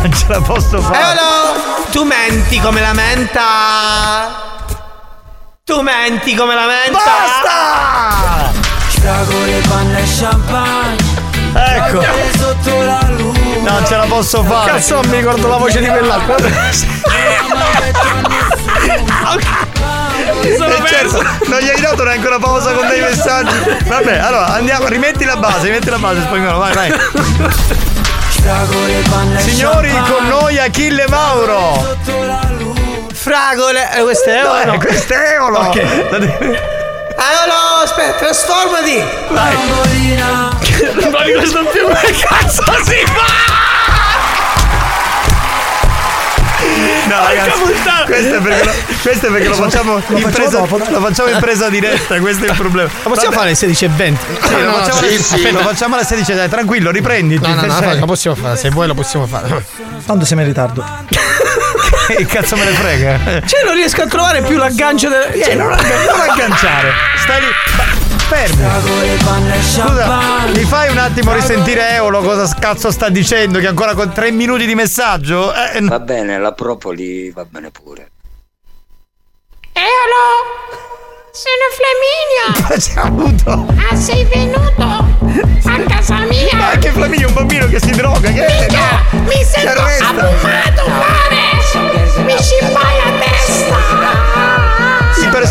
[0.00, 0.98] Non ce la posso fare.
[0.98, 4.46] Eolo, tu menti come la menta.
[5.64, 6.98] Tu menti come la menta.
[6.98, 8.66] Basta!
[9.00, 11.18] Fragole, panna e champagne
[11.54, 12.00] Ecco.
[12.00, 14.72] Notte sotto la luna Non ce la posso fare.
[14.72, 16.36] Cazzo, non mi ricordo la voce di quell'altro.
[20.42, 23.54] Mi sono Eh, certo, non gli hai dato neanche una pausa con dei messaggi.
[23.86, 26.92] Vabbè, allora andiamo, rimetti la base, rimetti la base, spagnolo, vai, vai.
[29.38, 31.96] Signori, con noi Achille Mauro.
[33.12, 34.72] Fragole, eh, questo è No, Eolo.
[34.74, 35.58] eh, questo è Eolo.
[35.58, 35.76] Ok.
[37.18, 39.02] Eolo, aspetta, trasformati.
[39.28, 43.87] Non di questo più che cazzo si fa?
[47.08, 47.50] No, ragazzi,
[48.06, 48.72] questo è perché lo,
[49.02, 52.18] questo è perché lo facciamo Lo in facciamo presa, dopo, lo facciamo in presa diretta,
[52.18, 52.90] questo è il problema.
[53.02, 53.72] Lo possiamo fare alle 16.20?
[53.76, 57.40] Sì, lo, facciamo alle- aspetta, lo facciamo alle 16, dai, tranquillo, riprenditi.
[57.48, 59.64] No, no, no, Cioè, lo possiamo fare, se vuoi lo possiamo fare.
[60.06, 60.84] Tanto siamo in ritardo.
[62.08, 63.18] Che cazzo me ne frega?
[63.44, 65.42] Cioè non riesco a trovare più l'aggancio del.
[65.42, 66.92] Cioè, non, aggan- non agganciare.
[67.16, 67.46] Stai lì.
[68.28, 69.62] Fermi.
[69.62, 73.58] Scusa, mi fai un attimo risentire Eolo cosa cazzo sta dicendo?
[73.58, 75.52] Che ancora con tre minuti di messaggio?
[75.54, 78.10] Eh, Va bene, la propoli va bene pure.
[79.72, 80.86] Eolo!
[81.32, 82.76] Sono Flaminia!
[82.76, 83.66] C'è avuto.
[83.90, 84.82] Ah, sei venuto?
[84.82, 86.54] A casa mia!
[86.54, 88.46] Ma anche Flaminio è un bambino che si droga, che?
[88.46, 89.04] Minchia!
[89.12, 92.24] No, Mi sento abbumato, mare!
[92.24, 93.97] Mi scimpai a testa!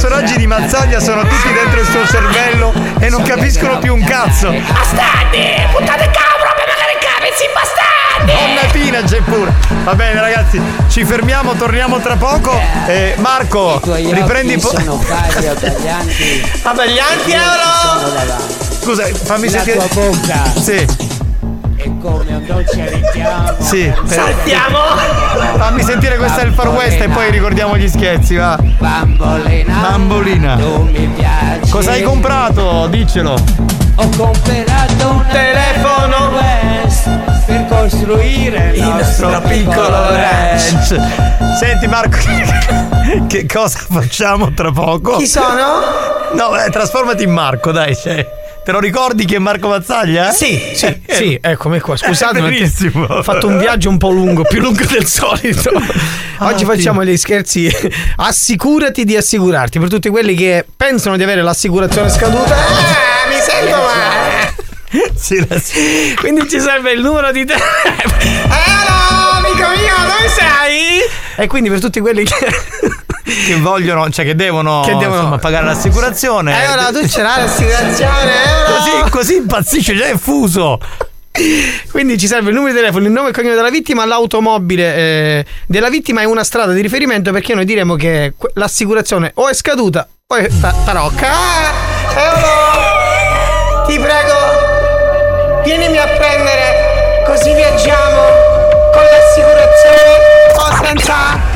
[0.07, 4.01] I personaggi di Mazzaglia sono tutti dentro il suo cervello e non capiscono più un
[4.05, 4.49] cazzo.
[4.51, 5.67] Bastardi!
[5.69, 8.31] Puntate capro per magari capezzi, bastardi!
[8.31, 9.51] Donna Pina c'è pure.
[9.83, 12.57] Va bene ragazzi, ci fermiamo, torniamo tra poco.
[12.87, 16.47] Eh, Marco, riprendi po- sono pari taglianti.
[16.61, 18.55] Sono davanti.
[18.81, 19.87] Scusa, fammi La sentire.
[19.89, 20.85] tua bocca Sì,
[22.01, 23.55] come un dolce richiamo.
[23.59, 23.91] sì.
[24.05, 24.77] Saltiamo!
[25.57, 28.57] Fammi sentire questa il Far West e poi ricordiamo gli scherzi, va.
[28.77, 29.73] Bambolina.
[29.81, 30.59] Bambolina.
[31.69, 32.87] Cosa hai comprato?
[32.87, 33.33] Diccelo.
[33.99, 37.09] Ho comprato un telefono West
[37.45, 40.95] per costruire il nostro piccolo ranch.
[41.57, 42.17] Senti Marco,
[43.27, 45.17] che cosa facciamo tra poco?
[45.17, 45.81] Chi sono?
[46.33, 47.95] No, eh, trasformati in Marco, dai.
[47.95, 48.25] cioè,
[48.67, 50.29] te lo ricordi che è Marco Mazzaglia?
[50.31, 51.95] Sì, sì, sì, eccomi qua.
[51.95, 53.05] Scusate, È perché bellissimo.
[53.05, 55.71] ho fatto un viaggio un po' lungo, più lungo del solito.
[56.39, 56.73] Oggi Dio.
[56.75, 57.73] facciamo gli scherzi.
[58.17, 62.55] Assicurati di assicurarti per tutti quelli che pensano di avere l'assicurazione scaduta.
[62.57, 64.55] Ah, mi sento male.
[65.15, 65.61] Sì, la-
[66.19, 68.17] Quindi ci serve il numero di telefono.
[68.19, 70.99] Hello, amico mio, dove sei?
[71.37, 72.35] E quindi per tutti quelli che.
[73.45, 76.63] Che vogliono, cioè che devono, Che devono- insomma, pagare l'assicurazione.
[76.63, 78.71] Eh, ora tu ce l'hai l'assicurazione, eh?
[78.71, 80.79] Così, così impazzisce, già è fuso.
[81.91, 84.95] Quindi ci serve il numero di telefono, il nome e il cognome della vittima, l'automobile
[84.95, 89.53] eh, della vittima e una strada di riferimento perché noi diremo che l'assicurazione o è
[89.53, 91.27] scaduta o è ta- tarocca.
[91.29, 91.71] Ah,
[92.17, 93.85] Eolo!
[93.85, 98.21] Ti prego, vienimi a prendere così viaggiamo
[98.91, 101.55] con l'assicurazione o senza.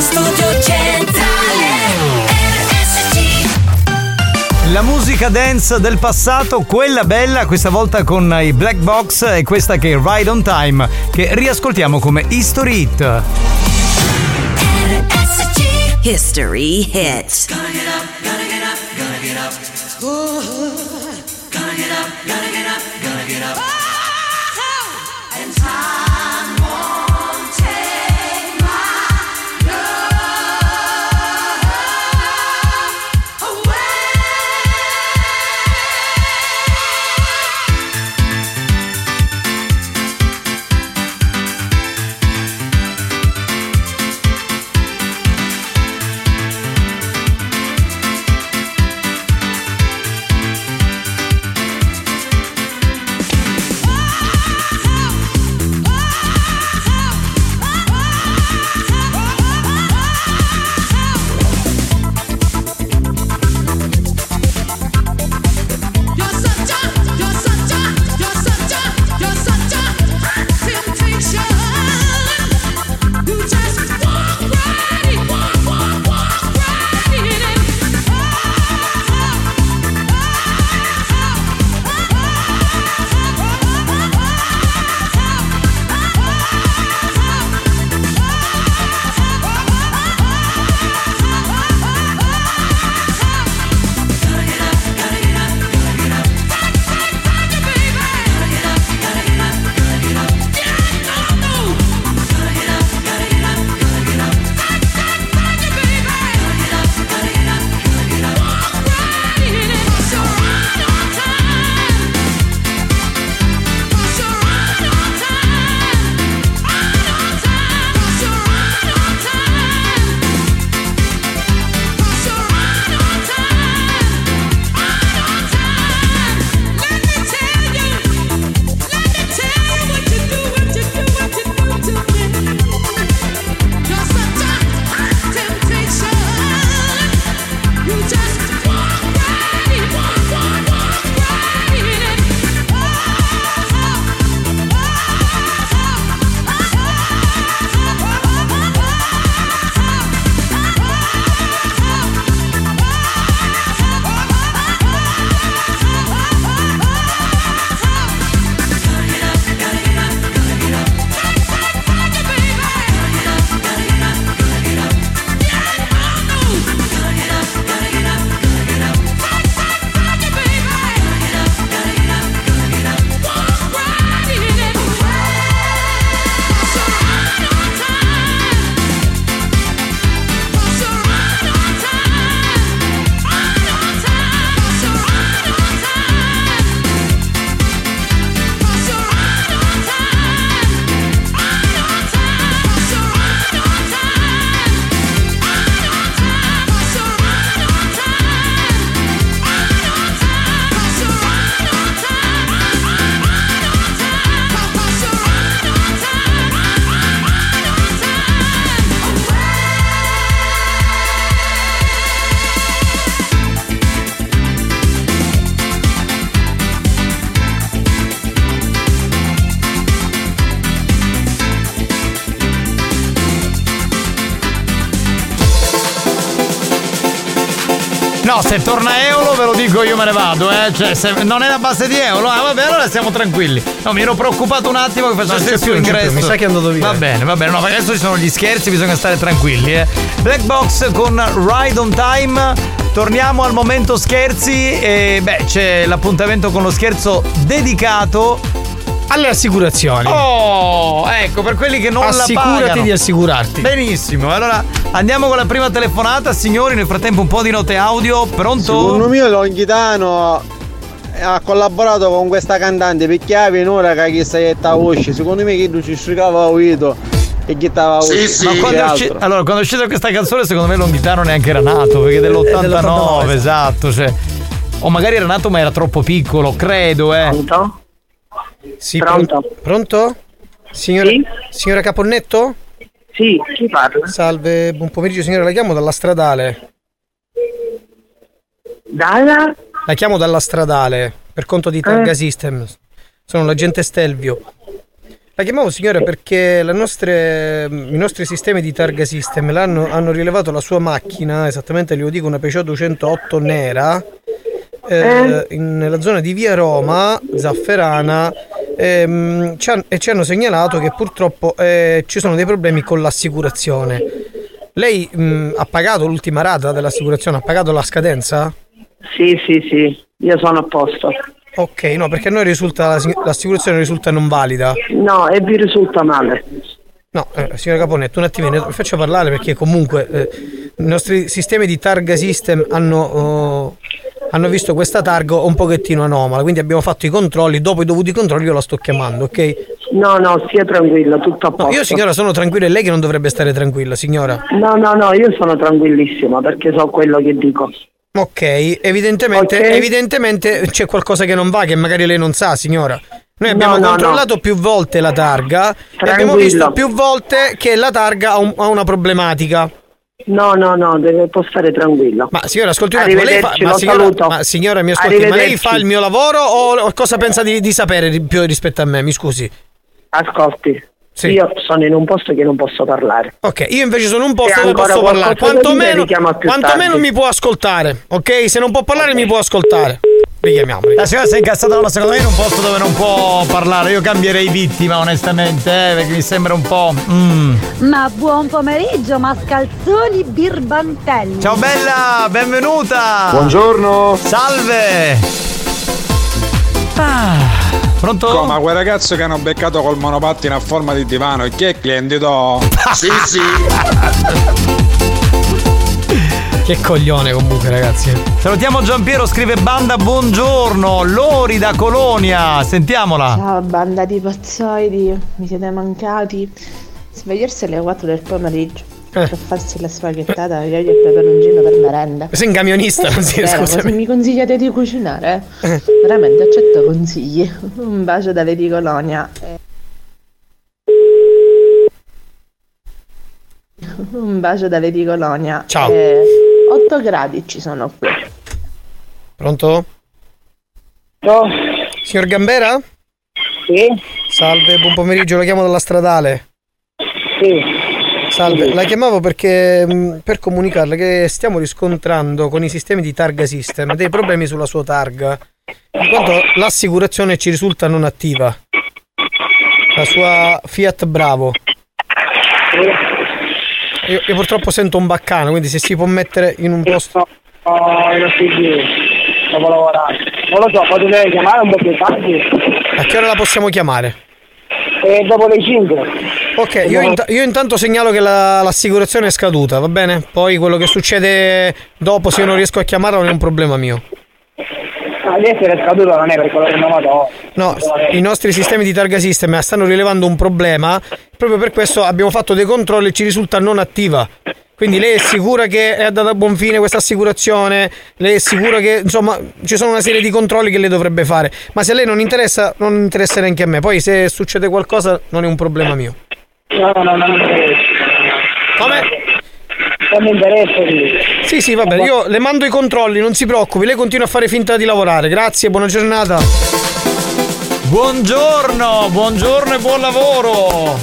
[0.00, 1.66] Studio Centrale
[2.70, 3.44] RSC
[4.72, 9.76] La musica dance del passato, quella bella, questa volta con i Black Box e questa
[9.76, 13.22] che è Ride on Time, che riascoltiamo come History Hit.
[16.02, 17.46] History Hit.
[22.24, 22.49] No,
[228.60, 230.72] se torna Eolo ve lo dico io me ne vado, eh.
[230.72, 233.62] Cioè, se non è la base di Eolo, ah, vabbè, allora siamo tranquilli.
[233.82, 236.12] No, mi ero preoccupato un attimo che facesse il più, ingresso.
[236.12, 236.86] mi sa che è andato via.
[236.86, 237.50] Va bene, va bene.
[237.52, 239.86] No, adesso ci sono gli scherzi, bisogna stare tranquilli, eh.
[240.20, 242.78] Black Box con Ride on Time.
[242.92, 248.40] Torniamo al momento scherzi e beh, c'è l'appuntamento con lo scherzo dedicato
[249.08, 250.08] alle assicurazioni.
[250.08, 252.82] Oh, ecco, per quelli che non Assicurati la pagano.
[252.82, 253.60] di assicurarti.
[253.60, 254.62] Benissimo, allora
[254.92, 258.62] andiamo con la prima telefonata, signori, nel frattempo un po' di note audio, pronto?
[258.62, 260.42] Secondo me Longhitano
[261.22, 265.12] ha collaborato con questa cantante perché ha un'ora che chi stai a voce.
[265.12, 266.96] Secondo me che lui ci stricava udito
[267.46, 268.44] e chi stava voce.
[268.44, 271.60] Ma quando è, usci- allora, quando è uscita questa canzone, secondo me Longhitano neanche era
[271.60, 274.12] nato, perché è dell'89, dell'89, esatto, cioè.
[274.82, 277.28] O magari era nato ma era troppo piccolo, credo, eh.
[277.28, 277.80] Pronto?
[278.78, 279.40] Sì, Pronto?
[279.40, 280.16] pron- pronto?
[280.70, 281.10] Signora,
[281.50, 282.54] signora Caponnetto?
[283.20, 284.06] Sì, chi parla?
[284.06, 286.72] Salve, buon pomeriggio signora, la chiamo dalla stradale.
[288.88, 289.54] Dalla?
[289.84, 292.14] La chiamo dalla stradale per conto di Targa Eh.
[292.14, 292.66] System.
[293.22, 294.40] Sono l'agente Stelvio.
[295.34, 300.60] La chiamavo signora perché nostre- i nostri sistemi di Targa System l'hanno- hanno rilevato la
[300.62, 304.02] sua macchina, esattamente glielo dico, una Peugeot 208 nera,
[304.88, 308.32] eh, in- nella zona di Via Roma, Zafferana,
[308.80, 313.02] ehm, ci han- e ci hanno segnalato che purtroppo eh, ci sono dei problemi con
[313.02, 314.02] l'assicurazione.
[314.74, 317.36] Lei mh, ha pagato l'ultima rata dell'assicurazione?
[317.38, 318.52] Ha pagato la scadenza?
[319.16, 321.08] Sì, sì, sì, io sono a posto.
[321.56, 322.86] Ok, no, perché a noi risulta,
[323.24, 324.72] l'assicurazione risulta non valida.
[324.90, 326.44] No, e vi risulta male.
[327.12, 330.28] No, eh, signora Caponnetto, un attimino, vi faccio parlare perché comunque eh,
[330.76, 333.76] i nostri sistemi di targa system hanno, oh,
[334.30, 338.12] hanno visto questa targa un pochettino anomala, quindi abbiamo fatto i controlli, dopo i dovuti
[338.12, 339.54] controlli io la sto chiamando, ok?
[339.92, 341.66] No, no, stia tranquilla, tutto a posto.
[341.66, 344.42] No, io signora sono tranquilla, è lei che non dovrebbe stare tranquilla, signora.
[344.52, 347.70] No, no, no, io sono tranquillissima perché so quello che dico.
[348.12, 349.64] Ok, evidentemente, Ok.
[349.64, 353.00] evidentemente c'è qualcosa che non va, che magari lei non sa, signora.
[353.38, 356.36] Noi abbiamo No, no, controllato più volte la targa e abbiamo Tranquillo.
[356.36, 359.70] visto più volte che la targa ha, un- ha una problematica.
[360.26, 362.28] No, no, no, deve può stare tranquillo.
[362.30, 365.56] Ma signora, ascolti un attimo, lei fa, ma, signora, ma signora, mi ascolti, ma lei
[365.56, 369.02] fa il mio lavoro o, cosa pensa di, di sapere di più rispetto a me?
[369.02, 369.50] Mi scusi.
[370.10, 370.82] Ascolti,
[371.22, 373.34] io sono in un posto che non posso parlare.
[373.40, 375.36] Ok, io invece sono un posto dove posso parlare.
[375.36, 378.48] Quantomeno, quantomeno mi può ascoltare, ok?
[378.48, 380.00] Se non può parlare, mi può ascoltare.
[380.42, 380.80] Richiamiamo.
[380.96, 383.90] La signora si è incazzata, ma secondo me in un posto dove non può parlare.
[383.92, 386.94] Io cambierei vittima, onestamente, eh, perché mi sembra un po'.
[387.10, 387.56] mm.
[387.80, 391.40] Ma buon pomeriggio, mascalzoni birbantelli.
[391.42, 393.28] Ciao bella, benvenuta!
[393.32, 394.18] Buongiorno!
[394.22, 395.18] Salve!
[396.96, 397.36] Ah,
[398.00, 398.44] pronto?
[398.44, 402.16] Ma quel ragazzo che hanno beccato col monopattino a forma di divano, chi è cliente
[402.18, 402.60] do?
[402.94, 403.40] Sì, sì.
[406.70, 408.12] Che coglione comunque, ragazzi.
[408.38, 413.34] Salutiamo Giampiero, scrive banda buongiorno, Lori da Colonia, sentiamola.
[413.36, 416.48] Ciao banda di pazzoidi, mi siete mancati.
[417.12, 422.28] Svegliarsi alle 4 del pomeriggio per farsi la spaghettata, io e il peperoncino per merenda.
[422.30, 423.82] Sei un camionista, sì, Vero, scusami.
[423.82, 425.42] se mi consigliate di cucinare,
[426.02, 427.50] veramente accetto consigli.
[427.78, 429.28] Un bacio da Lady Colonia.
[434.12, 435.64] Un bacio da Lady Colonia.
[435.66, 435.90] Ciao.
[436.70, 438.08] 8 gradi ci sono qui.
[439.34, 439.84] Pronto?
[442.04, 442.80] Signor Gambera?
[443.66, 443.86] Sì.
[444.28, 446.46] Salve, buon pomeriggio, la chiamo dalla stradale.
[447.42, 447.60] Sì.
[448.30, 453.44] Salve, la chiamavo perché mh, per comunicarle che stiamo riscontrando con i sistemi di targa
[453.46, 455.36] system dei problemi sulla sua targa,
[455.90, 458.56] in quanto l'assicurazione ci risulta non attiva.
[459.96, 461.52] La sua Fiat Bravo.
[464.10, 467.26] Io, io purtroppo sento un baccano, quindi se si può mettere in un posto.
[467.62, 468.46] Oh, non si.
[469.52, 470.18] Devo lavorare.
[470.50, 472.40] Non lo so, potete chiamare un po' più tardi?
[472.96, 474.14] A che ora la possiamo chiamare?
[475.04, 476.10] E dopo le 5.
[476.56, 480.22] Ok, io, int- io intanto segnalo che la- l'assicurazione è scaduta, va bene?
[480.30, 483.76] Poi quello che succede dopo, se io non riesco a chiamarla, non è un problema
[483.76, 484.02] mio.
[485.34, 487.28] Adesso è scaduto non è perché l'ho rinnovato.
[487.54, 487.76] No,
[488.10, 491.00] i nostri sistemi di targa system stanno rilevando un problema.
[491.36, 494.28] Proprio per questo abbiamo fatto dei controlli e ci risulta non attiva.
[494.74, 497.90] Quindi lei è sicura che è andata a buon fine questa assicurazione?
[498.16, 501.50] Lei è sicura che insomma ci sono una serie di controlli che lei dovrebbe fare?
[501.74, 503.80] Ma se a lei non interessa, non interessa neanche a me.
[503.80, 506.14] Poi se succede qualcosa non è un problema mio.
[506.68, 507.82] No, no, no, interessa.
[508.78, 509.19] Come?
[510.12, 510.80] Non mi interessa.
[510.88, 511.46] sì.
[511.46, 514.28] Sì, sì, va bene, io le mando i controlli, non si preoccupi, lei continua a
[514.28, 515.28] fare finta di lavorare.
[515.28, 516.38] Grazie, buona giornata.
[517.84, 520.98] Buongiorno, buongiorno e buon lavoro.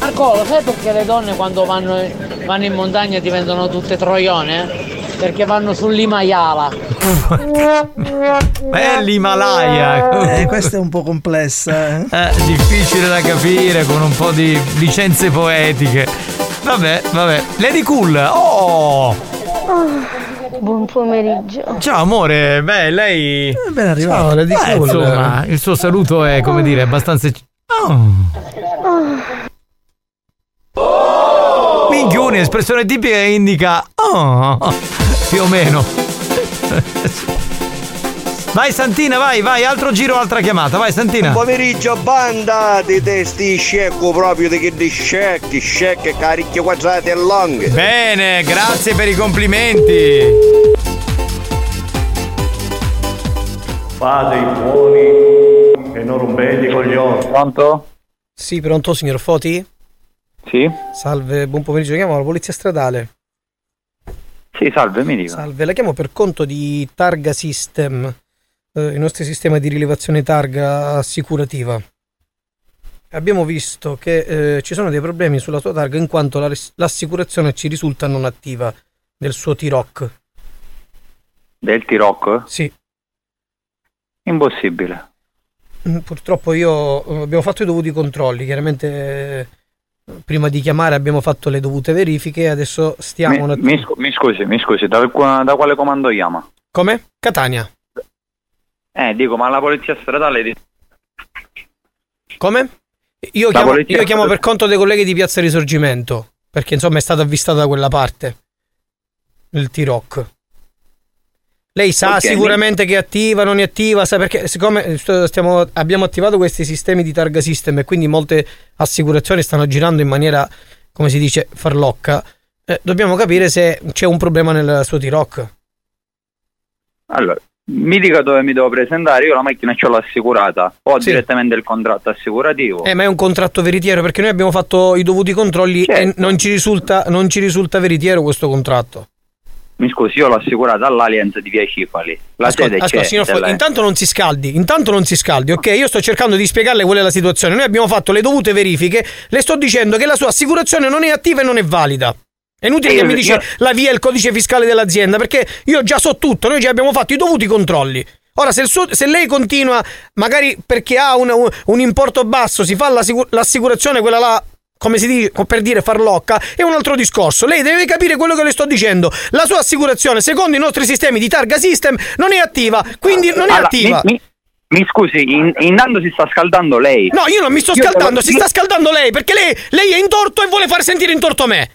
[0.00, 2.02] Marco, lo sai perché le donne quando vanno,
[2.44, 4.94] vanno in montagna diventano tutte troione?
[5.18, 6.70] Perché vanno sull'Himayala.
[8.72, 10.36] È l'Himalaya.
[10.36, 11.98] Eh, questa è un po' complessa.
[12.00, 12.06] eh.
[12.10, 16.06] Eh, difficile da capire con un po' di licenze poetiche.
[16.66, 17.42] Vabbè, vabbè.
[17.58, 18.16] Lady Cool.
[18.16, 19.14] Oh!
[20.58, 21.76] Buon pomeriggio.
[21.78, 23.54] Ciao amore, beh, lei.
[23.70, 24.22] ben arrivato.
[24.22, 24.86] Ciao, Lady Eh, Cool.
[24.88, 27.30] Insomma, il suo saluto è, come dire, abbastanza.
[27.86, 28.14] Oh.
[31.88, 33.84] Minchioni, espressione tipica che indica.
[33.94, 34.58] Oh,
[35.28, 35.84] più o meno.
[38.56, 41.30] Vai Santina, vai, vai, altro giro, altra chiamata, vai Santina.
[41.30, 47.14] Buon pomeriggio banda di testi scecco proprio di che di scecchi, scecche caricchie quadrate e
[47.16, 47.68] lunghe.
[47.68, 50.20] Bene, grazie per i complimenti.
[53.98, 57.26] Fate i buoni e non rompete i coglioni.
[57.26, 57.88] Pronto?
[58.32, 59.66] Sì, pronto signor Foti?
[60.46, 60.66] Sì?
[60.94, 63.16] Salve, buon pomeriggio, chiamo la polizia stradale.
[64.58, 65.34] Sì, salve, mi dica.
[65.34, 68.14] Salve, la chiamo per conto di Targa System,
[68.76, 71.80] eh, il nostro sistema di rilevazione targa assicurativa.
[73.10, 76.72] Abbiamo visto che eh, ci sono dei problemi sulla tua targa in quanto la ris-
[76.76, 78.72] l'assicurazione ci risulta non attiva
[79.16, 80.10] del suo T-Rock.
[81.58, 82.42] Del T-Rock?
[82.46, 82.70] Sì.
[84.24, 85.12] Impossibile.
[85.88, 89.46] Mm, Purtroppo io eh, abbiamo fatto i dovuti controlli, chiaramente eh,
[90.24, 94.12] prima di chiamare abbiamo fatto le dovute verifiche e adesso stiamo Mi, mi scu- mi
[94.12, 96.46] scusi, mi scusi, da, da quale comando chiama?
[96.70, 97.04] Come?
[97.18, 97.70] Catania.
[98.98, 100.54] Eh, dico, ma la polizia stradale.
[102.38, 102.68] Come?
[103.32, 107.02] Io chiamo, polizia- io chiamo per conto dei colleghi di Piazza Risorgimento, perché insomma è
[107.02, 108.36] stato avvistato da quella parte.
[109.50, 110.24] Il T-Rock.
[111.72, 115.68] Lei sa Ok, sicuramente che è attiva, non è attiva, sa perché siccome st- stiamo-
[115.74, 118.46] abbiamo attivato questi sistemi di targa system e quindi molte
[118.76, 120.48] assicurazioni stanno girando in maniera,
[120.90, 122.24] come si dice, farlocca,
[122.64, 125.54] eh, dobbiamo capire se c'è un problema nel suo T-Rock.
[127.08, 131.54] Allora, mi dica dove mi devo presentare, io la macchina ce l'ho assicurata, ho direttamente
[131.56, 132.84] il contratto assicurativo.
[132.84, 136.20] Eh, ma è un contratto veritiero perché noi abbiamo fatto i dovuti controlli e Certo.
[136.20, 139.08] non ci risulta, non ci risulta veritiero questo contratto.
[139.78, 142.18] Mi scusi, io l'ho assicurata all'Allianz di Via Cifali.
[142.36, 143.08] La Ascolta, sede ascolta, c'è.
[143.08, 145.66] signor della- intanto non si scaldi, intanto non si scaldi, ok?
[145.76, 147.56] Io sto cercando di spiegarle qual è la situazione.
[147.56, 151.08] Noi abbiamo fatto le dovute verifiche, le sto dicendo che la sua assicurazione non è
[151.10, 152.14] attiva e non è valida.
[152.58, 155.82] È inutile che mi dice io- la via e il codice fiscale dell'azienda, perché io
[155.82, 158.04] già so tutto, noi già abbiamo fatto i dovuti controlli.
[158.38, 159.82] Ora, se, suo- se lei continua,
[160.14, 161.30] magari perché ha un,
[161.64, 164.44] un- importo basso, si fa l'assicu- l'assicurazione, quella là,
[164.78, 167.46] come si dice, per dire farlocca, è un altro discorso.
[167.46, 169.10] Lei deve capire quello che le sto dicendo.
[169.30, 173.48] La sua assicurazione, secondo i nostri sistemi di targa system, non è attiva, quindi non
[173.48, 174.00] è Allora, attiva.
[174.04, 174.20] Mi, mi-
[174.80, 177.08] mi scusi, in- intanto si sta scaldando lei.
[177.12, 179.92] No, io non mi sto Io scaldando, devo- si sta scaldando lei, perché lei, lei
[179.92, 181.70] è in torto e vuole far sentire in torto me.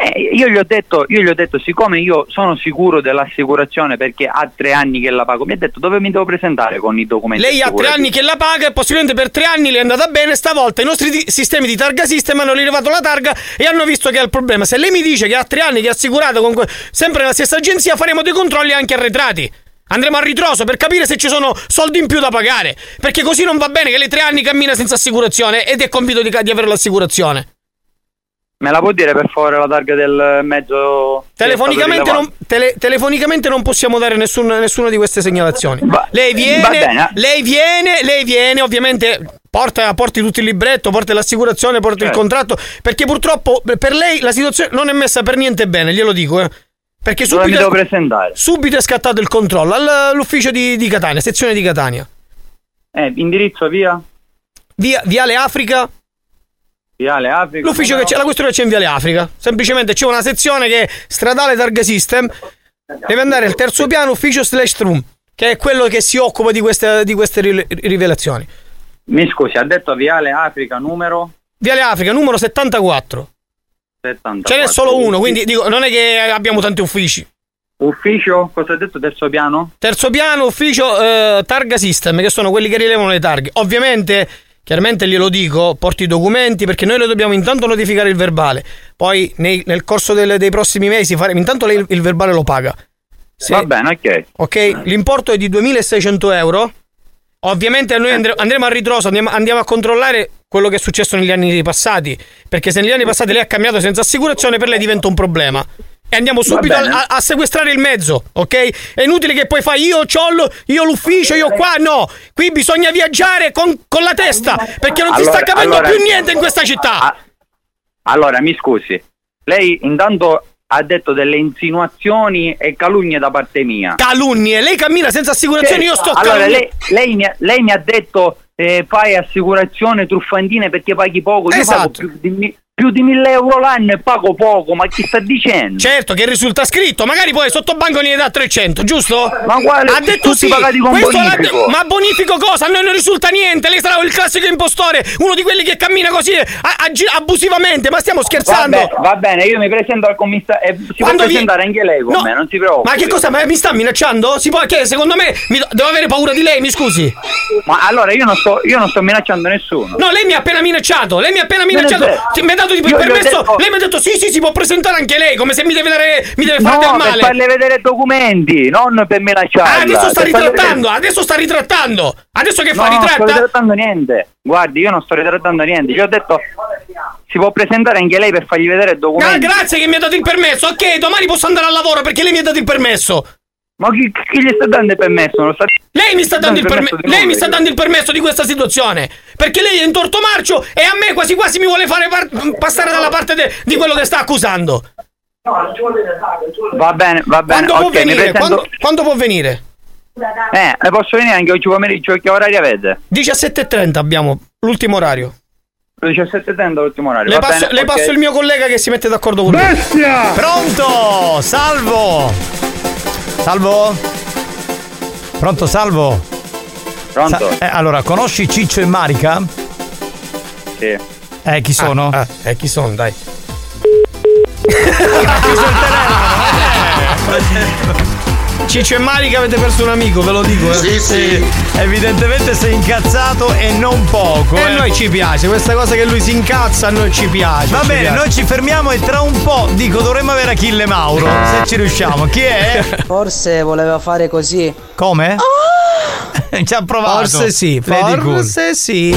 [0.00, 4.26] Eh, io, gli ho detto, io gli ho detto, siccome io sono sicuro dell'assicurazione perché
[4.26, 7.04] ha tre anni che la pago, mi ha detto dove mi devo presentare con i
[7.04, 7.44] documenti.
[7.44, 10.06] Lei ha tre anni che la paga e possibilmente per tre anni le è andata
[10.06, 10.36] bene.
[10.36, 14.10] Stavolta i nostri di- sistemi di targa system hanno rilevato la targa e hanno visto
[14.10, 14.64] che ha il problema.
[14.64, 17.32] Se lei mi dice che ha tre anni che è assicurato con que- sempre nella
[17.32, 19.52] stessa agenzia, faremo dei controlli anche arretrati.
[19.88, 22.76] Andremo a ritroso per capire se ci sono soldi in più da pagare.
[23.00, 26.22] Perché così non va bene che lei tre anni cammina senza assicurazione ed è convinto
[26.22, 27.57] di, di avere l'assicurazione.
[28.60, 31.26] Me la può dire per favore la targa del mezzo?
[31.36, 35.80] Telefonicamente non, tele- telefonicamente non possiamo dare nessun- nessuna di queste segnalazioni.
[36.10, 37.10] lei va viene, bene.
[37.14, 42.18] lei viene, lei viene, ovviamente porta, porti tutto il libretto, porta l'assicurazione, porta il Certo.
[42.18, 46.40] contratto, perché purtroppo per lei la situazione non è messa per niente bene, glielo dico,
[46.40, 46.50] eh.
[47.00, 47.70] Perché subito,
[48.34, 52.04] subito è scattato il controllo all- all'ufficio di, di Catania, sezione di Catania.
[52.90, 54.00] Eh, indirizzo via?
[54.74, 55.88] Via, Viale Africa,
[57.00, 57.64] Viale Africa.
[57.68, 59.30] l'ufficio che c'è, la questura c'è in Viale Africa.
[59.36, 62.28] Semplicemente c'è una sezione che è stradale Targa System.
[63.06, 65.00] Deve andare al terzo piano, ufficio slash room,
[65.34, 68.44] che è quello che si occupa di queste, di queste ri- rivelazioni.
[69.04, 73.28] Mi scusi, ha detto Viale Africa numero Viale Africa, numero 74.
[74.00, 74.54] 74.
[74.54, 77.26] Ce n'è solo uno, quindi dico, non è che abbiamo tanti uffici.
[77.78, 79.70] Ufficio, cosa ha detto terzo piano?
[79.78, 83.50] Terzo piano, ufficio eh, Targa System, che sono quelli che rilevano le targhe.
[83.54, 84.28] Ovviamente,
[84.68, 88.62] chiaramente glielo dico, porti i documenti perché noi le dobbiamo intanto notificare il verbale.
[88.94, 91.38] Poi nei- nel corso delle- dei prossimi mesi faremo.
[91.38, 92.76] Intanto lei il, il verbale lo paga.
[93.34, 94.24] Se- Va bene, ok.
[94.36, 96.70] Ok, l'importo è di 2600 euro.
[97.46, 101.30] Ovviamente noi andre- andremo a ritroso, andiamo, andiamo a controllare quello che è successo negli
[101.30, 102.18] anni passati.
[102.46, 105.64] Perché se negli anni passati lei ha cambiato senza assicurazione, per lei diventa un problema.
[106.10, 108.94] E andiamo subito a, a sequestrare il mezzo, ok?
[108.94, 112.08] È inutile che poi fai io c'ho l- io l'ufficio, io qua, no.
[112.32, 116.02] Qui bisogna viaggiare con, con la testa, perché non si sta Allora- capendo allora- più
[116.02, 117.14] niente in questa città.
[118.04, 119.00] Allora, mi scusi,
[119.44, 123.94] lei intanto ha detto delle insinuazioni e calunnie da parte mia.
[123.96, 127.78] Calunnie, lei cammina senza assicurazione, io sto allora, lei, lei mi ha, lei mi ha
[127.78, 131.54] detto eh, fai assicurazione truffandine perché paghi poco.
[131.54, 131.90] Io pago Esatto.
[131.90, 135.80] più di, più di 1000 euro l'anno e pago poco, ma chi sta dicendo?
[135.80, 139.28] Certo che risulta scritto, magari poi sotto banco ne dà 300, giusto?
[139.48, 140.48] Ma guarda, ha detto tutti sì.
[140.48, 141.18] pagati con bonifico.
[141.66, 142.66] de- ma bonifico cosa?
[142.66, 143.68] A noi non risulta niente.
[143.68, 146.44] Lei sarà il classico impostore, uno di quelli che cammina così a-
[146.84, 147.90] agi- abusivamente.
[147.90, 148.76] Ma stiamo scherzando?
[148.76, 151.82] Vabbè, va bene, io mi presento al commissario e si può Quando vi- presentare anche
[151.82, 152.88] lei con No, me, non si preoccupi.
[152.88, 153.28] Ma che cosa?
[153.30, 154.38] Ma mi sta minacciando?
[154.38, 157.12] Si può che secondo me mi devo avere paura di lei, mi scusi.
[157.64, 159.96] Ma allora io non sto, io non sto minacciando nessuno.
[159.98, 161.18] No, lei mi ha appena minacciato.
[161.18, 162.06] Lei mi ha appena minacciato.
[162.40, 163.38] Mi ha dato il Io gli ho permesso.
[163.42, 165.36] detto- Lei mi ha detto: sì, sì, si può presentare anche lei.
[165.36, 166.32] Come se mi deve dare.
[166.36, 167.22] Mi deve fare No, del per male.
[167.22, 169.74] farle vedere documenti, non per minacciarla.
[169.78, 170.88] Ah, adesso sta per ritrattando.
[170.88, 172.14] Adesso sta ritrattando.
[172.32, 173.32] Adesso che No, fa non sto ritratta?
[173.32, 174.28] ritrattando niente.
[174.42, 175.92] Guardi, io non sto ritrattando niente.
[175.92, 176.40] Gli ho detto
[177.30, 179.46] si può presentare anche lei per fargli vedere il Ah, documento.
[179.46, 180.66] grazie che mi ha dato il permesso.
[180.68, 183.24] Ok, domani posso andare al lavoro perché lei mi ha dato il permesso.
[183.76, 185.34] Ma chi, chi gli sta dando il permesso?
[185.36, 185.66] Non lo sta-
[185.98, 186.96] Lei mi sta dando il permesso.
[186.96, 189.08] di Lei mi sta dando il permesso di questa situazione.
[189.36, 192.28] Perché lei è in torto marcio e a me quasi quasi mi vuole fare par-
[192.58, 194.82] passare dalla parte de- di quello che sta accusando.
[196.76, 197.66] Va bene, va bene.
[197.66, 198.14] Quando può ok, mi venire?
[198.32, 199.62] presento- Quando, quando può venire?
[200.52, 202.16] Eh, posso venire anche oggi pomeriggio?
[202.16, 203.00] Che orari avete?
[203.08, 205.34] 17.30 abbiamo l'ultimo orario.
[206.00, 207.28] 17.30 l'ultimo orario.
[207.30, 207.72] Le va passo, bene?
[207.72, 207.86] le Ok.
[207.86, 209.60] passo il mio collega che si mette d'accordo con lui.
[209.60, 210.32] Bestia!
[210.34, 211.40] Pronto?
[211.40, 212.32] Salvo!
[213.42, 214.17] Salvo?
[215.38, 216.20] Pronto, salvo?
[217.12, 217.38] Pronto?
[217.38, 219.40] Sa- eh, allora, conosci Ciccio e Marica?
[220.78, 220.96] Sì.
[221.42, 222.10] Eh, chi sono?
[222.12, 223.14] Ah, eh, chi sono, dai.
[228.68, 230.70] Ciccio e Marica avete perso un amico, ve lo dico.
[230.70, 230.74] Eh.
[230.74, 231.44] Sì, sì.
[231.76, 234.56] Evidentemente sei incazzato e non poco.
[234.56, 237.68] E a noi ci piace, questa cosa che lui si incazza a noi ci piace.
[237.68, 238.16] Va ci bene, piace.
[238.16, 241.26] noi ci fermiamo e tra un po' dico dovremmo avere Achille Mauro.
[241.26, 242.26] Se ci riusciamo.
[242.26, 242.84] Chi è?
[243.06, 244.72] Forse voleva fare così.
[244.94, 245.36] Come?
[246.64, 247.26] Ci ha provato.
[247.26, 248.34] Forse sì, Lady Cool.
[248.36, 249.16] forse sì.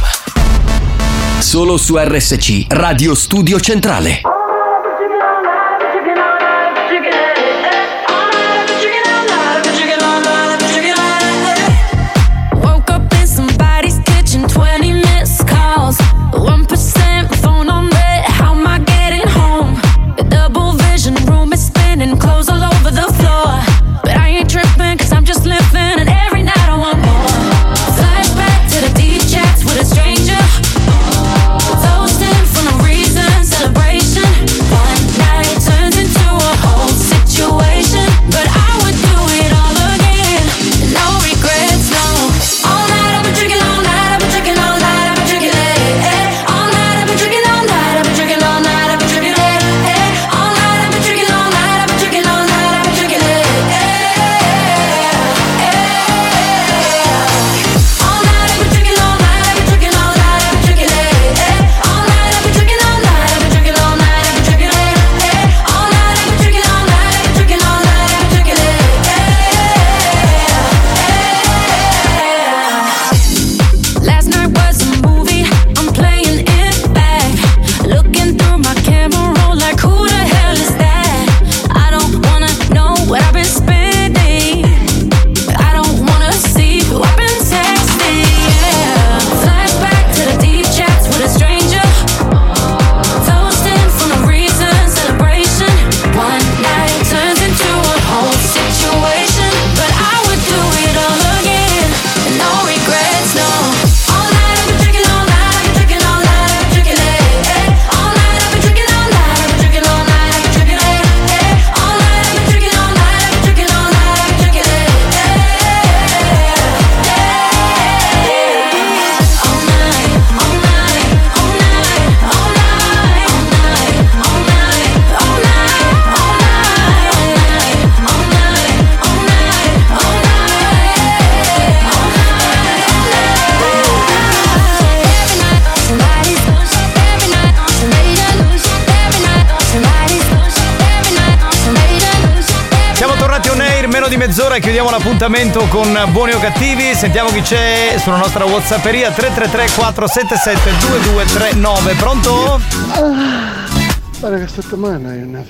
[1.41, 4.30] Solo su RSC Radio Studio Centrale.
[144.55, 146.93] E chiudiamo l'appuntamento con Buoni o Cattivi.
[146.93, 151.93] Sentiamo chi c'è sulla nostra Whatsapperia 333 477 2239.
[151.95, 152.61] Pronto?
[154.19, 155.43] Guarda che settimana è una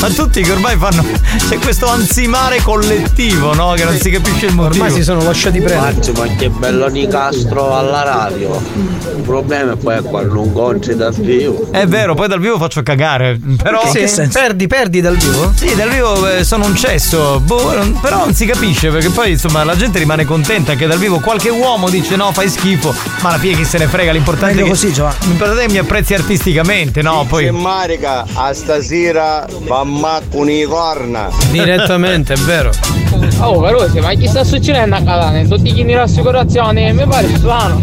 [0.00, 1.04] Ma tutti che ormai fanno.
[1.48, 3.72] C'è questo ansimare collettivo, no?
[3.72, 4.84] Che non si capisce il motivo.
[4.84, 5.94] Ormai si sono lasciati prendere.
[5.94, 8.62] Mazzo, ma che bello di Castro alla radio.
[9.16, 11.68] Il problema è poi quando non incontri dal vivo.
[11.72, 13.38] È vero, poi dal vivo faccio cagare.
[13.60, 13.80] Però.
[13.90, 15.52] Sì, perdi, perdi dal vivo?
[15.56, 17.40] Sì, dal vivo eh, sono un cesso.
[17.40, 20.98] Boh, non- però non si capisce perché poi insomma la gente rimane contenta che dal
[20.98, 22.94] vivo qualche uomo dice no, fai schifo.
[23.22, 24.70] Ma alla fine chi se ne frega, l'importante Meglio è che.
[24.70, 25.16] così, Giovanni.
[25.26, 27.26] L'importante è che mi apprezzi artisticamente, no?
[27.28, 27.50] Poi.
[27.50, 31.30] Marica a stasera va a con i corna.
[31.50, 32.70] Direttamente, è vero.
[33.40, 35.46] Oh, Carosi, ma chi sta succedendo a Catania?
[35.46, 37.80] Tutti chi l'assicurazione mi pare strano.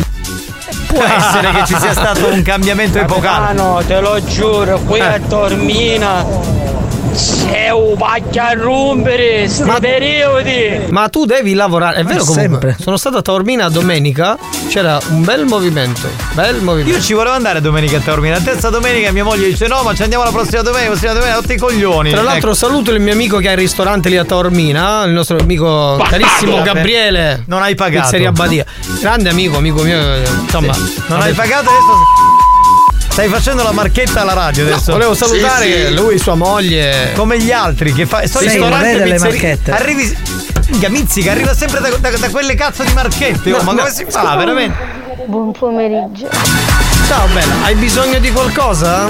[0.85, 3.53] Può essere che ci sia stato un cambiamento epocale.
[3.53, 6.23] no, te lo giuro, qui a Tormina
[7.15, 10.87] c'è un pacchio a rompere, sti periodi.
[10.89, 12.41] Ma tu devi lavorare, è vero comunque.
[12.41, 12.77] sempre.
[12.79, 14.37] Sono stato a Taormina domenica,
[14.67, 16.07] c'era un bel movimento.
[16.33, 16.97] Bel movimento.
[16.97, 18.35] Io ci volevo andare domenica a Taormina.
[18.35, 21.39] La terza domenica mia moglie dice: No, ma ci andiamo la prossima domenica, prossima domenica,
[21.39, 22.11] tutti i coglioni.
[22.11, 22.57] Tra l'altro Ecco.
[22.57, 26.61] saluto il mio amico che ha il ristorante lì a Taormina, il nostro amico carissimo
[26.61, 27.43] Gabriele.
[27.47, 28.03] Non hai pagato.
[28.03, 28.65] Pizzeria Badia.
[28.99, 29.97] Grande amico, amico mio.
[30.43, 30.75] Insomma,
[31.07, 32.34] Non ha hai detto- pagato adesso.
[33.15, 34.91] Stai facendo la marchetta alla radio adesso.
[34.91, 37.13] volevo salutare lui, sua moglie.
[37.15, 38.27] Come gli altri che fa.
[38.27, 39.71] Sto Sei ristorante delle marchette.
[39.71, 40.17] Arrivi.
[40.67, 43.53] Minchia, Mizzica arriva sempre da, da- da quelle cazzo di marchette.
[43.53, 44.77] oh, No, ma no, come si fa, veramente?
[45.27, 46.27] Buon pomeriggio.
[47.07, 49.07] Ciao bella, hai bisogno di qualcosa?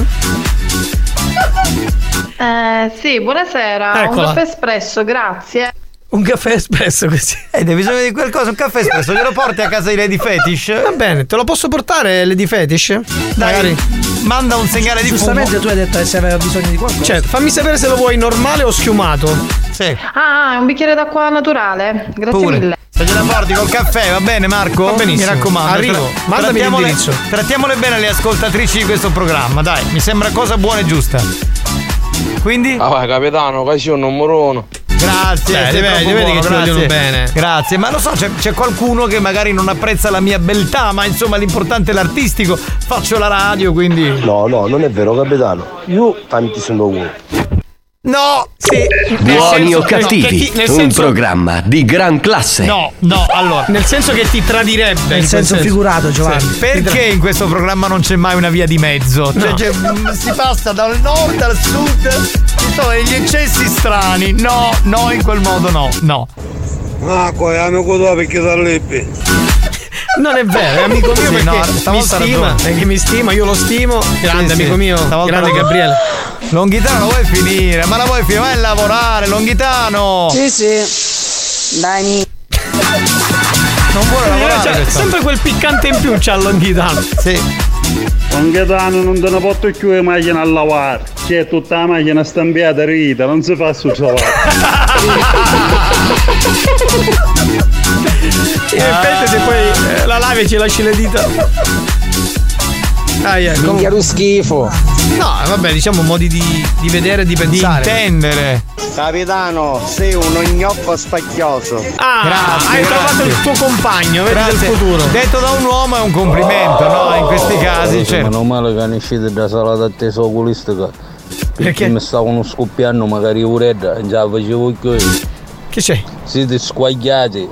[2.38, 4.04] Eh, sì, buonasera.
[4.04, 4.28] Eccola.
[4.30, 5.74] Un caffè espresso, grazie.
[6.08, 7.36] Un caffè espresso così.
[7.52, 10.82] Eh, hai bisogno di qualcosa, un caffè espresso, glielo porti a casa di Lady Fetish?
[10.82, 13.00] Va bene, te lo posso portare Lady Fetish?
[13.36, 13.76] Dai,
[14.22, 15.18] manda un segnale di fumo.
[15.18, 17.04] Giustamente tu hai detto che se aveva bisogno di qualcosa.
[17.04, 19.36] Cioè, fammi sapere se lo vuoi normale o schiumato.
[19.72, 19.98] Sì.
[20.14, 22.06] Ah, un bicchiere d'acqua naturale.
[22.16, 22.60] Grazie Pure.
[22.60, 22.78] mille.
[22.90, 24.86] Se gliela porti col caffè, va bene Marco?
[24.86, 25.30] Va benissimo.
[25.32, 25.72] Mi raccomando.
[25.74, 25.94] Arrivo.
[26.14, 27.14] Tra- Mandami trattiamole- l'indirizzo.
[27.30, 31.20] Trattiamole bene le ascoltatrici di questo programma, dai, mi sembra cosa buona e giusta.
[32.42, 32.78] Quindi?
[32.80, 34.68] Ah, vai, capitano, occasione numero uno.
[34.98, 36.50] Grazie, sei vedi, vedi che grazie.
[36.58, 37.30] vogliono bene.
[37.34, 41.06] Grazie, ma lo so, c'è, c'è qualcuno che magari non apprezza la mia beltà, ma
[41.06, 42.56] insomma l'importante è l'artistico.
[42.56, 44.08] Faccio la radio, quindi.
[44.24, 45.66] No, no, non è vero, capitano.
[45.86, 47.64] Io tanti sono uguali.
[48.06, 48.48] No!
[48.58, 48.86] Sì!
[49.20, 52.64] Buoni senso- o no, cattivi, ti- nel un senso- programma di gran classe.
[52.66, 53.66] No, no, allora.
[53.70, 55.00] Nel senso che ti tradirebbe.
[55.02, 56.42] Nel quel senso figurato, Giovanni.
[56.42, 59.34] Sì, Perché in questo programma non c'è mai una via di mezzo?
[59.34, 59.56] Cioè, No.
[59.58, 64.34] cioè, mm, si passa dal nord al sud, ci sono degli eccessi strani.
[64.34, 66.28] No, no, in quel modo no, no.
[67.08, 69.08] Ah, qua è amico tuo perché da Leppi.
[70.18, 73.46] Non è vero, è amico mio Sì, perché no, mi stima, perché mi stima, io
[73.46, 74.00] lo stimo.
[74.22, 74.62] Grande Sì, sì.
[74.62, 75.60] amico mio, Stavolta grande.
[75.60, 75.94] Gabriele.
[76.50, 77.86] Longhitano vuoi finire?
[77.86, 78.40] Ma la vuoi finire?
[78.40, 80.30] Vai a lavorare, Longhitano!
[80.32, 81.80] Sì, sì.
[81.82, 82.26] Dai,
[83.94, 87.02] Non vuole lavorare Cioè, sempre quel piccante in più c'ha Longhitano.
[87.18, 87.40] Sì.
[88.32, 91.02] Longhitano non te ne porto più le macchine a lavare.
[91.28, 93.94] C'è tutta la macchina stampiata rita, non si fa sul
[98.72, 101.24] In effetti se poi eh, la lavi e ci lasci le dita.
[103.24, 104.70] Ah, yeah, minchia lo schifo.
[105.18, 107.78] No, vabbè, diciamo modi di, di vedere e di Di pensare.
[107.90, 108.64] intendere.
[108.94, 111.84] Capitano, sei uno gnoppo spacchioso.
[111.98, 112.86] Ah, Grazie, hai grazie.
[112.86, 114.68] trovato il tuo compagno, vedi del Grazie.
[114.70, 115.04] futuro.
[115.12, 117.16] Detto da un uomo è un complimento, no?
[117.16, 118.30] In questi casi, certo.
[118.30, 120.90] Meno male che hanno uscito da sala d'attesa oculistica.
[121.56, 121.88] Perché?
[121.88, 124.96] mi stavano scoppiando magari uredda, già facevo io.
[125.70, 126.02] Che c'è?
[126.24, 127.48] Siete squagliati.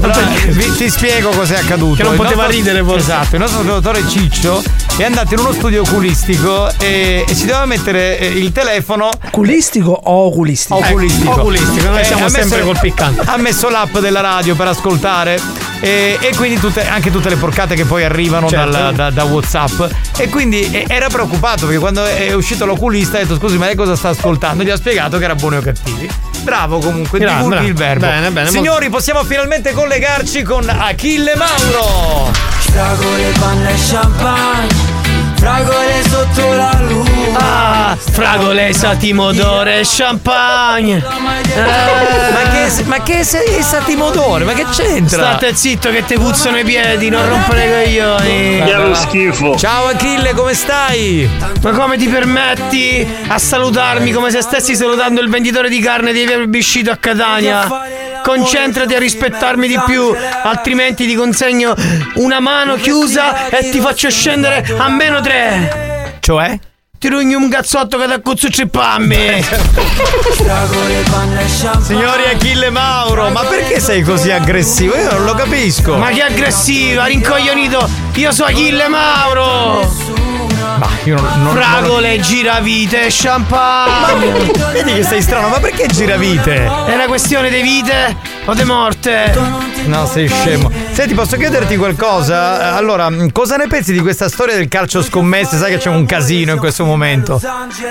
[0.00, 1.96] Allora, vi- ti spiego cos'è accaduto.
[1.96, 2.98] Che non poteva nostro- ridere, forse.
[2.98, 4.62] Esatto, il nostro ascoltatore Ciccio
[4.96, 9.90] è andato in uno studio oculistico e, e si doveva mettere eh, il telefono Oculistico
[9.90, 10.76] o oculistico?
[10.76, 11.30] oculistico.
[11.32, 13.22] oculistico, noi siamo ha messo- sempre col piccante.
[13.24, 15.40] Ha messo l'app della radio per ascoltare
[15.80, 18.70] e, e quindi tutte- anche tutte le porcate che poi arrivano Certo.
[18.70, 19.82] dal- da, da Whatsapp.
[20.18, 23.74] E quindi eh, era preoccupato perché quando è uscito l'oculista ha detto scusi ma lei
[23.74, 24.62] cosa sta ascoltando?
[24.62, 26.08] Gli ha spiegato che era buoni o cattivi.
[26.42, 28.06] Bravo comunque, divulghi il verbo.
[28.06, 32.30] Bene, bene, Signori, possiamo finalmente collegarci con Achille Mauro.
[32.58, 34.95] Fragole, panna e champagne
[35.46, 41.00] Fragole sotto la luna Ah, fragole, satimodore, champagne.
[41.04, 43.22] Ma che, ma che è
[43.62, 44.42] satimodore?
[44.44, 45.22] Ma che c'entra?
[45.22, 48.72] State zitto che te puzzano i piedi, non rompere i coglioni.
[48.72, 49.56] Lo schifo.
[49.56, 51.30] Ciao Achille, come stai?
[51.62, 56.24] Ma come ti permetti a salutarmi come se stessi salutando il venditore di carne di
[56.26, 57.68] Via Biscito a Catania?
[58.26, 60.12] Concentrati a rispettarmi di più,
[60.42, 61.76] altrimenti ti consegno
[62.14, 66.16] una mano chiusa e ti faccio scendere a meno tre.
[66.18, 66.58] Cioè?
[66.98, 69.44] Ti rugni un cazzotto che ti accuzzo cippammi.
[71.82, 74.96] Signori Achille Mauro, ma perché sei così aggressivo?
[74.96, 75.96] Io non lo capisco.
[75.96, 77.88] Ma che aggressiva, rincoglionito!
[78.14, 80.25] Io sono Achille Mauro!
[80.78, 84.30] Ma io non, non Fragole, giravite, champagne!
[84.30, 86.64] Ma vedi che sei strano, ma perché giravite?
[86.64, 88.16] È una questione di vite
[88.46, 89.34] o di morte?
[89.86, 90.70] No, sei scemo.
[90.92, 92.74] Senti, posso chiederti qualcosa?
[92.74, 95.58] Allora, cosa ne pensi di questa storia del calcio scommesse?
[95.58, 97.40] Sai che c'è un casino in questo momento.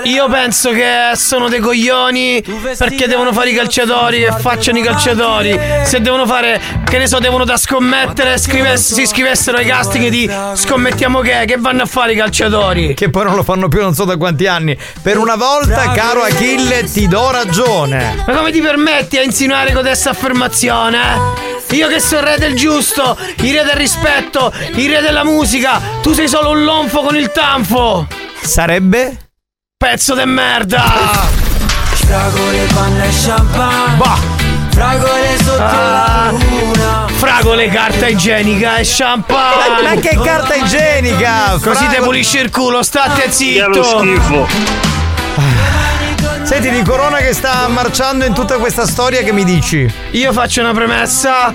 [0.04, 2.42] Io penso che sono dei coglioni
[2.76, 5.58] perché devono fare i calciatori e facciano i calciatori.
[5.84, 10.30] Se devono fare, che ne so, devono da scommettere, scrivess- si iscrivessero ai casting di
[10.54, 12.94] scommettiamo che, che vanno a fare i calciatori.
[12.94, 14.76] Che poi non lo fanno più non so da quanti anni.
[15.02, 18.24] Per una volta, caro Achille, ti do ragione.
[18.26, 20.45] Ma come ti permetti a insinuare questa affermazione?
[20.48, 21.74] Eh?
[21.76, 25.80] Io che sono il re del giusto, il re del rispetto, il re della musica,
[26.02, 28.06] tu sei solo un lonfo con il tanfo!
[28.40, 29.30] Sarebbe?
[29.76, 30.82] Pezzo de merda!
[32.06, 33.96] Fragole, panna e champagne.
[33.96, 34.18] Bah!
[34.70, 36.30] Fragole sotto Ah.
[36.30, 37.06] la luna.
[37.16, 39.82] Fragole, carta igienica e champagne!
[39.82, 41.50] Ma che carta igienica?
[41.52, 43.68] Così te Fragole- pulisci il culo, state Che zitto!
[43.68, 44.46] lo schifo.
[46.46, 49.92] Senti, di Corona che sta marciando in tutta questa storia, che mi dici?
[50.12, 51.52] Io faccio una premessa.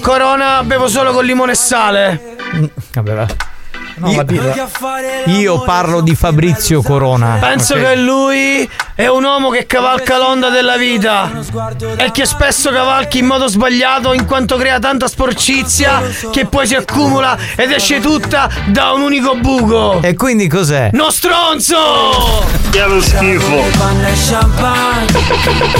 [0.00, 2.36] Corona bevo solo con limone e sale.
[2.94, 3.26] Vabbè, va.
[3.96, 4.68] No, Io-.
[5.26, 7.36] Io parlo di Fabrizio Corona.
[7.40, 7.80] Penso ok?
[7.80, 11.30] che lui è un uomo che cavalca l'onda della vita
[11.96, 16.02] e che spesso cavalchi in modo sbagliato in quanto crea tanta sporcizia
[16.32, 20.00] che poi si accumula ed esce tutta da un unico buco.
[20.02, 20.90] E quindi cos'è?
[20.92, 22.42] No stronzo!
[22.70, 23.62] Che lo schifo.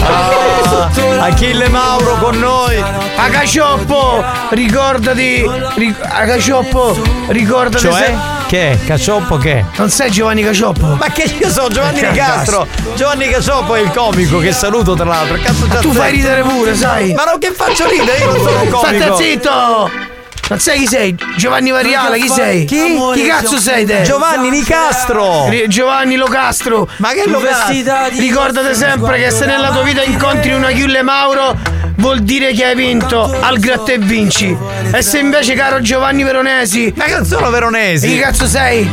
[0.01, 0.89] Ah,
[1.19, 2.81] Achille Mauro con noi.
[3.17, 6.97] Agacioppo, ricordati, ri- Agacioppo,
[7.27, 8.04] ricordati Cioè?
[8.05, 8.77] Se- Che è?
[8.85, 9.65] Cacioppo che?
[9.77, 10.95] Non sei Giovanni Cacioppo?
[10.95, 15.05] Ma che io so Giovanni Che Nicastro Giovanni Cacioppo è il comico che saluto tra
[15.05, 17.13] l'altro Cazzo già Tu fai ridere pure, sai?
[17.13, 20.13] Ma no che faccio ridere io non sono un comico State zitto!
[20.47, 21.15] Non sai chi sei?
[21.37, 22.65] Giovanni Variale, chi sei?
[22.65, 22.95] Chi?
[23.15, 24.03] Chi cazzo sei te?
[24.03, 26.87] Giovanni Nicastro Ri- Giovanni Locastro.
[26.97, 31.01] Ma che lo Vestita di Ricordate sempre che se nella tua vita incontri una Chiulle
[31.01, 31.57] Mauro
[31.97, 34.55] vuol dire che hai vinto al gratta e vinci.
[34.91, 38.83] E se invece caro Giovanni Veronesi Ma che sono Chi veronesi cazzo sei?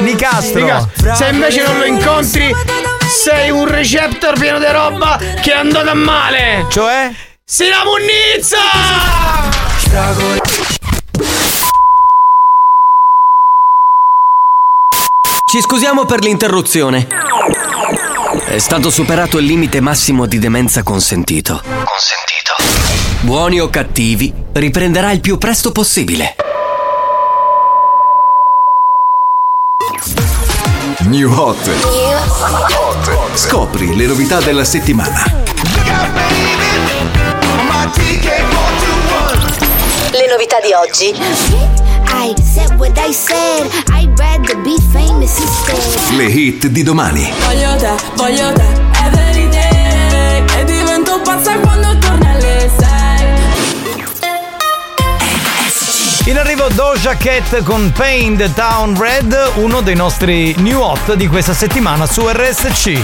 [0.00, 1.14] Nicastro Nicastro.
[1.14, 2.54] Se invece non lo incontri
[3.08, 6.66] sei un receptor pieno di roba che è andato a male.
[6.70, 7.12] Cioè?
[7.44, 8.56] Sei la munnizza!
[15.52, 17.06] Ci scusiamo per l'interruzione.
[18.46, 21.60] È stato superato il limite massimo di demenza consentito.
[21.62, 22.31] Consentito.
[23.22, 26.34] Buoni o cattivi, riprenderà il più presto possibile.
[31.02, 31.70] New Hot.
[33.34, 35.22] Scopri le novità della settimana.
[40.10, 41.14] Le novità di oggi.
[42.08, 43.70] I said what I said.
[43.92, 46.16] I'd rather be famous instead.
[46.16, 47.32] Le hit di domani.
[47.44, 48.64] Voglio te, voglio te,
[49.04, 51.81] every day E divento pazza quando
[56.24, 61.26] In arrivo Doja Cat con Pain the Town Red Uno dei nostri new hot di
[61.26, 63.00] questa settimana su RSC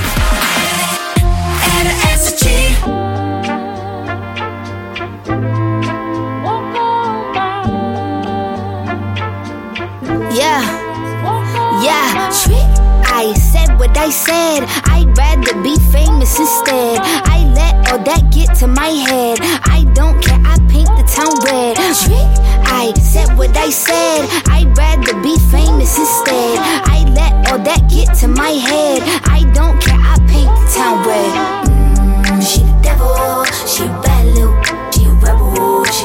[10.30, 10.62] Yeah,
[11.82, 12.30] yeah.
[13.10, 14.64] I said what I said.
[14.90, 16.98] I'd rather be famous instead.
[17.00, 19.38] I let all that get to my head.
[19.64, 20.40] I don't care.
[20.44, 21.76] I paint the town red.
[21.78, 24.26] I said what I said.
[24.50, 26.58] I'd rather be famous instead.
[26.58, 29.02] I let all that get to my head.
[29.24, 29.98] I don't care.
[29.98, 31.32] I paint the town red.
[32.26, 33.44] Mm, she the devil.
[33.66, 34.58] She a bad little.
[34.92, 35.84] She a rebel.
[35.86, 36.04] She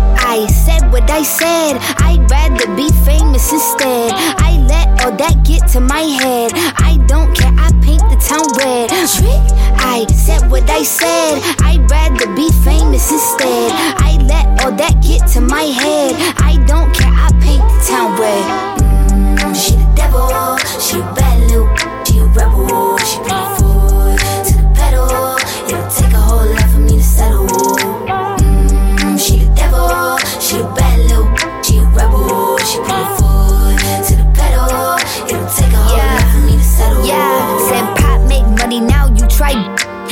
[0.17, 1.77] I said what I said.
[1.99, 4.11] I'd rather be famous instead.
[4.15, 6.51] I let all that get to my head.
[6.77, 7.53] I don't care.
[7.57, 8.89] I paint the town red.
[8.89, 9.43] Trick.
[9.77, 11.41] I said what I said.
[11.61, 13.71] I'd rather be famous instead.
[13.99, 16.15] I let all that get to my head.
[16.37, 17.11] I don't care.
[17.11, 18.43] I paint the town red.
[19.11, 20.57] Mm, she the devil.
[20.79, 21.67] She a bad little.
[22.05, 22.97] She a rebel.
[22.99, 23.50] She bring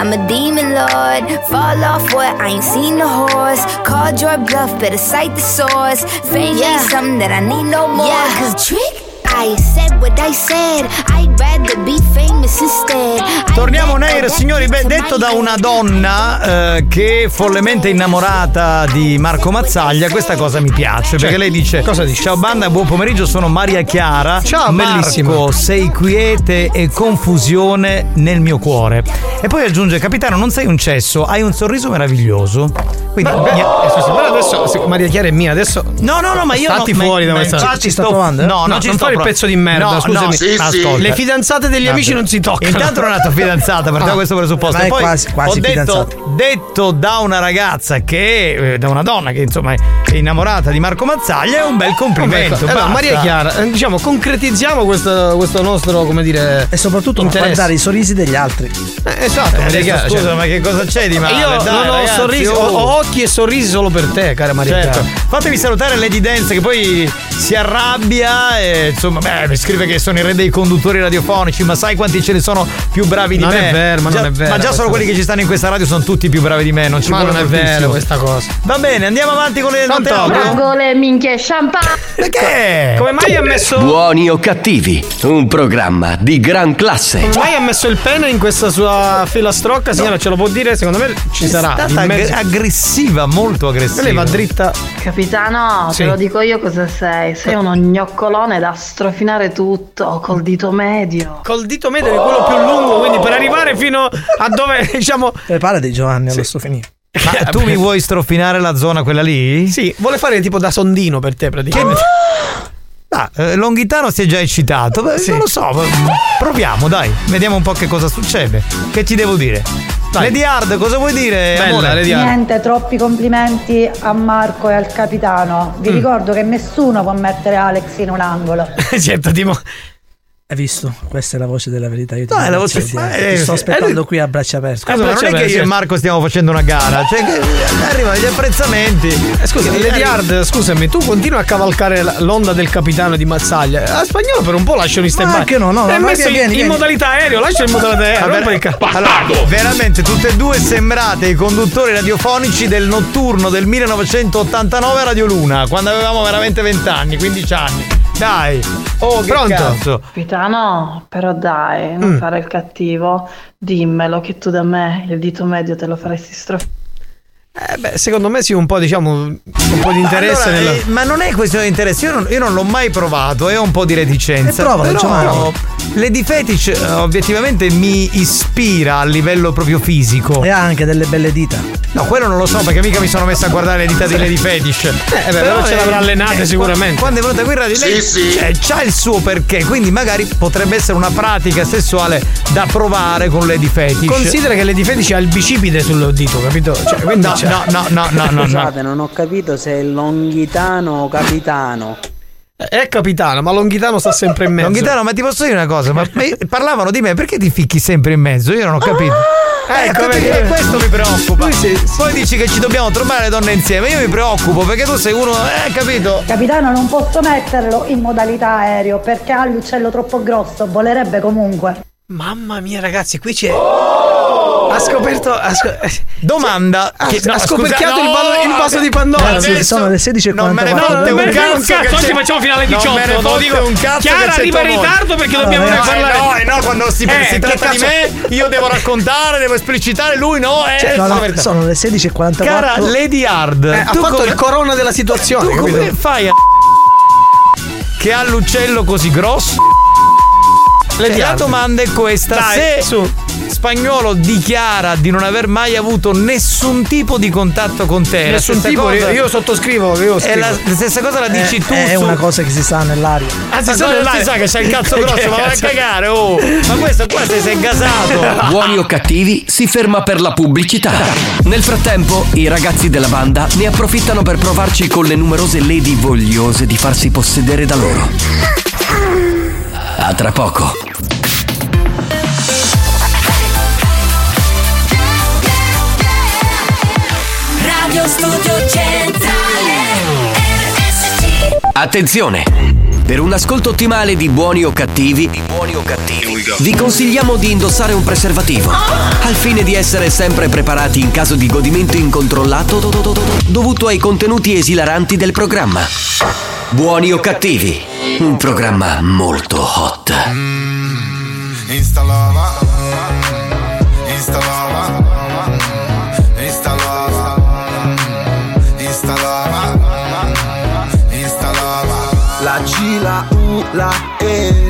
[0.00, 1.28] I'm a demon lord.
[1.50, 2.34] Fall off what?
[2.40, 3.62] I ain't seen the horse.
[3.84, 6.04] Called your bluff, better cite the source.
[6.32, 8.06] Fame ain't something that I need no more.
[8.06, 8.38] Yeah.
[8.38, 9.09] Cause trick.
[9.34, 10.86] I said what I said.
[11.08, 13.22] I'd rather be famous instead.
[13.54, 19.16] Torniamo Nair, signori, beh, to detto da una donna eh, che è follemente innamorata di
[19.18, 22.22] Marco Mazzaglia, questa cosa mi piace, perché lei dice, cosa dice?
[22.22, 24.42] Ciao banda, buon pomeriggio, sono Maria Chiara.
[24.42, 25.52] Ciao, Marco, bellissima.
[25.52, 29.02] sei quiete e confusione nel mio cuore.
[29.40, 32.70] E poi aggiunge, capitano, non sei un cesso, hai un sorriso meraviglioso.
[33.12, 33.64] Quindi, Beh, mi- eh,
[34.30, 35.82] adesso se- Maria Chiara è mia, adesso.
[36.00, 37.58] No, no, no, ma io Stati no, fuori ma- da questa.
[37.78, 38.42] Ci sta sto- provando?
[38.46, 40.36] No, non no, ci non sto fare il prov- pezzo di merda, No, scusami.
[40.56, 40.98] no, ascolta.
[40.98, 42.70] Le fidanzate degli amici non si toccano.
[42.70, 44.14] Intanto non è tua fidanzata, partiamo da Ah.
[44.14, 44.76] questo presupposto.
[44.76, 48.88] Ma E è poi quasi- quasi ho detto, detto da una ragazza che, eh, da
[48.88, 52.54] una donna che insomma è innamorata di Marco Mazzaglia, è un bel complimento.
[52.56, 52.88] Allora, basta.
[52.88, 56.66] Maria Chiara, eh, diciamo, concretizziamo questo, questo nostro, come dire.
[56.70, 57.48] E soprattutto non interesse.
[57.54, 58.70] guardare i sorrisi degli altri.
[59.04, 60.08] Eh, esatto, Eh, Maria Chiara.
[60.08, 61.36] scusa, cioè- ma che cosa c'è di male?
[61.38, 62.54] Io Dai, non ho ragazzi, sorrisi, oh.
[62.54, 65.00] ho, occhi e sorrisi solo per te, cara Maria Certo.
[65.00, 65.18] Chiara.
[65.28, 70.18] Fatemi salutare Lady Dance che poi si arrabbia e insomma, beh, mi scrive che sono
[70.18, 73.52] i re dei conduttori radiofonici, ma sai quanti ce ne sono più bravi di Non
[73.52, 73.68] me?
[73.68, 75.46] è vero, ma Già- non è vero Ma già solo quelli che ci stanno in
[75.46, 77.88] questa radio sono tutti più bravi di me, non ci Ma vuole non è vero
[77.90, 78.48] questa cosa.
[78.62, 80.08] Va bene, andiamo avanti con le note.
[80.10, 81.88] Fragole, minchia, champagne.
[82.14, 82.94] Perché?
[82.98, 83.78] Come mai ha messo.
[83.80, 87.20] Buoni o cattivi, un programma di gran classe.
[87.20, 89.92] Come mai ha messo il pene in questa sua filastrocca?
[89.92, 90.76] Signora, ce lo può dire?
[90.76, 91.72] Secondo me ci È sarà.
[91.72, 92.32] stata in mezzo.
[92.32, 94.00] aggr- aggressiva, molto aggressiva.
[94.00, 94.72] E lei va dritta.
[95.02, 96.02] Capitano, Sì.
[96.02, 97.34] te lo dico io cosa sei.
[97.34, 101.40] Sei uno gnoccolone da strofinare tutto col dito medio.
[101.42, 105.32] Col dito medio è quello più lungo, quindi per arrivare fino a dove, diciamo.
[105.46, 106.88] Preparati Giovanni allo finire.
[107.24, 109.66] Ma tu mi vuoi strofinare la zona quella lì?
[109.68, 112.00] Sì, vuole fare tipo da sondino per te praticamente.
[113.12, 115.02] Ah, eh, Longhitano si è già eccitato.
[115.02, 115.68] Beh, Non lo so,
[116.38, 117.10] proviamo, dai.
[117.26, 118.62] Vediamo un po' che cosa succede.
[118.92, 119.64] Che ti devo dire?
[120.12, 121.54] Lady Hard, cosa vuoi dire?
[121.58, 121.94] Bella, amore?
[121.94, 122.24] Lady Hard.
[122.24, 125.74] Niente, troppi complimenti a Marco e al capitano.
[125.78, 128.68] Vi ricordo che nessuno può mettere Alex in un angolo.
[129.00, 129.58] certo, tipo.
[130.50, 130.92] Hai visto?
[131.08, 132.16] Questa è la voce della verità.
[132.16, 134.26] Io ti, No, è la voce- ti- ma ti è- sto è- aspettando qui a
[134.26, 134.78] braccia aperte.
[134.80, 137.38] Scusa, ma non è che io e Marco stiamo facendo una gara, cioè che
[137.88, 139.06] arrivano gli apprezzamenti.
[139.40, 144.00] Eh, Scusa, Lady Hard, scusami, tu continui a cavalcare l'onda del capitano di Mazzaglia.
[144.00, 145.36] A spagnolo per un po' lasciano in stand by.
[145.38, 148.02] anche no, no, È no, messo vieni, in, vieni, in modalità aereo, lascia in modalità
[148.02, 148.28] aereo.
[148.42, 149.12] Vabbè, ca- allora,
[149.46, 155.66] veramente tutte e due sembrate i conduttori radiofonici del notturno del 1989 a Radio Luna,
[155.68, 157.98] quando avevamo veramente 20 anni, 15 anni.
[158.20, 158.60] Dai,
[158.98, 159.48] oh, che Pronto?
[159.54, 159.98] cazzo.
[160.00, 162.18] Capitano, però dai, non Mm.
[162.18, 163.26] fare il cattivo.
[163.56, 166.78] Dimmelo che tu da me il dito medio te lo faresti strofinare.
[167.52, 169.38] Eh beh, secondo me sì, un po', diciamo, un
[169.80, 170.72] po' di interesse Allora, nella...
[170.72, 173.58] eh, ma non è questione di interesse, io non, io non l'ho mai provato, è
[173.58, 174.62] un po' di reticenza.
[174.62, 175.52] E provalo, Però Giovanni.
[175.94, 180.44] Lady Fetish eh, obiettivamente mi ispira a livello proprio fisico.
[180.44, 181.58] E ha anche delle belle dita.
[181.92, 184.16] No, quello non lo so perché mica mi sono messo a guardare le dita di
[184.16, 184.84] Lady Fetish.
[184.84, 184.92] Eh,
[185.32, 187.00] beh, però ce l'avrà allenate sicuramente.
[187.00, 190.76] Quando è venuta qui in radio, lei cioè, c'ha il suo perché, quindi magari potrebbe
[190.76, 194.08] essere una pratica sessuale da provare con Lady Fetish.
[194.08, 196.72] Considera che Lady Fetish ha il bicipite sul dito, capito?
[196.74, 198.42] Cioè, quindi No, no, no, no, no, no, no.
[198.44, 201.96] Scusate, non ho capito se è Longhitano o Capitano.
[202.56, 204.68] È capitano, ma Longhitano sta sempre in mezzo.
[204.68, 205.94] Longhitano, ma ti posso dire una cosa?
[205.94, 206.02] Ma
[206.46, 208.52] parlavano di me, perché ti ficchi sempre in mezzo?
[208.52, 209.14] Io non ho capito.
[209.70, 211.50] Eh, ecco, e questo mi preoccupa.
[211.52, 213.88] Si- Poi dici che ci dobbiamo trovare le donne insieme.
[213.88, 215.30] Io mi preoccupo perché tu sei uno.
[215.32, 216.22] Eh, capito?
[216.26, 221.80] Capitano, non posso metterlo in modalità aereo perché ha l'uccello troppo grosso, volerebbe comunque.
[222.08, 223.52] Mamma mia, ragazzi, qui c'è.
[224.72, 225.32] Ha scoperto.
[225.32, 225.74] Ha, sco-
[226.20, 226.92] Domanda.
[226.96, 229.24] ha, che- no, ha scusa, scoperchiato no, il, vaso, il vaso di Pandora.
[229.24, 230.34] Ragazzi, adesso sono le 16.44.
[230.34, 231.82] non me ne fotte non un me ne frega un cazzo.
[231.82, 233.56] cazzo, oggi facciamo finale Non 18, me ne fotte dico.
[233.66, 236.18] un cazzo Chiara arriva in ritardo perché No, dobbiamo eh, parlare.
[236.18, 239.54] No, eh, no, quando si, Eh, si tratta di cazzo- me, io devo raccontare, devo
[239.54, 240.64] esplicitare, lui no.
[240.66, 242.44] Eh, Cioè, no, no, sono le 16.44.
[242.44, 245.48] Cara Lady Hard, Eh, ha fatto come- il corona della situazione.
[245.54, 246.32] tu come fai a
[247.98, 249.56] che ha l'uccello così grosso?
[251.00, 251.38] Lady la Hard.
[251.38, 253.10] domanda è questa: Dai, se su.
[253.50, 258.60] Spagnolo dichiara di non aver mai avuto nessun tipo di contatto con te, la Nessun
[258.62, 260.00] tipo, cosa- io sottoscrivo.
[260.00, 262.50] Io è la, la stessa cosa la È, dici tu è su una cosa che
[262.50, 263.26] si sa nell'aria.
[263.50, 265.56] Ah, si Ma sa, non si sa che c'hai il cazzo grosso, ma vai a
[265.58, 266.38] cagare, oh!
[266.68, 268.46] Ma questo qua sei, sei gasato!
[268.48, 270.92] Buoni o cattivi si ferma per la pubblicità.
[271.44, 276.66] Nel frattempo, i ragazzi della banda ne approfittano per provarci con le numerose lady vogliose
[276.66, 279.49] di farsi possedere da loro.
[280.02, 280.72] A tra poco.
[287.62, 289.20] Radio Studio Centrale
[291.74, 292.44] Attenzione!
[293.04, 295.28] Per un ascolto ottimale di buoni o cattivi,
[296.60, 301.46] vi consigliamo di indossare un preservativo, al fine di essere sempre preparati in caso di
[301.46, 302.78] godimento incontrollato
[303.48, 306.59] dovuto ai contenuti esilaranti del programma.
[306.72, 307.82] Buoni o cattivi,
[308.20, 310.12] un programma molto hot.
[311.66, 312.58] Instalava,
[314.06, 315.50] instalava,
[316.36, 317.36] instalava,
[318.76, 319.76] installava,
[321.10, 321.98] installava.
[322.40, 324.69] La G, la U, la E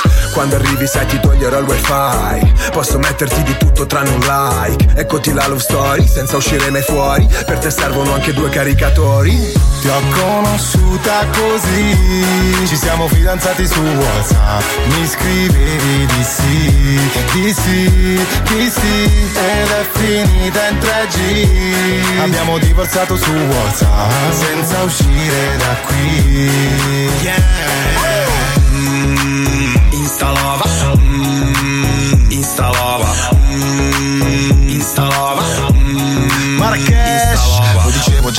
[0.31, 5.33] quando arrivi sai ti toglierò il wifi Posso metterti di tutto tranne un like Eccoti
[5.33, 9.51] la love story senza uscire mai fuori Per te servono anche due caricatori
[9.81, 14.61] Ti ho conosciuta così, ci siamo fidanzati su WhatsApp.
[14.89, 16.99] Mi scrivevi di sì,
[17.33, 19.03] di sì, di sì,
[19.33, 22.21] ed è finita in 3G.
[22.21, 26.49] Abbiamo divorziato su WhatsApp senza uscire da qui.
[27.21, 28.50] Yeah.
[30.21, 30.70] Mm,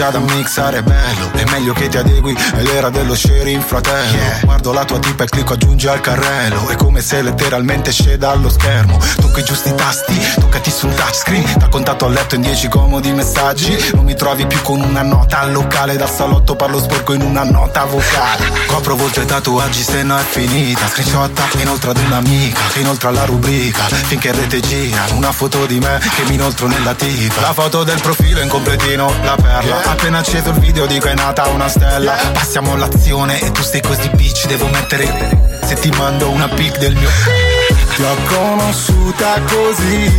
[0.03, 4.19] già da mixare bello È meglio che ti adegui È l'era dello sharing fratello.
[4.43, 6.69] Guardo la tua tipa e clicco aggiungi al carrello.
[6.69, 8.99] È come se letteralmente sceda allo schermo.
[9.21, 11.55] Tocco i giusti tasti Toccati sul touchscreen.
[11.57, 13.77] Da contatto a letto in 10 comodi messaggi.
[13.95, 15.97] Non mi trovi più con una nota al locale.
[15.97, 18.51] Dal salotto parlo sporco in una nota vocale.
[18.67, 20.89] Copro volte tatuaggi se no è finita.
[20.89, 23.85] Screenshotta inoltre ad un'amica inoltre alla rubrica.
[23.85, 27.41] Finché in rete gira Una foto di me che mi inoltro nella tipa.
[27.41, 31.47] La foto del profilo in completino La perla Appena acceso il video dico è nata
[31.49, 36.49] una stella Passiamo all'azione e tu sei così bitch Devo mettere Se ti mando una
[36.49, 37.09] pic del mio
[37.95, 40.11] ti ho conosciuta così,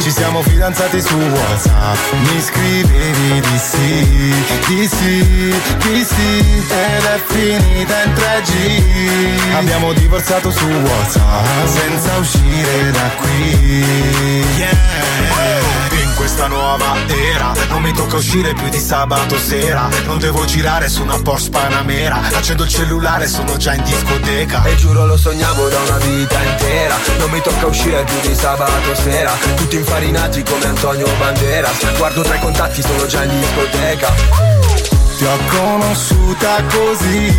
[0.00, 2.12] ci siamo fidanzati su WhatsApp.
[2.12, 4.34] Mi scrivevi di sì,
[4.66, 6.38] di sì, di sì,
[6.70, 9.54] ed è finita in 3G.
[9.56, 14.44] Abbiamo divorziato su WhatsApp senza uscire da qui.
[14.56, 15.71] Yeah.
[16.22, 19.88] Questa nuova era non mi tocca uscire più di sabato sera.
[20.04, 22.20] Non devo girare su una Porsche Panamera.
[22.32, 24.62] Accendo il cellulare, sono già in discoteca.
[24.62, 28.94] E giuro lo sognavo da una vita intera Non mi tocca uscire più di sabato
[28.94, 34.91] sera Tutti infarinati come Antonio Banderas Guardo tra i contatti, sono già in discoteca
[35.22, 37.32] Ti ho conosciuta così.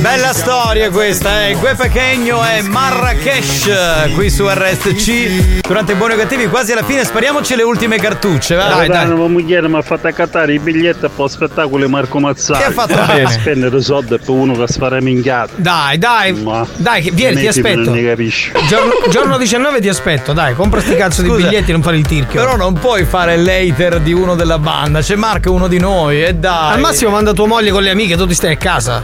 [0.00, 1.54] Bella storia questa, eh.
[1.54, 5.60] Gue Pechegno e Marrakesh qui su RSC.
[5.60, 8.56] Durante i buoni o cattivi, quasi alla fine, spariamoci le ultime cartucce.
[8.56, 8.66] Va?
[8.66, 9.06] Dai, dai.
[9.06, 12.58] Mia moglie mi ha fatto accattare i biglietti per lo spettacolo Marco Mazzari.
[12.58, 13.30] Che ha fatto bene.
[13.30, 15.52] Spendere soldi per uno che spara minchiate.
[15.56, 16.32] Dai, dai.
[16.32, 17.82] Ma Dai, che- vieni, ti aspetto.
[17.90, 18.50] Non ne capisci.
[18.68, 21.98] Giorno, giorno 19 ti aspetto, dai, compra sti cazzo di Scusa, biglietti e non fare
[21.98, 22.40] il tirchio.
[22.40, 25.00] Però non puoi fare l'hater di uno della banda.
[25.00, 26.72] C'è Marco, uno di noi, e dai.
[26.74, 29.02] Al massimo manda da tua moglie con le amiche, tu ti stai a casa.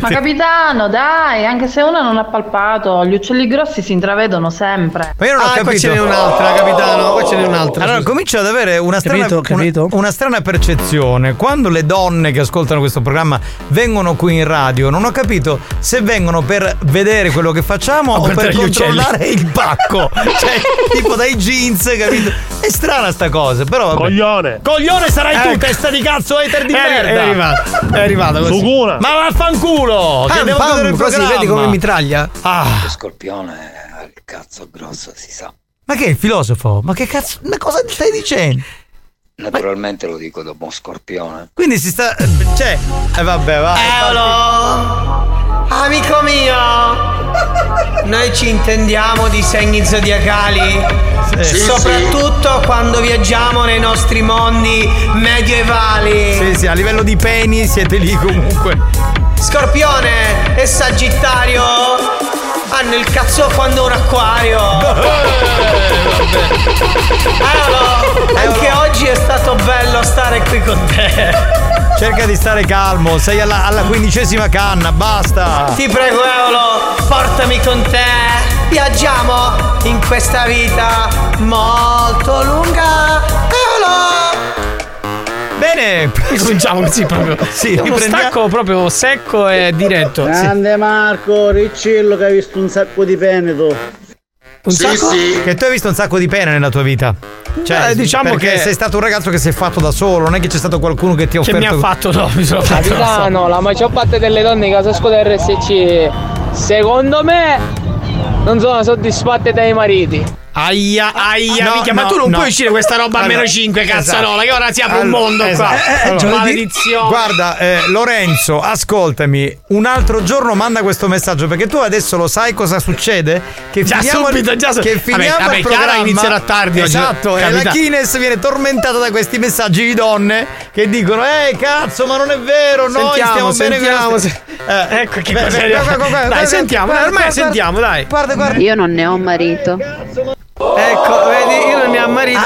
[0.00, 5.14] Ma capitano, dai, anche se uno non ha palpato, gli uccelli grossi si intravedono sempre.
[5.18, 5.78] Ma io non ho Ah, qua capito.
[5.80, 7.84] ce n'è un'altra, capitano, qua ce n'è un'altra.
[7.84, 9.84] Allora, comincio ad avere una strana, Capito, capito?
[9.86, 11.34] Una, una strana percezione.
[11.34, 16.00] Quando le donne che ascoltano questo programma vengono qui in radio, non ho capito se
[16.02, 20.08] vengono per vedere quello che facciamo o, per guardare gli controllare il pacco.
[20.14, 20.60] cioè,
[20.92, 22.30] tipo dai jeans, capito?
[22.60, 23.86] È strana sta cosa, però.
[23.88, 23.96] vabbè.
[23.98, 24.60] Coglione.
[24.62, 25.58] Coglione sarai tu, Ecco.
[25.58, 27.22] testa di cazzo, hater di È, merda.
[27.22, 28.58] è arrivato, è arrivato così.
[28.58, 28.98] Sucuna.
[29.00, 30.26] Ma vaffanculo!
[30.28, 32.28] Che Ah, devo pam, il così, vedi come mitraglia?
[32.42, 35.52] Ah, Scorpione ha il cazzo grosso, si sa.
[35.84, 36.80] ma che è il filosofo?
[36.82, 37.38] Ma che cazzo?
[37.44, 38.62] Ma cosa stai dicendo?
[39.36, 41.48] Naturalmente lo dico dopo un scorpione.
[41.54, 42.14] Quindi si sta.
[42.56, 42.78] Cioè.
[43.16, 43.74] Eh vabbè, va.
[44.04, 45.39] Eolo,
[45.70, 46.54] amico mio,
[48.04, 50.84] noi ci intendiamo di segni zodiacali,
[51.40, 51.56] Sì.
[51.56, 56.34] soprattutto quando viaggiamo nei nostri mondi medievali.
[56.34, 58.76] Sì, sì, a livello di peni siete lì comunque.
[59.38, 61.62] Scorpione e Sagittario
[62.70, 64.58] hanno il cazzo quando un acquario.
[67.40, 71.78] Eolo, anche oggi è stato bello stare qui con te.
[71.98, 75.70] Cerca di stare calmo, sei alla, alla quindicesima canna, basta.
[75.76, 77.98] Ti prego, Eolo, portami con te.
[78.70, 81.08] Viaggiamo in questa vita
[81.38, 83.22] molto lunga.
[83.50, 84.38] Eolo!
[85.58, 87.36] Bene, cominciamo così proprio.
[87.50, 90.24] Sì, uno riprendiamo- stacco proprio secco e diretto.
[90.24, 90.30] Sì.
[90.30, 93.54] Grande Marco, Ricciello che hai visto un sacco di pene
[94.62, 95.08] Un sacco?
[95.44, 97.14] Che tu hai visto un sacco di pene nella tua vita.
[97.64, 100.24] Cioè, Eh, diciamo perché che- sei stato un ragazzo che si è fatto da solo,
[100.24, 101.74] non è che c'è stato qualcuno che ti ha Che offerto.
[101.74, 102.88] mi ha fatto, no, mi sono fatto.
[102.88, 106.10] Capitano, la maggior parte delle donne che casascuola RSC,
[106.52, 107.58] secondo me,
[108.44, 110.38] non sono soddisfatte dai mariti.
[110.52, 112.36] Aia, aia, No, minchia, ma no, tu non no.
[112.38, 114.46] puoi uscire questa roba a Allora, meno 5, cazzarola, esatto.
[114.48, 115.74] che ora si apre un Allora, mondo esatto.
[115.76, 115.84] qua.
[116.02, 117.08] Eh, eh, Allora, maledizione.
[117.08, 122.52] Guarda, eh, Lorenzo, ascoltami, un altro giorno manda questo messaggio perché tu adesso lo sai
[122.52, 123.40] cosa succede?
[123.70, 126.08] Che Già finiamo, subito, già su- che Vabbè, finiamo vabbè, il Chiara programma.
[126.08, 126.88] inizierà tardi oggi.
[126.96, 132.06] Esatto, e la Kines viene tormentata da questi messaggi di donne che dicono "Eh, cazzo,
[132.06, 135.42] ma non è vero, noi Sentiamo, stiamo bene sentiamo, le se- Eh, ecco che beh,
[135.44, 137.99] cosa- beh, guarda, Dai, sentiamo, dai, ormai sentiamo, dai.
[138.08, 138.58] Guarda, guarda.
[138.58, 139.78] Io non ne ho marito.
[139.80, 142.40] Ecco, vedi, io non ne ho marito.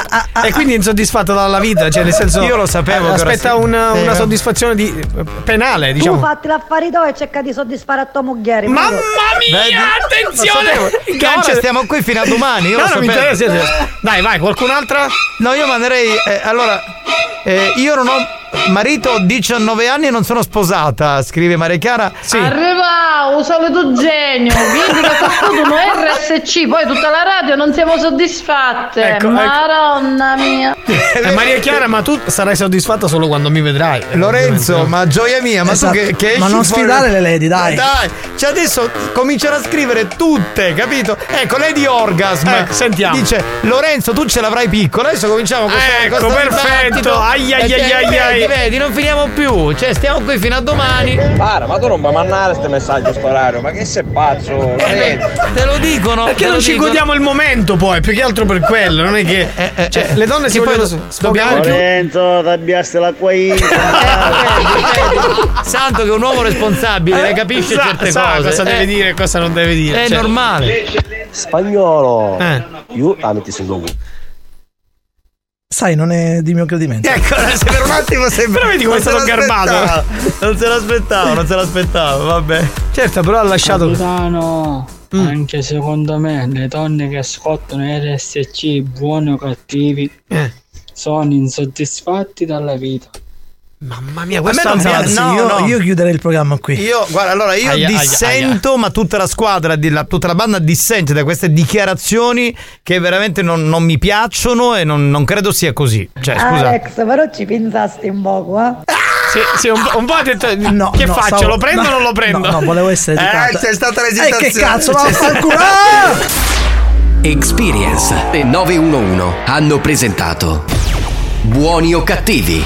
[0.45, 2.41] e quindi è insoddisfatto dalla vita, cioè nel senso.
[2.43, 3.57] Io lo sapevo Aspetta sì.
[3.57, 5.03] una, una soddisfazione di,
[5.43, 6.19] penale, Tu diciamo.
[6.19, 8.61] fatti l'affari tuoi e cerca di soddisfare a tua moglie.
[8.67, 9.75] Mamma mia, Vedi?
[10.01, 10.77] attenzione!
[10.77, 12.69] Ora stiamo qui fino a domani.
[12.69, 13.33] Io No, lo non mi sapevo.
[13.43, 13.87] interessa.
[14.01, 15.07] Dai, vai, qualcun'altra?
[15.39, 16.15] No, io manderei.
[16.25, 16.81] eh, allora,
[17.43, 18.13] eh, io non ho
[18.69, 22.11] marito, ho 19 anni e non sono sposata, scrive Maria Chiara.
[22.19, 22.37] Sì.
[22.37, 22.93] Arriva,
[23.71, 29.01] tuo genio, vedi che tu non è RSC, poi tutta la radio non siamo soddisfatte.
[29.03, 29.29] Ecco, ecco.
[29.29, 30.75] Madonna mia.
[30.85, 34.03] Eh, Maria Chiara, ma tu sarai soddisfatta solo quando mi vedrai.
[34.11, 35.93] Eh, Lorenzo, ma gioia mia, ma Esatto.
[35.93, 37.75] tu che, che Ma non fuori- sfidare le lady, dai.
[37.75, 41.17] Dai, cioè adesso comincerà a scrivere tutte, capito?
[41.27, 42.47] Ecco, Lady Orgasm.
[42.47, 43.15] Eh, sentiamo.
[43.15, 45.09] Dice Lorenzo, tu ce l'avrai piccola.
[45.09, 46.83] Adesso cominciamo con Ecco, perfetto.
[46.83, 47.19] dibattito.
[47.19, 49.73] Ai, ai, ai, te- ai, vedi, non finiamo più.
[49.73, 51.17] Cioè, stiamo qui fino a domani.
[51.37, 54.75] Para, ma tu non puoi mandare questo messaggio a sto orario, ma che sei pazzo?
[54.75, 55.23] Vedi?
[55.53, 56.25] Te lo dicono.
[56.25, 56.87] Perché non ci dicono.
[56.87, 59.49] godiamo il momento poi, più che altro per quello, non è che
[59.89, 60.99] cioè, le donne si vogliono più
[61.31, 63.55] Lorenzo, t'abbiaste l'acqua in.
[65.63, 68.49] Santo che è un uomo responsabile, ne capisce sa, certe sa cose.
[68.49, 70.03] cosa Eh, deve dire e cosa non deve dire.
[70.03, 70.17] È cioè.
[70.17, 70.85] normale.
[71.29, 72.37] Spagnolo.
[72.39, 72.63] Eh.
[72.93, 73.85] Io ah, metti sul logo.
[75.67, 77.09] Sai, non è di mio gradimento.
[77.09, 78.59] Ecco, se per un attimo sembra.
[78.61, 80.05] Però vedi come stato garbato.
[80.41, 82.67] Non se l'aspettavo, non se l'aspettavo, vabbè.
[82.91, 89.37] Certo, però ha lasciato Capitano, anche secondo me le donne che ascoltano RSC, buoni o
[89.37, 90.53] cattivi, Eh.
[90.93, 93.09] sono insoddisfatti dalla vita.
[93.87, 95.21] Mamma mia, questo non è pazzo.
[95.21, 95.67] no, io, no.
[95.67, 96.79] io chiuderei il programma qui.
[96.79, 99.75] Io, guarda, allora io Aia, aia, dissento, ma tutta la squadra,
[100.07, 105.09] tutta la banda dissente da queste dichiarazioni che veramente non, non mi piacciono e non,
[105.11, 106.09] non credo sia così.
[106.19, 106.67] Cioè, scusa.
[106.67, 108.73] Alex, però ci pensasti un poco, eh?
[109.31, 111.27] Sì, sì, un, po', un po' ha detto No, che no, faccio?
[111.37, 112.37] stavo- lo prendo o no, non lo prendo?
[112.39, 113.57] No, no, volevo essere educato.
[113.57, 114.51] Eh, c'è stata Eh, l'esitazione.
[114.51, 115.55] che cazzo, C'è vaffanculo!
[115.57, 116.15] Ah!
[117.21, 120.63] Experience e 911 hanno presentato
[121.41, 122.63] Buoni o cattivi?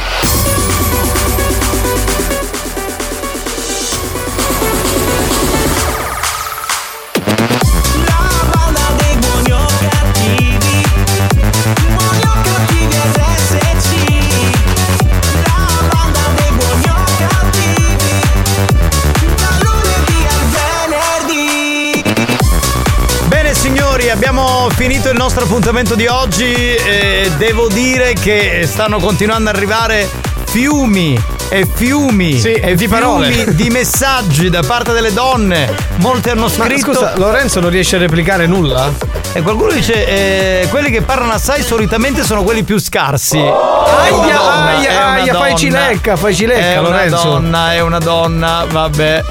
[24.69, 30.07] Abbiamo finito il nostro appuntamento di oggi e devo dire che stanno continuando ad arrivare
[30.45, 33.31] fiumi e fiumi Sì, e di parole.
[33.31, 35.73] fiumi di messaggi da parte delle donne.
[35.97, 36.93] Molte hanno Ma scritto.
[36.93, 38.91] scusa, Lorenzo non riesce a replicare nulla?
[39.33, 40.05] E qualcuno dice:
[40.61, 43.37] eh, quelli che parlano assai solitamente sono quelli più scarsi.
[43.37, 47.23] È una Aia, donna, aia, è una aia, fai cilecca, fai cilecca, È una Lorenzo.
[47.23, 49.23] donna, è una donna, vabbè.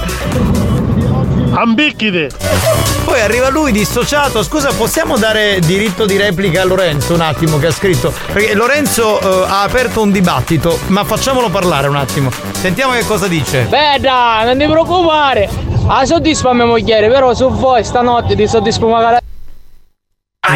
[1.55, 2.88] Ambicchite!
[3.09, 4.43] Poi arriva lui dissociato.
[4.43, 8.13] Scusa, possiamo dare diritto di replica a Lorenzo un attimo che ha scritto?
[8.31, 12.31] Perché Lorenzo eh, ha aperto un dibattito, ma facciamolo parlare un attimo.
[12.53, 13.63] Sentiamo che cosa dice.
[13.63, 15.49] Beh dai, non ti preoccupare.
[15.87, 19.28] Ah, soddisfa mia moglie, però su voi stanotte ti soddisfa magari.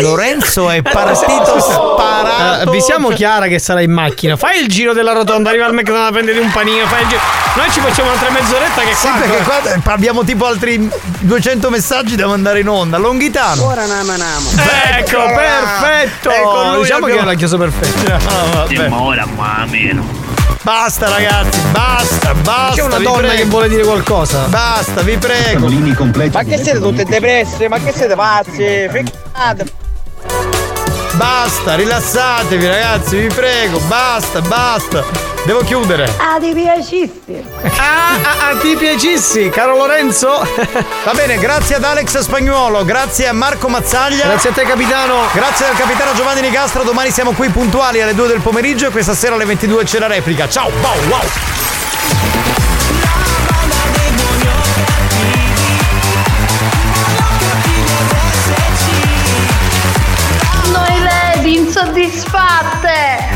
[0.00, 2.60] Lorenzo è partito sparato.
[2.60, 4.36] Eh, avvisiamo Chiara che sarà in macchina.
[4.36, 6.86] Fai il giro della rotonda, arriva al McDonald's a prendere un panino.
[6.86, 7.20] Fai il giro.
[7.54, 9.18] Noi ci facciamo un'altra mezz'oretta che Sì, qua.
[9.20, 10.90] perché qua eh, abbiamo tipo altri
[11.20, 12.96] 200 messaggi da mandare in onda.
[12.98, 13.64] Longhitano.
[13.66, 14.48] Ora nama nama.
[14.96, 15.36] Ecco, Eccola.
[15.36, 16.30] perfetto.
[16.30, 18.88] E con lui diciamo abbiamo- che l'ha chiuso perfetto.
[18.88, 20.20] No, ora, ma meno.
[20.62, 22.74] Basta ragazzi, basta, basta.
[22.74, 23.34] C'è una donna prego.
[23.34, 24.44] che vuole dire qualcosa.
[24.46, 25.66] Basta, vi prego.
[25.68, 27.68] Ma che siete tutte depresse?
[27.68, 28.88] Ma che siete pazzi?
[28.88, 29.72] Ficcate.
[31.14, 33.78] Basta, rilassatevi ragazzi, vi prego.
[33.80, 35.04] Basta, basta.
[35.44, 36.08] Devo chiudere.
[36.18, 37.44] Ah, ti piacisti?
[37.76, 40.28] Ah, ah, ah, ti piacissi, caro Lorenzo.
[41.04, 44.24] Va bene, grazie ad Alex Spagnuolo, grazie a Marco Mazzaglia.
[44.24, 45.28] Grazie a te, capitano.
[45.32, 46.84] Grazie al capitano Giovanni Nicastro.
[46.84, 50.06] Domani siamo qui puntuali alle 2 del pomeriggio e questa sera alle 22 c'è la
[50.06, 50.48] replica.
[50.48, 52.61] Ciao, wow, wow.
[62.02, 63.31] Insoddisfatte!